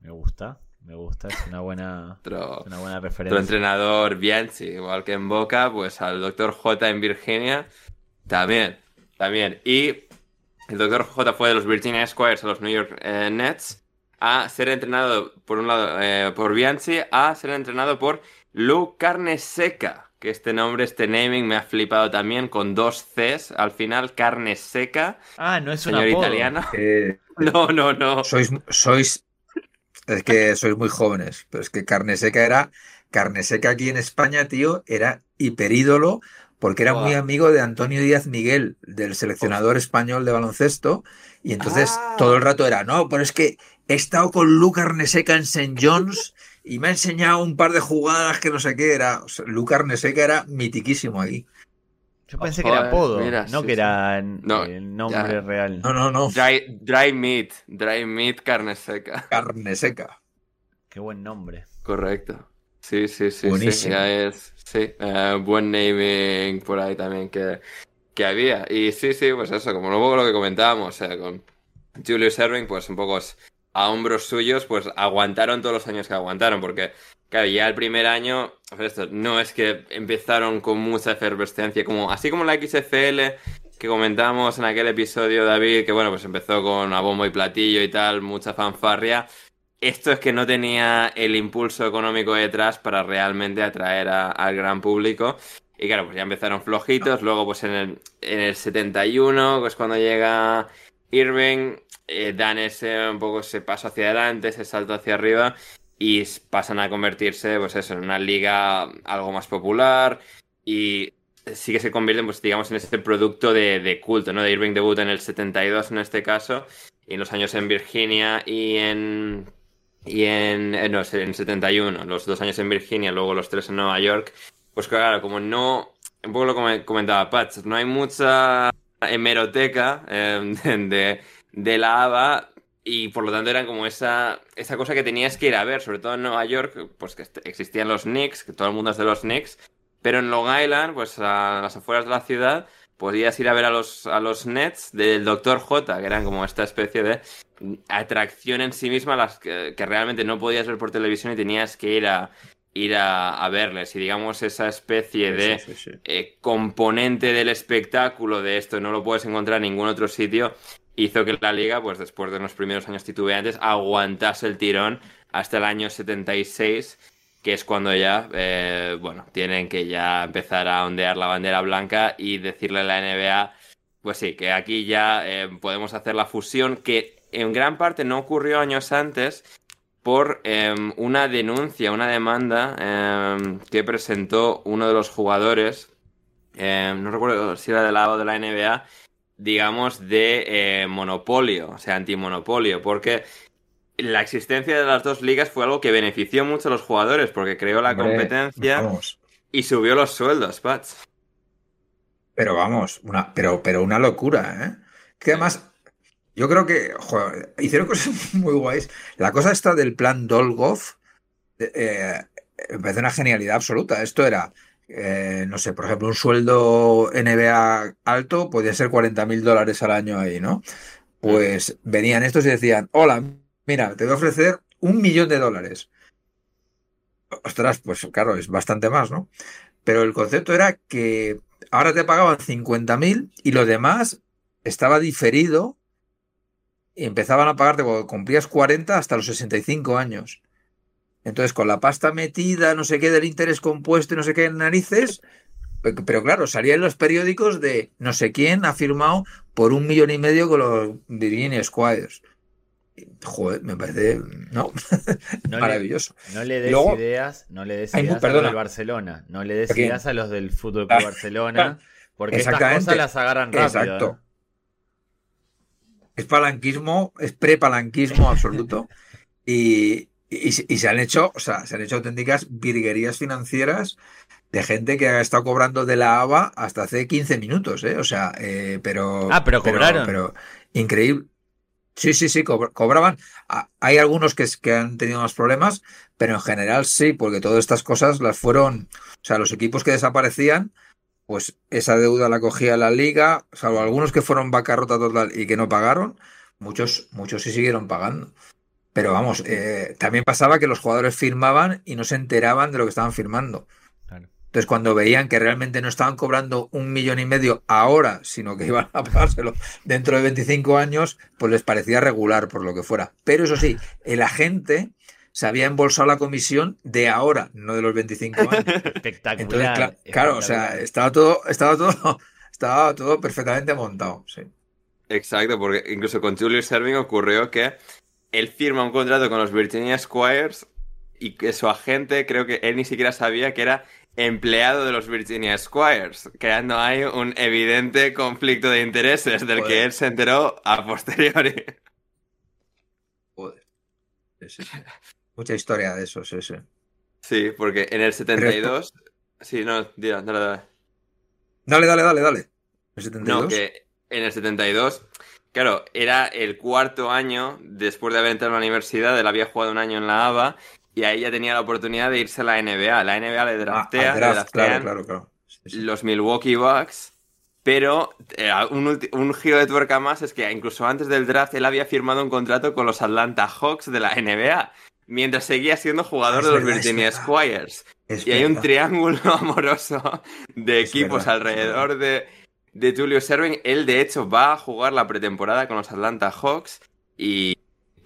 [0.00, 0.58] Me gusta.
[0.82, 2.18] Me gusta, es una buena,
[2.66, 3.34] una buena referencia.
[3.34, 6.52] Otro entrenador, Bianchi, igual que en Boca, pues al Dr.
[6.52, 7.68] J en Virginia,
[8.26, 8.78] también,
[9.16, 9.60] también.
[9.64, 10.04] Y
[10.68, 11.04] el Dr.
[11.04, 13.84] J fue de los Virginia Squires a los New York eh, Nets
[14.20, 19.38] a ser entrenado, por un lado, eh, por Bianchi, a ser entrenado por Lou Carne
[19.38, 24.14] Seca, que este nombre, este naming me ha flipado también, con dos Cs al final,
[24.14, 25.18] Carne Seca.
[25.38, 26.62] Ah, no es un señor italiano.
[26.74, 28.22] Eh, no, no, no.
[28.22, 29.24] Sois, sois
[30.16, 32.70] es que sois muy jóvenes, pero es que Carne Seca era.
[33.10, 36.20] Carne Seca aquí en España, tío, era hiperídolo
[36.60, 41.02] porque era muy amigo de Antonio Díaz Miguel, del seleccionador español de baloncesto,
[41.42, 42.16] y entonces ah.
[42.18, 43.56] todo el rato era, no, pero es que
[43.88, 45.74] he estado con Lu Carneseca en St.
[45.80, 49.22] John's y me ha enseñado un par de jugadas que no sé qué era.
[49.22, 51.46] O Lu Carneseca era mitiquísimo ahí.
[52.30, 53.20] Yo pensé que era apodo,
[53.50, 55.80] no que era el nombre real.
[55.80, 56.28] No, no, no.
[56.30, 59.26] Dry, dry, meat, dry meat, carne seca.
[59.28, 60.22] Carne seca.
[60.88, 61.64] Qué buen nombre.
[61.82, 62.48] Correcto.
[62.78, 63.48] Sí, sí, sí.
[63.48, 63.96] Buenísimo.
[63.96, 67.60] Sí, es, sí eh, buen naming por ahí también que,
[68.14, 68.64] que había.
[68.70, 71.42] Y sí, sí, pues eso, como un poco lo que comentábamos, con
[72.06, 73.18] Julius Erving, pues un poco
[73.72, 76.92] a hombros suyos, pues aguantaron todos los años que aguantaron, porque
[77.30, 82.28] Claro, ya el primer año, esto, no es que empezaron con mucha efervescencia, como así
[82.28, 83.20] como la XFL
[83.78, 87.82] que comentamos en aquel episodio, David, que bueno, pues empezó con a bombo y platillo
[87.82, 89.28] y tal, mucha fanfarria.
[89.80, 95.38] Esto es que no tenía el impulso económico detrás para realmente atraer al gran público.
[95.78, 97.22] Y claro, pues ya empezaron flojitos.
[97.22, 100.68] Luego, pues en el, en el 71, pues cuando llega
[101.10, 101.76] Irving,
[102.06, 105.54] eh, dan ese un poco ese paso hacia adelante, ese salto hacia arriba.
[106.00, 110.18] Y pasan a convertirse, pues eso, en una liga algo más popular.
[110.64, 111.12] Y
[111.54, 114.42] sí que se convierten, pues digamos, en ese producto de, culto, ¿no?
[114.42, 116.66] De Irving debut en el 72 en este caso,
[117.06, 119.50] y en los años en Virginia y en...
[120.06, 123.76] Y en, eh, no, en 71, los dos años en Virginia, luego los tres en
[123.76, 124.32] Nueva York,
[124.72, 125.92] pues claro, como no,
[126.24, 128.70] un poco lo que comentaba Patch, no hay mucha
[129.02, 130.54] hemeroteca em,
[130.88, 131.20] de,
[131.52, 132.50] de, la ABA
[132.84, 135.82] y por lo tanto eran como esa, esa cosa que tenías que ir a ver,
[135.82, 138.96] sobre todo en Nueva York, pues que existían los Knicks, que todo el mundo es
[138.96, 139.58] de los Knicks,
[140.02, 142.66] pero en Long Island, pues a las afueras de la ciudad,
[142.96, 145.58] podías ir a ver a los, a los Nets del Dr.
[145.58, 147.20] J, que eran como esta especie de
[147.88, 151.94] atracción en sí misma, las que, realmente no podías ver por televisión y tenías que
[151.94, 152.30] ir a
[152.72, 153.96] ir a, verles.
[153.96, 155.60] Y digamos, esa especie de
[156.04, 160.54] eh, componente del espectáculo de esto no lo puedes encontrar en ningún otro sitio,
[161.04, 165.00] hizo que la liga, pues después de los primeros años titubeantes, aguantase el tirón
[165.32, 166.98] hasta el año 76
[167.42, 172.14] que es cuando ya, eh, bueno, tienen que ya empezar a ondear la bandera blanca
[172.18, 173.54] y decirle a la NBA,
[174.02, 178.18] pues sí, que aquí ya eh, podemos hacer la fusión, que en gran parte no
[178.18, 179.44] ocurrió años antes
[180.02, 185.90] por em, una denuncia, una demanda em, que presentó uno de los jugadores,
[186.56, 188.84] em, no recuerdo si era del lado de la NBA,
[189.40, 193.24] digamos, de eh, monopolio, o sea, antimonopolio, porque
[193.96, 197.56] la existencia de las dos ligas fue algo que benefició mucho a los jugadores porque
[197.56, 198.82] creó la competencia
[199.50, 200.96] y subió los sueldos, Pats.
[202.34, 204.84] Pero vamos, una, pero, pero una locura, ¿eh?
[205.18, 205.66] Que además,
[206.34, 206.92] yo creo que
[207.58, 208.90] hicieron cosas muy guays.
[209.16, 210.80] La cosa esta del plan Dolgov
[211.58, 212.24] eh, eh,
[212.70, 214.02] me parece una genialidad absoluta.
[214.02, 214.52] Esto era,
[214.92, 219.92] eh, no sé, por ejemplo, un sueldo NBA alto podía ser 40 mil dólares al
[219.92, 220.62] año ahí, ¿no?
[221.20, 223.22] Pues venían estos y decían, hola,
[223.66, 225.90] mira, te voy a ofrecer un millón de dólares.
[227.44, 229.28] Ostras, pues claro, es bastante más, ¿no?
[229.84, 231.40] Pero el concepto era que
[231.70, 234.20] ahora te pagaban 50 mil y lo demás
[234.64, 235.76] estaba diferido
[236.96, 240.42] y empezaban a pagarte cuando cumplías 40 hasta los 65 años.
[241.24, 244.46] Entonces, con la pasta metida, no sé qué, del interés compuesto y no sé qué
[244.46, 245.20] en narices,
[245.82, 249.24] pero claro, salía en los periódicos de no sé quién ha firmado
[249.54, 252.22] por un millón y medio con los Virginia Squires.
[253.24, 254.20] Joder, me parece.
[254.50, 254.72] No,
[255.50, 256.14] maravilloso.
[256.34, 259.76] no le des ideas, no le des ideas a los del Barcelona, no le des
[259.76, 261.78] ideas a los del Fútbol Club Barcelona,
[262.16, 263.82] porque estas cosas las agarran rápido.
[263.82, 264.18] Exacto.
[264.18, 264.30] ¿eh?
[266.16, 268.88] Es palanquismo, es prepalanquismo absoluto.
[269.46, 273.96] y, y, se han hecho, o sea, se han hecho auténticas virguerías financieras
[274.52, 277.96] de gente que ha estado cobrando de la ABA hasta hace 15 minutos, ¿eh?
[277.96, 279.28] O sea, eh, pero.
[279.32, 280.06] Ah, pero cobraron.
[280.06, 280.34] pero
[280.72, 281.26] increíble.
[281.96, 283.18] Sí, sí, sí, cobraban.
[283.80, 285.82] Hay algunos que, que han tenido más problemas,
[286.16, 289.90] pero en general sí, porque todas estas cosas las fueron, o sea, los equipos que
[289.90, 290.72] desaparecían,
[291.26, 295.56] pues esa deuda la cogía la liga, salvo algunos que fueron bancarrota total y que
[295.56, 296.18] no pagaron,
[296.58, 298.32] muchos, muchos sí siguieron pagando.
[299.00, 302.84] Pero vamos, eh, también pasaba que los jugadores firmaban y no se enteraban de lo
[302.84, 303.66] que estaban firmando.
[304.10, 308.66] Entonces, cuando veían que realmente no estaban cobrando un millón y medio ahora, sino que
[308.66, 309.54] iban a pagárselo
[309.84, 313.14] dentro de 25 años, pues les parecía regular por lo que fuera.
[313.24, 314.90] Pero eso sí, el agente
[315.32, 318.64] se había embolsado la comisión de ahora, no de los 25 años.
[318.84, 319.96] Espectacular.
[320.12, 322.18] claro, o sea, estaba todo, estaba todo,
[322.52, 324.26] estaba todo perfectamente montado.
[324.26, 324.42] Sí.
[325.08, 327.74] Exacto, porque incluso con Julius Serving ocurrió que
[328.32, 330.66] él firma un contrato con los Virginia Squires
[331.18, 333.84] y que su agente, creo que él ni siquiera sabía que era
[334.16, 339.92] empleado de los Virginia Squires, creando ahí un evidente conflicto de intereses del que él
[339.92, 341.54] se enteró a posteriori.
[343.34, 343.66] Joder.
[345.36, 346.54] Mucha historia de eso, sí, sí.
[347.20, 348.92] Sí, porque en el 72...
[349.40, 350.62] Sí, no, dale, dale.
[351.64, 352.50] Dale, dale, dale, dale.
[352.96, 353.42] ¿El 72?
[353.42, 355.06] No, que en el 72...
[355.52, 359.72] Claro, era el cuarto año después de haber entrado a la universidad, él había jugado
[359.72, 360.56] un año en la ABA
[360.94, 363.04] y ahí ya tenía la oportunidad de irse a la NBA.
[363.04, 365.26] La NBA le draftea, ah,
[365.64, 367.14] los Milwaukee Bucks.
[367.62, 371.84] Pero eh, un, giro de tuerca más es que incluso antes del draft él había
[371.84, 374.72] firmado un contrato con los Atlanta Hawks de la NBA,
[375.06, 377.84] mientras seguía siendo jugador de los Virginia Squires.
[378.08, 380.22] y hay un triángulo amoroso
[380.54, 382.26] de equipos alrededor de,
[382.72, 383.60] de Tulio Serving.
[383.64, 386.80] Él, de hecho, va a jugar la pretemporada con los Atlanta Hawks
[387.16, 387.56] y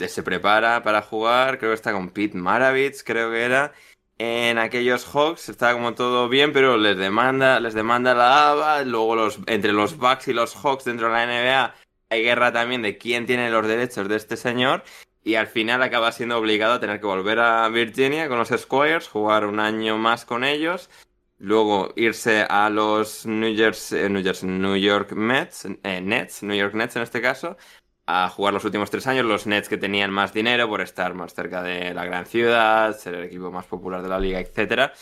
[0.08, 1.58] se prepara para jugar.
[1.58, 3.72] Creo que está con Pete Maravich, creo que era.
[4.18, 8.82] En aquellos Hawks está como todo bien, pero les demanda, les demanda la ABA.
[8.84, 11.74] Luego los, entre los Bucks y los Hawks dentro de la NBA
[12.10, 14.84] hay guerra también de quién tiene los derechos de este señor.
[15.24, 19.08] Y al final acaba siendo obligado a tener que volver a Virginia con los Squires,
[19.08, 20.90] jugar un año más con ellos
[21.38, 24.22] Luego irse a los New Jersey, New
[24.76, 27.56] York eh, Nets, New York Nets en este caso,
[28.06, 31.34] a jugar los últimos tres años, los Nets que tenían más dinero por estar más
[31.34, 34.92] cerca de la gran ciudad, ser el equipo más popular de la liga, etcétera.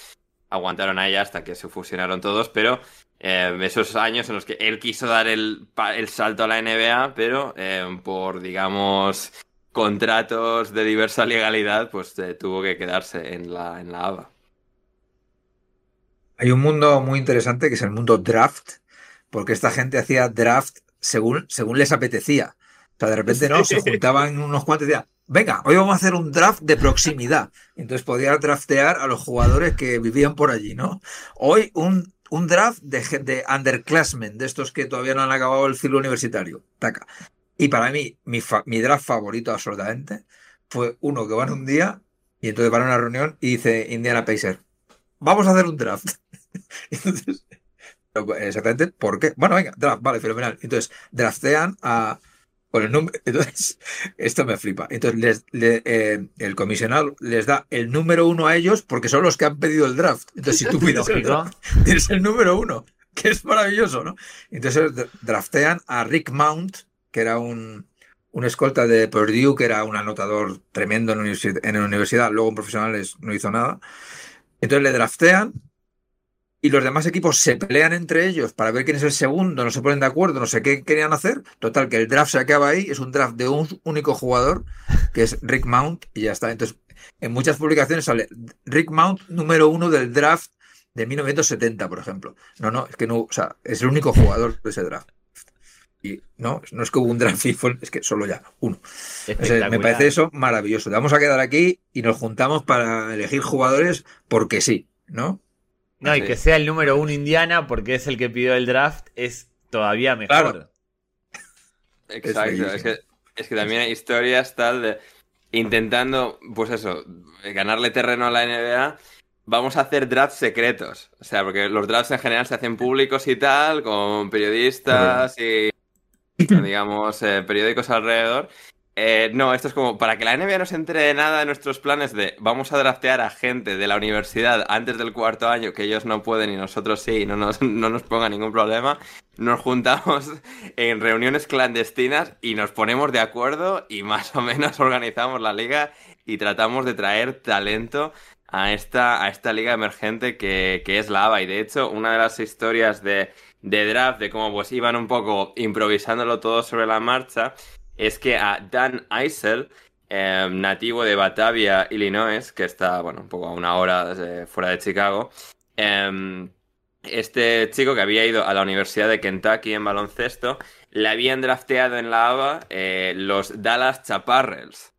[0.51, 2.81] Aguantaron ahí hasta que se fusionaron todos, pero
[3.19, 7.15] eh, esos años en los que él quiso dar el, el salto a la NBA,
[7.15, 9.33] pero eh, por, digamos,
[9.73, 14.32] contratos de diversa legalidad, pues tuvo que quedarse en la, en la ABA.
[16.43, 18.69] Hay un mundo muy interesante que es el mundo draft,
[19.31, 22.57] porque esta gente hacía draft según, según les apetecía.
[22.57, 25.97] O sea, de repente no, se juntaban unos cuantos y decían, venga, hoy vamos a
[25.99, 27.53] hacer un draft de proximidad.
[27.77, 31.01] Entonces podía draftear a los jugadores que vivían por allí, ¿no?
[31.37, 35.77] Hoy un, un draft de, de underclassmen, de estos que todavía no han acabado el
[35.77, 36.65] ciclo universitario.
[36.81, 37.07] Taca.
[37.57, 40.25] Y para mí, mi, mi draft favorito absolutamente
[40.69, 42.03] fue uno que van un día
[42.41, 44.59] y entonces van a una reunión y dice Indiana Pacer,
[45.23, 46.07] vamos a hacer un draft.
[46.91, 47.45] Entonces,
[48.41, 49.33] exactamente, ¿por qué?
[49.37, 50.59] Bueno, venga, draft, vale, fenomenal.
[50.63, 52.21] Entonces, draftean a.
[52.71, 53.19] Por el número.
[53.27, 53.79] Entonces,
[54.17, 54.87] esto me flipa.
[54.91, 59.45] Entonces, eh, el comisionado les da el número uno a ellos porque son los que
[59.45, 60.31] han pedido el draft.
[60.35, 61.55] Entonces, si tú pides el draft,
[61.85, 64.17] tienes el número uno, que es maravilloso, ¿no?
[64.51, 64.91] Entonces,
[65.21, 66.79] draftean a Rick Mount,
[67.11, 67.87] que era un,
[68.31, 72.55] un escolta de Purdue, que era un anotador tremendo en, en la universidad, luego en
[72.55, 73.81] profesionales no hizo nada.
[74.63, 75.53] Entonces le draftean
[76.63, 79.71] y los demás equipos se pelean entre ellos para ver quién es el segundo, no
[79.73, 81.43] se ponen de acuerdo, no sé qué querían hacer.
[81.59, 84.65] Total, que el draft se acaba ahí, es un draft de un único jugador,
[85.13, 86.53] que es Rick Mount, y ya está.
[86.53, 86.79] Entonces,
[87.21, 88.29] en muchas publicaciones sale
[88.65, 90.53] Rick Mount número uno del draft
[90.95, 92.37] de 1970, por ejemplo.
[92.61, 95.11] No, no, es que no, o sea, es el único jugador de ese draft.
[96.03, 98.81] Y no, no es que hubo un draft es que solo ya, uno.
[99.71, 100.91] me parece eso maravilloso.
[100.91, 105.41] Vamos a quedar aquí y nos juntamos para elegir jugadores porque sí, ¿no?
[106.01, 109.09] No, y que sea el número uno Indiana porque es el que pidió el draft,
[109.15, 110.73] es todavía mejor.
[112.09, 112.99] Exacto, es, que,
[113.37, 114.99] es que también hay historias tal de
[115.53, 117.05] intentando, pues eso,
[117.55, 118.99] ganarle terreno a la NBA.
[119.45, 121.11] Vamos a hacer drafts secretos.
[121.21, 125.71] O sea, porque los drafts en general se hacen públicos y tal, con periodistas y,
[126.39, 128.49] digamos, eh, periódicos alrededor.
[128.95, 131.47] Eh, no, esto es como para que la NBA no se entere de nada de
[131.47, 135.73] nuestros planes de vamos a draftear a gente de la universidad antes del cuarto año
[135.73, 138.99] que ellos no pueden y nosotros sí y no nos, no nos ponga ningún problema.
[139.39, 140.31] Nos juntamos
[140.77, 145.93] en reuniones clandestinas y nos ponemos de acuerdo y más o menos organizamos la liga
[146.27, 148.13] y tratamos de traer talento
[148.49, 151.43] a esta, a esta liga emergente que, que es la ABA.
[151.43, 155.07] Y de hecho, una de las historias de, de draft, de cómo pues iban un
[155.09, 157.55] poco improvisándolo todo sobre la marcha,
[157.97, 159.71] es que a Dan Eisel,
[160.09, 164.15] em, nativo de Batavia, Illinois, que está, bueno, un poco a una hora
[164.47, 165.31] fuera de Chicago,
[165.77, 166.51] em,
[167.03, 170.59] este chico que había ido a la Universidad de Kentucky en baloncesto,
[170.91, 174.93] le habían drafteado en la ABA eh, los Dallas Chaparrals.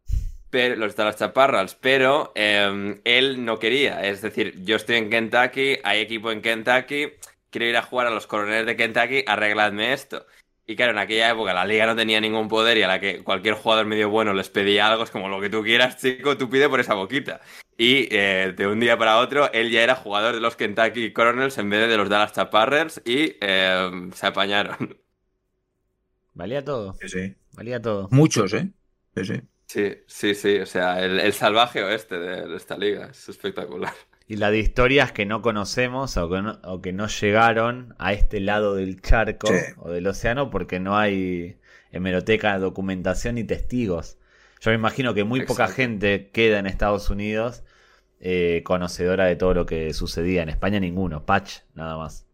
[0.50, 4.04] Pero, los Dallas Chaparrals, pero él no quería.
[4.06, 7.14] Es decir, yo estoy en Kentucky, hay equipo en Kentucky,
[7.54, 10.26] quiero ir a jugar a los coroneles de Kentucky, arregladme esto.
[10.66, 13.24] Y claro, en aquella época la liga no tenía ningún poder y a la que
[13.24, 16.50] cualquier jugador medio bueno les pedía algo, es como lo que tú quieras, chico, tú
[16.50, 17.42] pide por esa boquita.
[17.78, 21.58] Y eh, de un día para otro, él ya era jugador de los Kentucky Coronels
[21.58, 24.98] en vez de los Dallas Chaparrers y eh, se apañaron.
[26.34, 26.96] Valía todo.
[27.02, 27.36] Sí, sí.
[27.52, 28.08] Valía todo.
[28.10, 28.72] Muchos, ¿eh?
[29.16, 29.42] Sí, sí.
[29.68, 30.60] Sí, sí, sí.
[30.60, 33.94] O sea, el, salvaje oeste de esta liga es espectacular
[34.28, 39.02] y la de historias que no conocemos o que no, llegaron a este lado del
[39.02, 41.58] charco o del océano porque no hay
[41.92, 44.18] hemeroteca, documentación ni testigos.
[44.62, 47.64] Yo me imagino que muy poca gente queda en Estados Unidos
[48.22, 50.44] eh, conocedora de todo lo que sucedía.
[50.44, 52.26] En España ninguno, Patch nada más.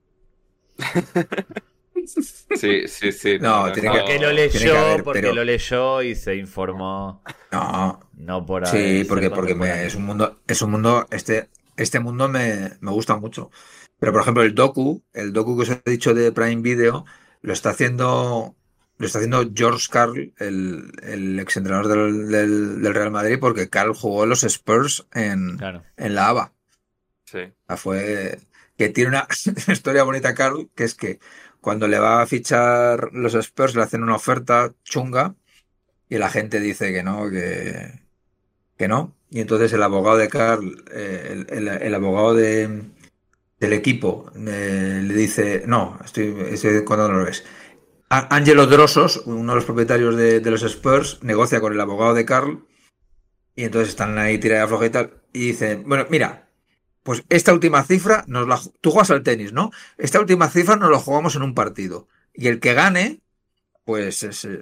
[2.55, 3.37] Sí, sí, sí.
[3.41, 7.23] No, porque lo leyó, porque lo leyó y se informó.
[7.51, 8.99] No, no por ahí.
[8.99, 11.49] Sí, porque, porque es un mundo, es un mundo, este,
[11.81, 13.51] este mundo me, gusta mucho.
[13.99, 17.05] Pero, por ejemplo, el docu, el docu que os he dicho de Prime Video,
[17.41, 18.55] lo está haciendo,
[18.97, 24.43] lo está haciendo George Carl, el, el exentrenador del, Real Madrid, porque Carl jugó los
[24.43, 25.57] Spurs en,
[25.97, 26.53] en la ABA.
[27.25, 27.53] Sí.
[27.77, 28.39] fue
[28.77, 29.27] que tiene una
[29.67, 31.19] historia bonita, Carl, que es que
[31.61, 35.35] cuando le va a fichar los Spurs le hacen una oferta chunga
[36.07, 38.01] y la gente dice que no, que,
[38.77, 39.15] que no.
[39.29, 42.83] Y entonces el abogado de Carl, eh, el, abogado de,
[43.59, 47.43] del equipo eh, le dice, no, estoy, estoy no lo ves.
[48.09, 52.65] Angelo Drosos, uno de los propietarios de, los Spurs, negocia con el abogado de Carl
[53.55, 55.21] y entonces están ahí tirada floja y tal.
[55.31, 56.49] Y dicen, bueno, mira,
[57.03, 59.69] pues esta última cifra, nos la, tú juegas al tenis, ¿no?
[59.99, 62.07] Esta última cifra nos la jugamos en un partido.
[62.33, 63.21] Y el que gane,
[63.85, 64.47] pues es...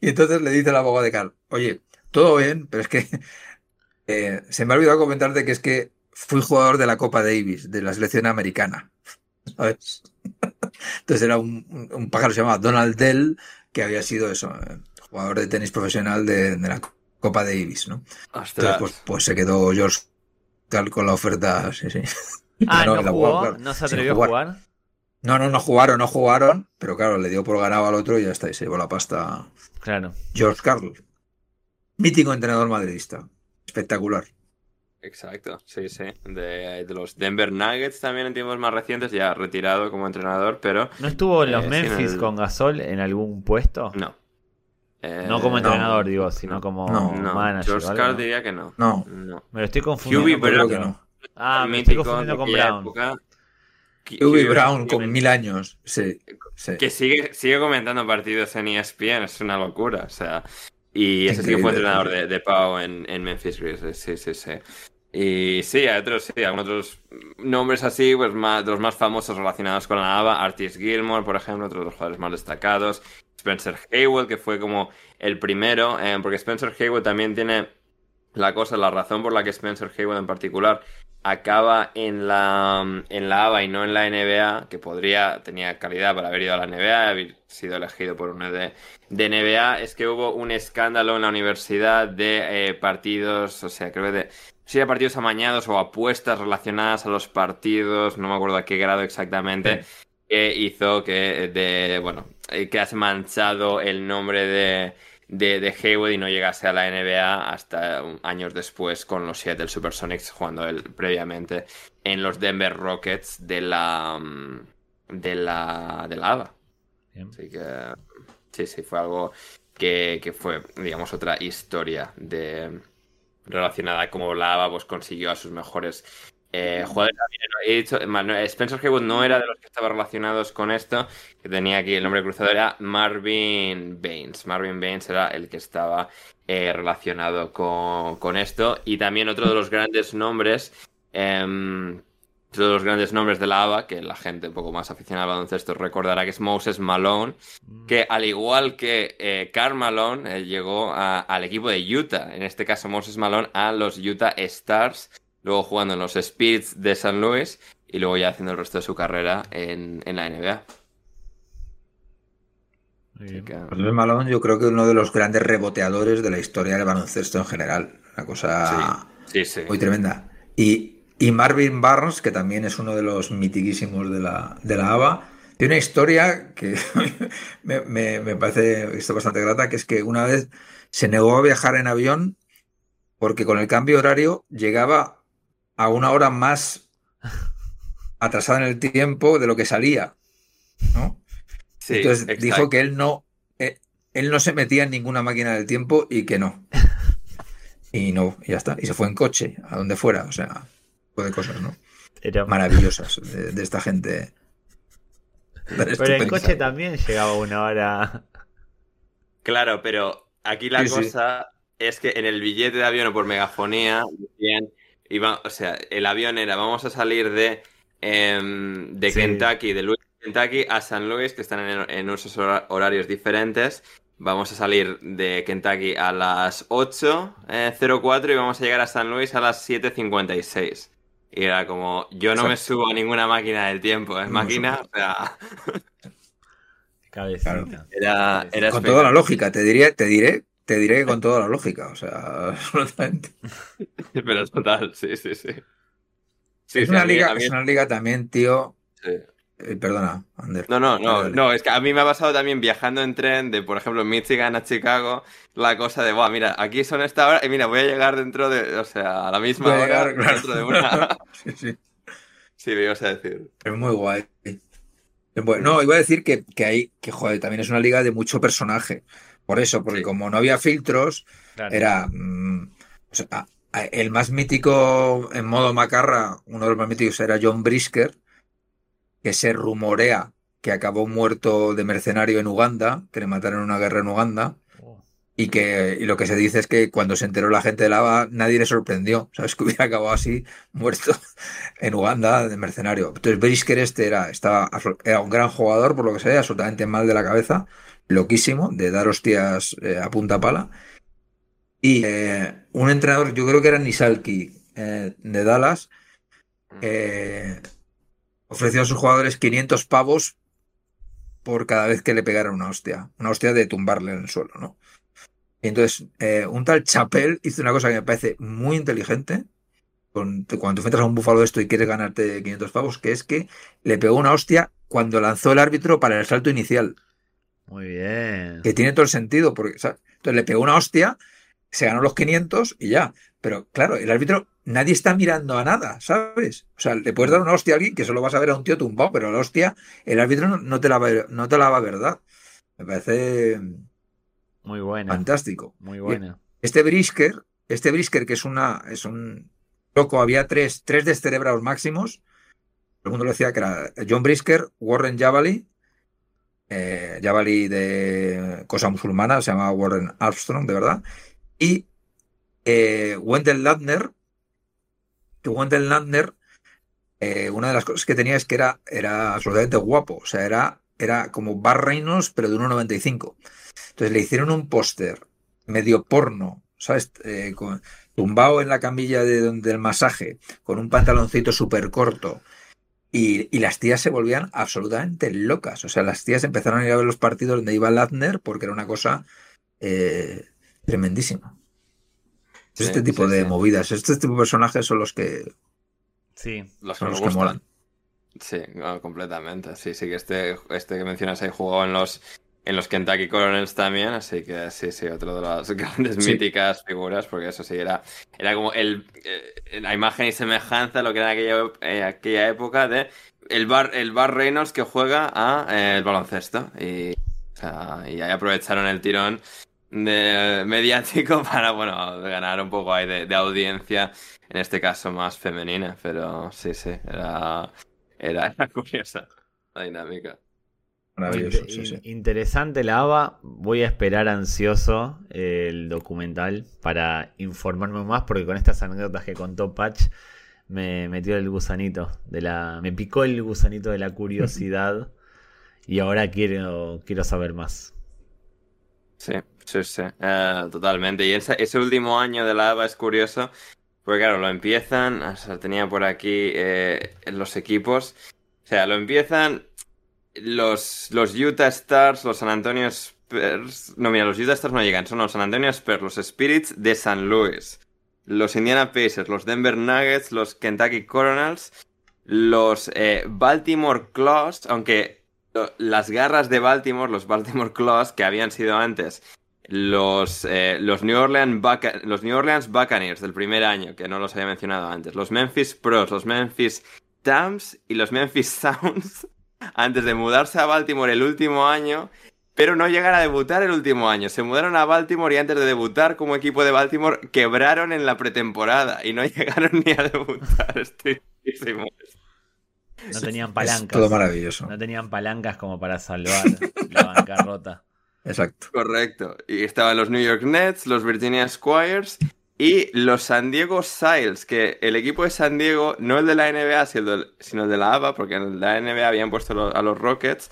[0.00, 3.08] Y entonces le dice el abogado de Carl, oye, todo bien, pero es que
[4.06, 7.70] eh, se me ha olvidado comentarte que es que fui jugador de la Copa Davis,
[7.70, 8.90] de la selección americana.
[9.56, 10.02] ¿Sabes?
[11.00, 13.38] Entonces era un, pájaro que se llamaba Donald Dell,
[13.72, 14.78] que había sido eso, eh,
[15.08, 16.80] jugador de tenis profesional de, la
[17.20, 18.02] Copa Davis, ¿no?
[18.26, 20.00] Entonces, pues, pues, se quedó George
[20.90, 22.02] con la oferta, sí, sí.
[22.66, 24.58] Ah, no, jugó, ¿no se atrevió a jugar?
[25.22, 28.24] No, no, no jugaron, no jugaron, pero claro, le dio por ganado al otro y
[28.24, 29.46] ya está, y se llevó la pasta.
[29.80, 30.12] Claro.
[30.34, 30.92] George Carl.
[32.00, 33.28] Mítico entrenador madridista.
[33.66, 34.24] Espectacular.
[35.02, 36.04] Exacto, sí, sí.
[36.24, 40.88] De, los Denver Nuggets también en tiempos más recientes, ya retirado como entrenador, pero...
[40.98, 43.92] ¿No estuvo en los eh, Memphis con Gasol en algún puesto?
[43.94, 44.14] No.
[45.02, 47.80] no como entrenador, digo, sino como manager.
[47.80, 48.72] George Carl diría que no.
[48.78, 49.04] No.
[49.52, 50.40] Me lo estoy confundiendo.
[50.40, 50.98] pero que no.
[51.36, 52.80] Ah, me estoy confundiendo con Brown.
[52.80, 53.16] Época,
[54.48, 56.18] Brown con mil años, sí,
[56.78, 60.44] Que sigue, sigue comentando partidos en ESPN, es una locura, o sea...
[60.92, 64.34] Y ese sí que fue entrenador de, de Pau en, en, Memphis Grizzlies, sí, sí,
[64.34, 64.52] sí.
[65.12, 67.00] Y sí, hay otros, sí, algunos otros
[67.38, 71.36] nombres así, pues más, de los más famosos relacionados con la ABA, Artis Gilmore, por
[71.36, 73.02] ejemplo, otro de los jugadores más destacados,
[73.36, 77.68] Spencer Hayward, que fue como el primero, eh, porque Spencer Hayward también tiene
[78.34, 80.82] la cosa, la razón por la que Spencer Hayward en particular
[81.22, 86.14] acaba en la, en la ABA y no en la NBA, que podría, tenía calidad
[86.14, 88.72] para haber ido a la NBA, haber sido elegido por una de,
[89.10, 93.92] de NBA, es que hubo un escándalo en la universidad de eh, partidos, o sea,
[93.92, 94.28] creo que de,
[94.64, 99.02] si partidos amañados o apuestas relacionadas a los partidos, no me acuerdo a qué grado
[99.02, 99.84] exactamente,
[100.28, 104.94] que hizo que, de, bueno, eh, que has manchado el nombre de
[105.30, 109.68] de, de Hayward y no llegase a la NBA hasta años después con los Seattle
[109.68, 111.66] Supersonics jugando él previamente
[112.02, 114.66] en los Denver Rockets de la mm,
[115.08, 116.54] de la de la ABA.
[117.28, 117.94] Así que
[118.50, 119.32] sí, sí, fue algo
[119.74, 122.80] que, que, fue, digamos, otra historia de
[123.46, 126.04] relacionada a cómo la ABA pues, consiguió a sus mejores
[126.52, 126.84] eh,
[127.66, 131.06] he dicho, Spencer Haywood no era de los que estaban relacionados con esto,
[131.42, 134.46] que tenía aquí el nombre cruzado, era Marvin Baines.
[134.46, 136.08] Marvin Baines era el que estaba
[136.48, 138.80] eh, relacionado con, esto.
[138.84, 140.72] Y también otro de los grandes nombres,
[141.12, 141.44] eh,
[142.50, 145.24] otro de los grandes nombres de la ABA, que la gente un poco más aficionada
[145.24, 147.86] al baloncesto recordará que es Moses Malone, mm.
[147.86, 152.64] que al igual que eh, Karl Malone, eh, llegó al equipo de Utah, en este
[152.64, 155.10] caso Moses Malone, a los Utah Stars
[155.42, 158.82] luego jugando en los Spirits de San Luis y luego ya haciendo el resto de
[158.82, 160.62] su carrera en, la NBA.
[163.70, 167.38] Manuel Malone yo creo que uno de los grandes reboteadores de la historia del baloncesto
[167.38, 168.00] en general.
[168.16, 169.06] Una cosa
[169.68, 170.30] muy tremenda.
[170.56, 170.96] Y,
[171.32, 175.74] Marvin Barnes, que también es uno de los mitiquísimos de la, de la ABA, tiene
[175.74, 176.78] una historia que
[177.62, 177.80] me,
[178.20, 180.48] me, parece esto bastante grata, que es que una vez
[180.90, 182.38] se negó a viajar en avión
[183.18, 185.19] porque con el cambio horario llegaba
[185.80, 186.90] a una hora más
[188.18, 190.14] atrasada en el tiempo de lo que salía.
[190.92, 191.18] ¿no?
[191.88, 193.24] Entonces dijo que él no,
[193.58, 193.78] eh,
[194.12, 196.66] él no se metía en ninguna máquina del tiempo y que no.
[197.92, 198.76] Y no, y ya está.
[198.78, 200.22] Y se fue en coche, a donde fuera.
[200.22, 200.64] O sea,
[201.16, 201.74] fue de cosas, ¿no?
[202.46, 204.32] Maravillosas de, esta gente.
[205.76, 208.22] Pero en coche también llegaba una hora.
[209.42, 211.50] Claro, pero aquí la cosa
[211.80, 214.04] es que en el billete de avión o por megafonía
[215.18, 217.62] o sea, el avión era, vamos a salir de,
[218.00, 222.36] em, de Kentucky, de Louisville, Kentucky a San Luis, que están en, usos
[222.68, 223.82] horarios diferentes.
[224.18, 229.10] Vamos a salir de Kentucky a las 8.04 eh, y vamos a llegar a San
[229.10, 230.90] Luis a las 7.56.
[231.32, 234.88] Y era como, yo no me subo a ninguna máquina del tiempo, es máquina, o
[234.94, 235.38] sea...
[237.90, 241.48] Era, Con toda la lógica, te diría, te diré te diré que con toda la
[241.48, 243.30] lógica, o sea, absolutamente.
[244.12, 245.48] Pero total, sí, sí, sí.
[246.74, 248.76] es, una liga, es una liga también, tío.
[249.02, 249.10] Sí.
[249.62, 250.64] Eh, perdona, Ander.
[250.70, 253.50] No, no, no, no, es que a mí me ha pasado también viajando en tren
[253.50, 255.22] de, por ejemplo, Michigan a Chicago,
[255.54, 258.48] la cosa de, wow, mira, aquí son esta hora y mira, voy a llegar dentro
[258.48, 261.18] de, o sea, a la misma hora, dentro de una.
[261.32, 261.76] sí, sí.
[262.56, 263.50] Sí, me ibas a decir.
[263.64, 264.26] Es muy guay.
[265.34, 268.10] Bueno, no, iba a decir que, que hay, que joder, también es una liga de
[268.10, 269.04] mucho personaje.
[269.46, 271.26] Por eso, porque como no había filtros,
[271.70, 272.06] era.
[272.06, 272.70] Mm,
[273.72, 278.18] el más mítico en modo macarra, uno de los más míticos era John Brisker,
[279.22, 283.78] que se rumorea que acabó muerto de mercenario en Uganda, que le mataron en una
[283.78, 284.56] guerra en Uganda.
[284.82, 285.02] Oh.
[285.36, 287.88] Y que y lo que se dice es que cuando se enteró la gente de
[287.88, 289.30] Lava, nadie le sorprendió.
[289.32, 291.12] Sabes que hubiera acabado así, muerto
[291.80, 293.08] en Uganda de mercenario.
[293.08, 294.68] Entonces, Brisker este era, estaba,
[295.04, 297.66] era un gran jugador, por lo que sea, absolutamente mal de la cabeza
[298.10, 300.68] loquísimo de dar hostias eh, a punta pala.
[301.80, 305.88] Y eh, un entrenador, yo creo que era Nisalki eh, de Dallas,
[306.72, 307.66] mm.
[308.48, 310.36] ofreció a sus jugadores 500 pavos
[311.42, 313.10] por cada vez que le pegaran una hostia.
[313.18, 314.76] Una hostia de tumbarle en el suelo, ¿no?
[315.62, 316.06] Y entonces,
[316.48, 319.44] un tal Chapel hizo una cosa que me parece muy inteligente.
[320.12, 323.24] cuando tú enfrentas a un búfalo de esto y quieres ganarte 500 pavos, que es
[323.24, 323.48] que
[323.82, 326.96] le pegó una hostia cuando lanzó el árbitro para el salto inicial.
[327.70, 328.62] Muy bien.
[328.62, 331.16] Que tiene todo el sentido, porque entonces le pegó una hostia,
[331.70, 333.14] se ganó los 500 y ya.
[333.40, 336.66] Pero claro, el árbitro, nadie está mirando a nada, ¿sabes?
[336.76, 338.56] O sea, le puedes dar una hostia a alguien que solo vas a ver a
[338.56, 341.70] un tío tumbado, pero la hostia, el árbitro no, te, la va, no te la
[341.70, 342.20] va a ver, ¿verdad?
[342.76, 343.60] Me parece.
[344.64, 345.14] Muy buena.
[345.14, 345.76] Fantástico.
[345.78, 346.40] Muy buena.
[346.62, 348.82] Este Brisker, este Brisker, que es una.
[348.90, 349.48] es un
[349.94, 352.20] loco, había tres, tres descerebrados máximos.
[353.02, 355.69] Todo el mundo le decía que era John Brisker, Warren Javali
[356.70, 361.02] eh, Javali de cosa musulmana, se llama Warren Armstrong, de verdad,
[361.58, 361.86] y
[362.64, 364.12] eh, Wendell Ladner,
[365.42, 366.34] que Wendell Ladner,
[367.18, 370.44] eh, una de las cosas que tenía es que era, era absolutamente guapo, o sea,
[370.46, 373.34] era, era como Bar Reynolds, pero de 1,95.
[373.90, 375.26] Entonces le hicieron un póster
[375.66, 377.12] medio porno, ¿sabes?
[377.24, 377.54] Eh,
[378.14, 382.40] tumbado en la camilla de, del masaje, con un pantaloncito súper corto,
[383.12, 385.84] y, las tías se volvían absolutamente locas.
[385.84, 388.66] O sea, las tías empezaron a ir a ver los partidos donde iba Ladner porque
[388.66, 389.24] era una cosa
[389.80, 390.46] eh,
[390.84, 391.56] tremendísima.
[392.78, 395.52] este tipo de movidas, este tipo de personajes son los que.
[396.34, 397.62] Sí, los que, los que molan.
[398.40, 398.58] Sí,
[399.02, 399.74] completamente.
[399.74, 402.22] Sí, sí, que este, este que mencionas ahí jugó en los
[402.64, 407.26] en los Kentucky Colonels también, así que sí, sí, otro de las grandes míticas figuras,
[407.26, 408.02] porque eso sí, era,
[408.38, 412.88] era como el, eh, la imagen y semejanza lo que era aquella, eh, aquella época
[412.88, 413.08] de
[413.48, 416.70] el bar, el bar Reynolds que juega a eh, el baloncesto.
[416.78, 417.14] Y,
[418.06, 419.40] y ahí aprovecharon el tirón
[419.90, 424.12] de, mediático para, bueno, ganar un poco ahí de, de, audiencia,
[424.48, 427.72] en este caso más femenina, pero sí, sí, era,
[428.18, 429.26] era, era curiosa
[429.74, 430.38] la dinámica.
[432.02, 433.40] Interesante la ABA.
[433.42, 439.74] Voy a esperar ansioso el documental para informarme más, porque con estas anécdotas que contó
[439.74, 440.04] Patch
[440.68, 442.80] me metió el gusanito de la.
[442.82, 445.08] me picó el gusanito de la curiosidad.
[445.86, 447.94] y ahora quiero, quiero saber más.
[449.18, 449.34] Sí,
[449.64, 450.02] sí, sí.
[450.20, 451.26] Eh, totalmente.
[451.26, 453.50] Y ese, último año de la ABA es curioso.
[454.02, 458.14] Porque claro, lo empiezan, o sea, tenía por aquí eh, los equipos.
[458.64, 459.64] O sea, lo empiezan
[460.34, 463.94] los, los Utah Stars, los San Antonio Spurs.
[463.96, 466.94] No, mira, los Utah Stars no llegan, son los San Antonio Spurs, los Spirits de
[466.94, 467.80] San Luis,
[468.24, 471.72] los Indiana Pacers, los Denver Nuggets, los Kentucky Coronels,
[472.24, 475.24] los eh, Baltimore Claws, aunque
[475.78, 479.22] las garras de Baltimore, los Baltimore Claws, que habían sido antes
[479.64, 481.62] los, eh, los, New Orleans
[482.04, 485.74] los New Orleans Buccaneers del primer año, que no los había mencionado antes, los Memphis
[485.74, 486.84] Pros, los Memphis
[487.22, 489.26] Tams y los Memphis Sounds
[489.74, 492.10] antes de mudarse a Baltimore el último año,
[492.54, 494.28] pero no llegar a debutar el último año.
[494.28, 498.16] Se mudaron a Baltimore y antes de debutar como equipo de Baltimore quebraron en la
[498.16, 500.78] pretemporada y no llegaron ni a debutar.
[500.78, 501.20] Estoy
[503.12, 503.88] no tenían palancas.
[503.88, 504.66] todo maravilloso.
[504.66, 506.44] No tenían palancas como para salvar
[506.90, 507.82] la bancarrota.
[508.24, 508.68] Exacto.
[508.72, 509.36] Correcto.
[509.48, 512.18] Y estaban los New York Nets, los Virginia Squires
[512.60, 516.52] y los San Diego Siles, que el equipo de San Diego, no el de la
[516.52, 520.50] NBA, sino el de la ABA, porque en la NBA habían puesto a los Rockets.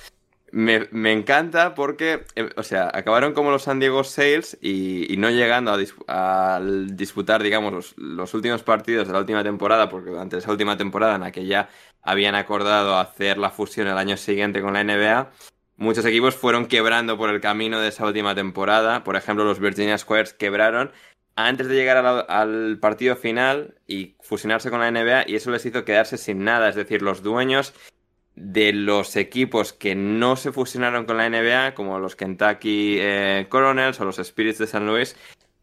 [0.51, 5.71] Me, encanta porque, eh, o sea, acabaron como los San Diego Sales y, no llegando
[6.07, 11.17] a, disputar, digamos, los, últimos partidos de la última temporada, porque durante esa última temporada
[11.17, 11.69] en la que ya
[12.01, 15.31] habían acordado hacer la fusión el año siguiente con la NBA,
[15.77, 19.05] muchos equipos fueron quebrando por el camino de esa última temporada.
[19.05, 20.91] Por ejemplo, los Virginia Squares quebraron
[21.39, 25.85] antes de llegar al partido final y fusionarse con la NBA y eso les hizo
[25.85, 26.69] quedarse sin nada.
[26.69, 27.75] Es decir, los dueños
[28.35, 34.01] de los equipos que no se fusionaron con la NBA, como los Kentucky eh, Coronels
[34.01, 35.15] o los Spirits de San Luis,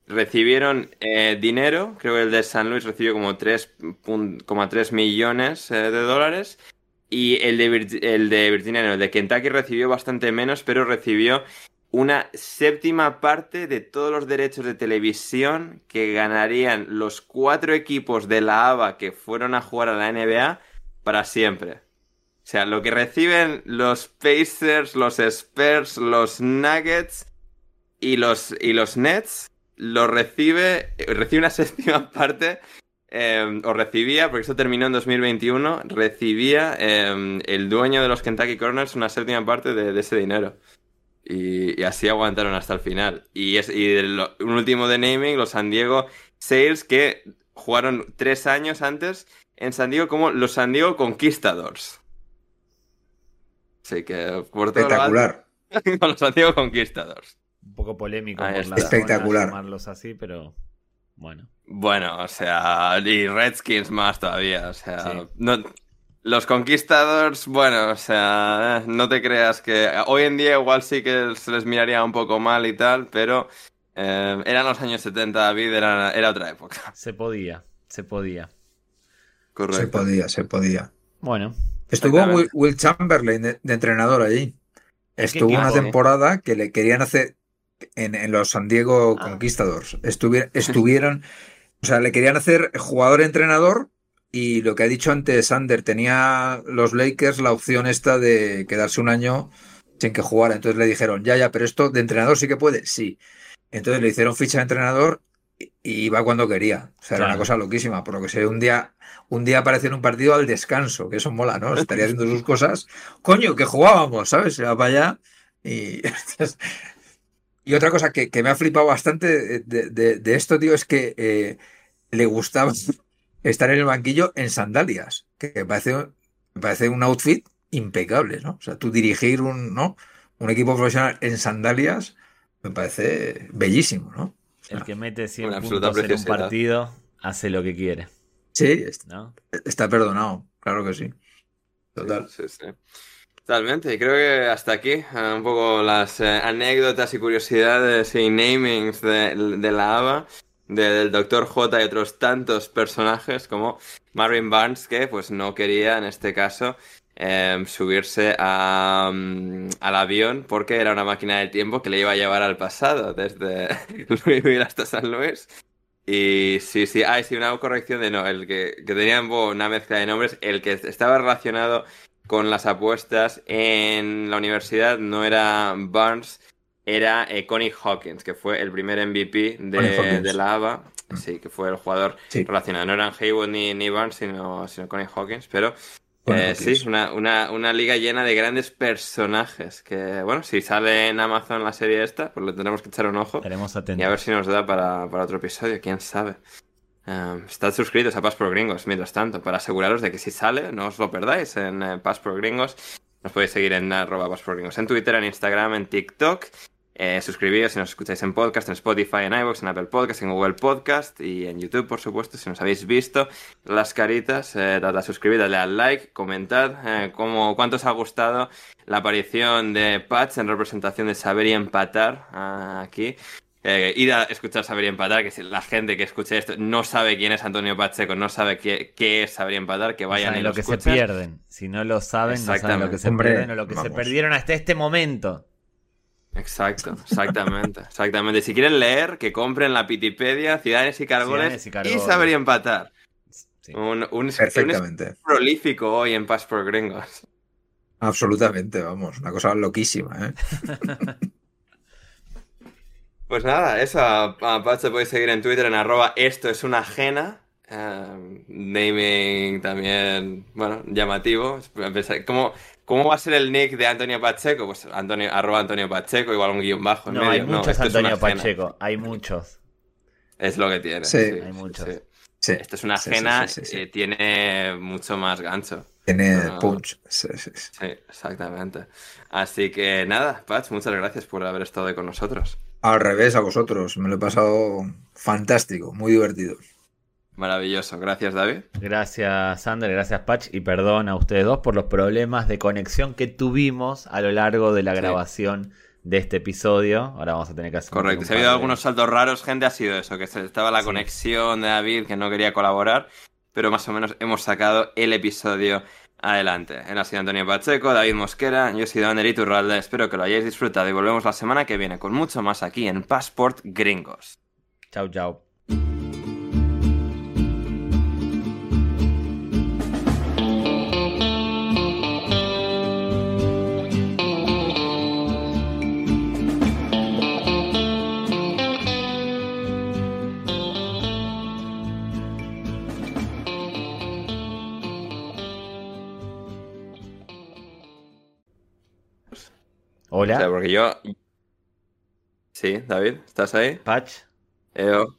[0.07, 1.97] recibieron eh, dinero.
[1.99, 6.57] Creo que el de San Luis recibió como 3,3 millones eh, de dólares.
[7.09, 11.43] Y el de, el de Virginia, el de Kentucky recibió bastante menos, pero recibió
[11.95, 18.41] una séptima parte de todos los derechos de televisión que ganarían los cuatro equipos de
[18.41, 20.59] la ABA que fueron a jugar a la NBA
[21.05, 21.75] para siempre.
[21.75, 27.27] O sea, lo que reciben los Pacers, los Spurs, los Nuggets
[28.01, 32.59] y los, y los Nets, lo recibe, recibe una séptima parte
[33.07, 38.57] eh, o recibía, porque esto terminó en 2021, recibía eh, el dueño de los Kentucky
[38.57, 40.57] Corners una séptima parte de, ese dinero.
[41.25, 43.27] Y, así aguantaron hasta el final.
[43.33, 46.05] Y, es, y un último de naming, los San Diego
[46.37, 47.23] Sales, que
[47.53, 52.01] jugaron tres años antes en San Diego como los San Diego Conquistadors.
[53.83, 55.45] Así que por Espectacular.
[55.99, 57.37] con los San Diego Conquistadors.
[57.63, 59.47] Un poco polémico por Espectacular.
[59.47, 60.55] llamarlos así, pero
[61.15, 61.47] bueno.
[61.67, 65.63] Bueno, o sea, y Redskins más todavía, o sea, no,
[66.25, 71.03] los Conquistadors, bueno, o sea, eh, no te creas que hoy en día igual sí
[71.03, 73.47] que se les miraría un poco mal y tal, pero
[73.93, 76.77] eh, eran los años 70, David, era, era otra época.
[76.95, 78.49] Se podía, se podía.
[79.53, 79.81] Correcto.
[79.81, 80.91] Se podía, se podía.
[81.21, 81.53] Bueno.
[81.89, 82.19] Estuvo
[82.53, 84.55] Will, Chamberlain de, entrenador allí.
[85.15, 87.35] Estuvo una temporada que le querían hacer
[87.95, 89.23] en, los San Diego ah.
[89.23, 89.99] Conquistadors.
[90.01, 91.23] estuvieron,
[91.83, 93.91] o sea, le querían hacer jugador-entrenador
[94.35, 98.99] y lo que ha dicho antes Sander, tenía los Lakers la opción esta de quedarse
[98.99, 99.49] un año
[99.97, 100.55] sin que jugara.
[100.55, 103.17] Entonces le dijeron, ya, ya, pero esto de entrenador sí que puede, sí.
[103.71, 105.21] Entonces le hicieron ficha de entrenador
[105.57, 106.91] y iba cuando quería.
[106.99, 108.03] O sea, era una cosa loquísima.
[108.03, 108.93] Por lo que sé, un día,
[109.29, 111.73] un día apareció en un partido al descanso, que eso mola, ¿no?
[111.77, 112.87] Estaría haciendo sus cosas.
[113.21, 114.55] Coño, que jugábamos, ¿sabes?
[114.55, 115.19] Se va para allá
[115.63, 116.01] y.
[117.63, 121.57] y otra cosa que, me ha flipado bastante de, esto, tío, es que eh,
[122.11, 122.73] le gustaba
[123.49, 126.07] estar en el banquillo en sandalias, que me parece,
[126.59, 128.51] parece un outfit impecable, ¿no?
[128.51, 129.95] O sea, tú dirigir un, ¿no?
[130.39, 132.15] un equipo profesional en sandalias
[132.63, 134.35] me parece bellísimo, ¿no?
[134.69, 136.91] el que mete 100 puntos en un partido
[137.21, 138.07] hace lo que quiere.
[138.51, 138.83] Sí,
[139.63, 141.13] está perdonado, claro que sí.
[141.93, 142.27] Total.
[142.27, 142.65] Sí, sí,
[143.35, 148.29] Totalmente, y creo que hasta aquí eh, un poco las eh, anécdotas y curiosidades y
[148.29, 150.27] namings de, de la ABA
[150.67, 151.45] del Dr.
[151.45, 153.79] J y otros tantos personajes como
[154.13, 156.75] Marvin Barnes, que pues no quería en este caso
[157.15, 162.11] em, subirse a, mm, al avión porque era una máquina del tiempo que le iba
[162.11, 163.69] a llevar al pasado, desde
[164.25, 165.47] Louisville hasta San Luis.
[166.07, 169.97] Y sí, sí, ah, sí, una corrección de no, el que, que tenía una mezcla
[169.97, 171.85] de nombres, el que estaba relacionado
[172.27, 176.41] con las apuestas en la universidad no era Barnes,
[176.85, 180.91] era eh, Connie Hawkins, que fue el primer MVP de, la ABA.
[181.15, 182.85] Sí, que fue el jugador relacionado.
[182.85, 185.47] No eran Haywood ni, ni Barnes, sino, sino Connie Hawkins.
[185.47, 185.75] Pero
[186.27, 189.83] eh, sí, una, una, una, liga llena de grandes personajes.
[189.83, 193.17] Que, bueno, si sale en Amazon la serie esta, pues le tendremos que echar un
[193.17, 193.41] ojo.
[193.97, 196.37] Y a ver si nos da para, para otro episodio, quién sabe.
[197.07, 200.71] Um, estad suscritos a Pass Pro Gringos, mientras tanto, para aseguraros de que si sale,
[200.71, 202.75] no os lo perdáis en uh, Pass Pro Gringos.
[203.21, 206.45] Nos podéis seguir en arroba Pass Pro Gringos en Twitter, en Instagram, en TikTok.
[206.97, 210.31] Eh, suscribíos si nos escucháis en podcast, en Spotify, en iVoox, en Apple Podcast, en
[210.31, 212.37] Google Podcast y en YouTube, por supuesto.
[212.37, 213.27] Si nos habéis visto
[213.65, 217.91] las caritas, eh, dadle a suscribir, dadle al like, comentad eh, cómo, cuánto os ha
[217.91, 218.49] gustado
[218.85, 223.17] la aparición de Patch en representación de Saber y Empatar ah, aquí.
[223.67, 226.85] Eh, ir a escuchar Saber y Empatar, que si la gente que escuche esto no
[226.85, 230.37] sabe quién es Antonio Pacheco, no sabe qué, qué es Saber y Empatar, que vayan
[230.37, 231.41] y lo, lo que se pierden.
[231.49, 234.31] Si no lo saben, no saben lo que se pierden o lo que se perdieron
[234.31, 235.45] hasta este momento.
[236.35, 238.41] Exacto, exactamente, exactamente.
[238.41, 242.91] Si quieren leer, que compren la Pitipedia, Ciudades y Cargoles y, saber y empatar.
[243.73, 245.15] Un, un, Perfectamente.
[245.25, 247.25] prolífico hoy en Pass por Gringos.
[247.99, 250.33] Absolutamente, vamos, una cosa loquísima, ¿eh?
[253.27, 257.41] pues nada, eso, a, podéis seguir en Twitter en arroba esto es una ajena.
[257.67, 261.59] Eh, naming también, bueno, llamativo.
[262.27, 262.53] Como
[262.85, 264.67] ¿Cómo va a ser el nick de Antonio Pacheco?
[264.67, 267.11] Pues Antonio, arroba Antonio Pacheco, igual un guion bajo.
[267.11, 269.59] no, hay muchos Antonio Pacheco, hay muchos.
[270.37, 271.05] Es lo que tiene.
[271.05, 271.87] Sí, hay muchos.
[272.53, 275.85] Esto es una ajena y tiene mucho más gancho.
[276.05, 276.99] Tiene punch.
[277.07, 277.27] Sí,
[278.07, 278.85] exactamente.
[279.31, 282.59] Así que nada, Pach, muchas gracias por haber estado con nosotros.
[282.81, 283.97] Al revés, a vosotros.
[283.97, 284.85] Me lo he pasado
[285.15, 286.57] fantástico, muy divertido.
[287.35, 288.61] Maravilloso, gracias David.
[288.79, 293.27] Gracias Sander, gracias Patch y perdón a ustedes dos por los problemas de conexión que
[293.27, 297.13] tuvimos a lo largo de la grabación de este episodio.
[297.17, 297.91] Ahora vamos a tener que hacer.
[297.91, 301.61] Correcto, si ha habido algunos saltos raros, gente, ha sido eso, que estaba la conexión
[301.61, 303.07] de David que no quería colaborar,
[303.51, 305.83] pero más o menos hemos sacado el episodio
[306.25, 306.81] Adelante.
[306.87, 309.77] En la sido Antonio Pacheco, David Mosquera, yo soy Daniel Iturralde.
[309.77, 312.87] Espero que lo hayáis disfrutado y volvemos la semana que viene con mucho más aquí
[312.87, 314.39] en Passport Gringos.
[314.91, 315.43] Chao, chao.
[340.25, 340.35] Hola.
[340.35, 341.01] O sea, porque yo.
[342.51, 343.75] Sí, David, ¿estás ahí?
[343.83, 344.11] Patch.
[344.73, 345.15] Eo.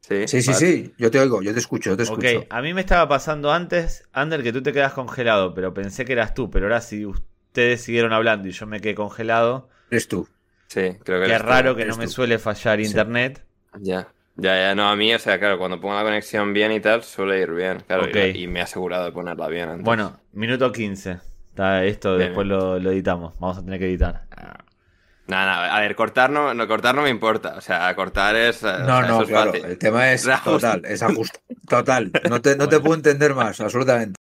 [0.00, 2.40] Sí, Sí, sí, yo te oigo, yo te escucho, yo te escucho.
[2.40, 6.04] Ok, a mí me estaba pasando antes, Ander, que tú te quedas congelado, pero pensé
[6.04, 6.50] que eras tú.
[6.50, 10.28] Pero ahora si ustedes siguieron hablando y yo me quedé congelado, Eres tú.
[10.66, 11.46] Sí, creo que qué eres tú.
[11.46, 12.86] raro que eres no me suele fallar Sí.
[12.86, 13.46] internet.
[13.80, 14.08] Ya.
[14.36, 17.02] Ya, ya, no, a mí, o sea, claro, cuando pongo la conexión bien y tal,
[17.04, 17.78] suele ir bien.
[17.86, 19.84] Claro, y, y me he asegurado de ponerla bien antes.
[19.84, 21.20] Bueno, minuto 15.
[21.54, 23.38] Está, esto Bien, después lo, lo editamos.
[23.38, 24.26] Vamos a tener que editar.
[25.26, 27.54] Nada, nada, a ver, cortar no, no, cortar no me importa.
[27.56, 28.62] O sea, cortar es.
[28.64, 29.64] o No, sea, no, eso es claro, fácil.
[29.64, 31.38] el tema es total, es ajusto.
[31.68, 34.18] Total, no te, no te puedo entender más, absolutamente.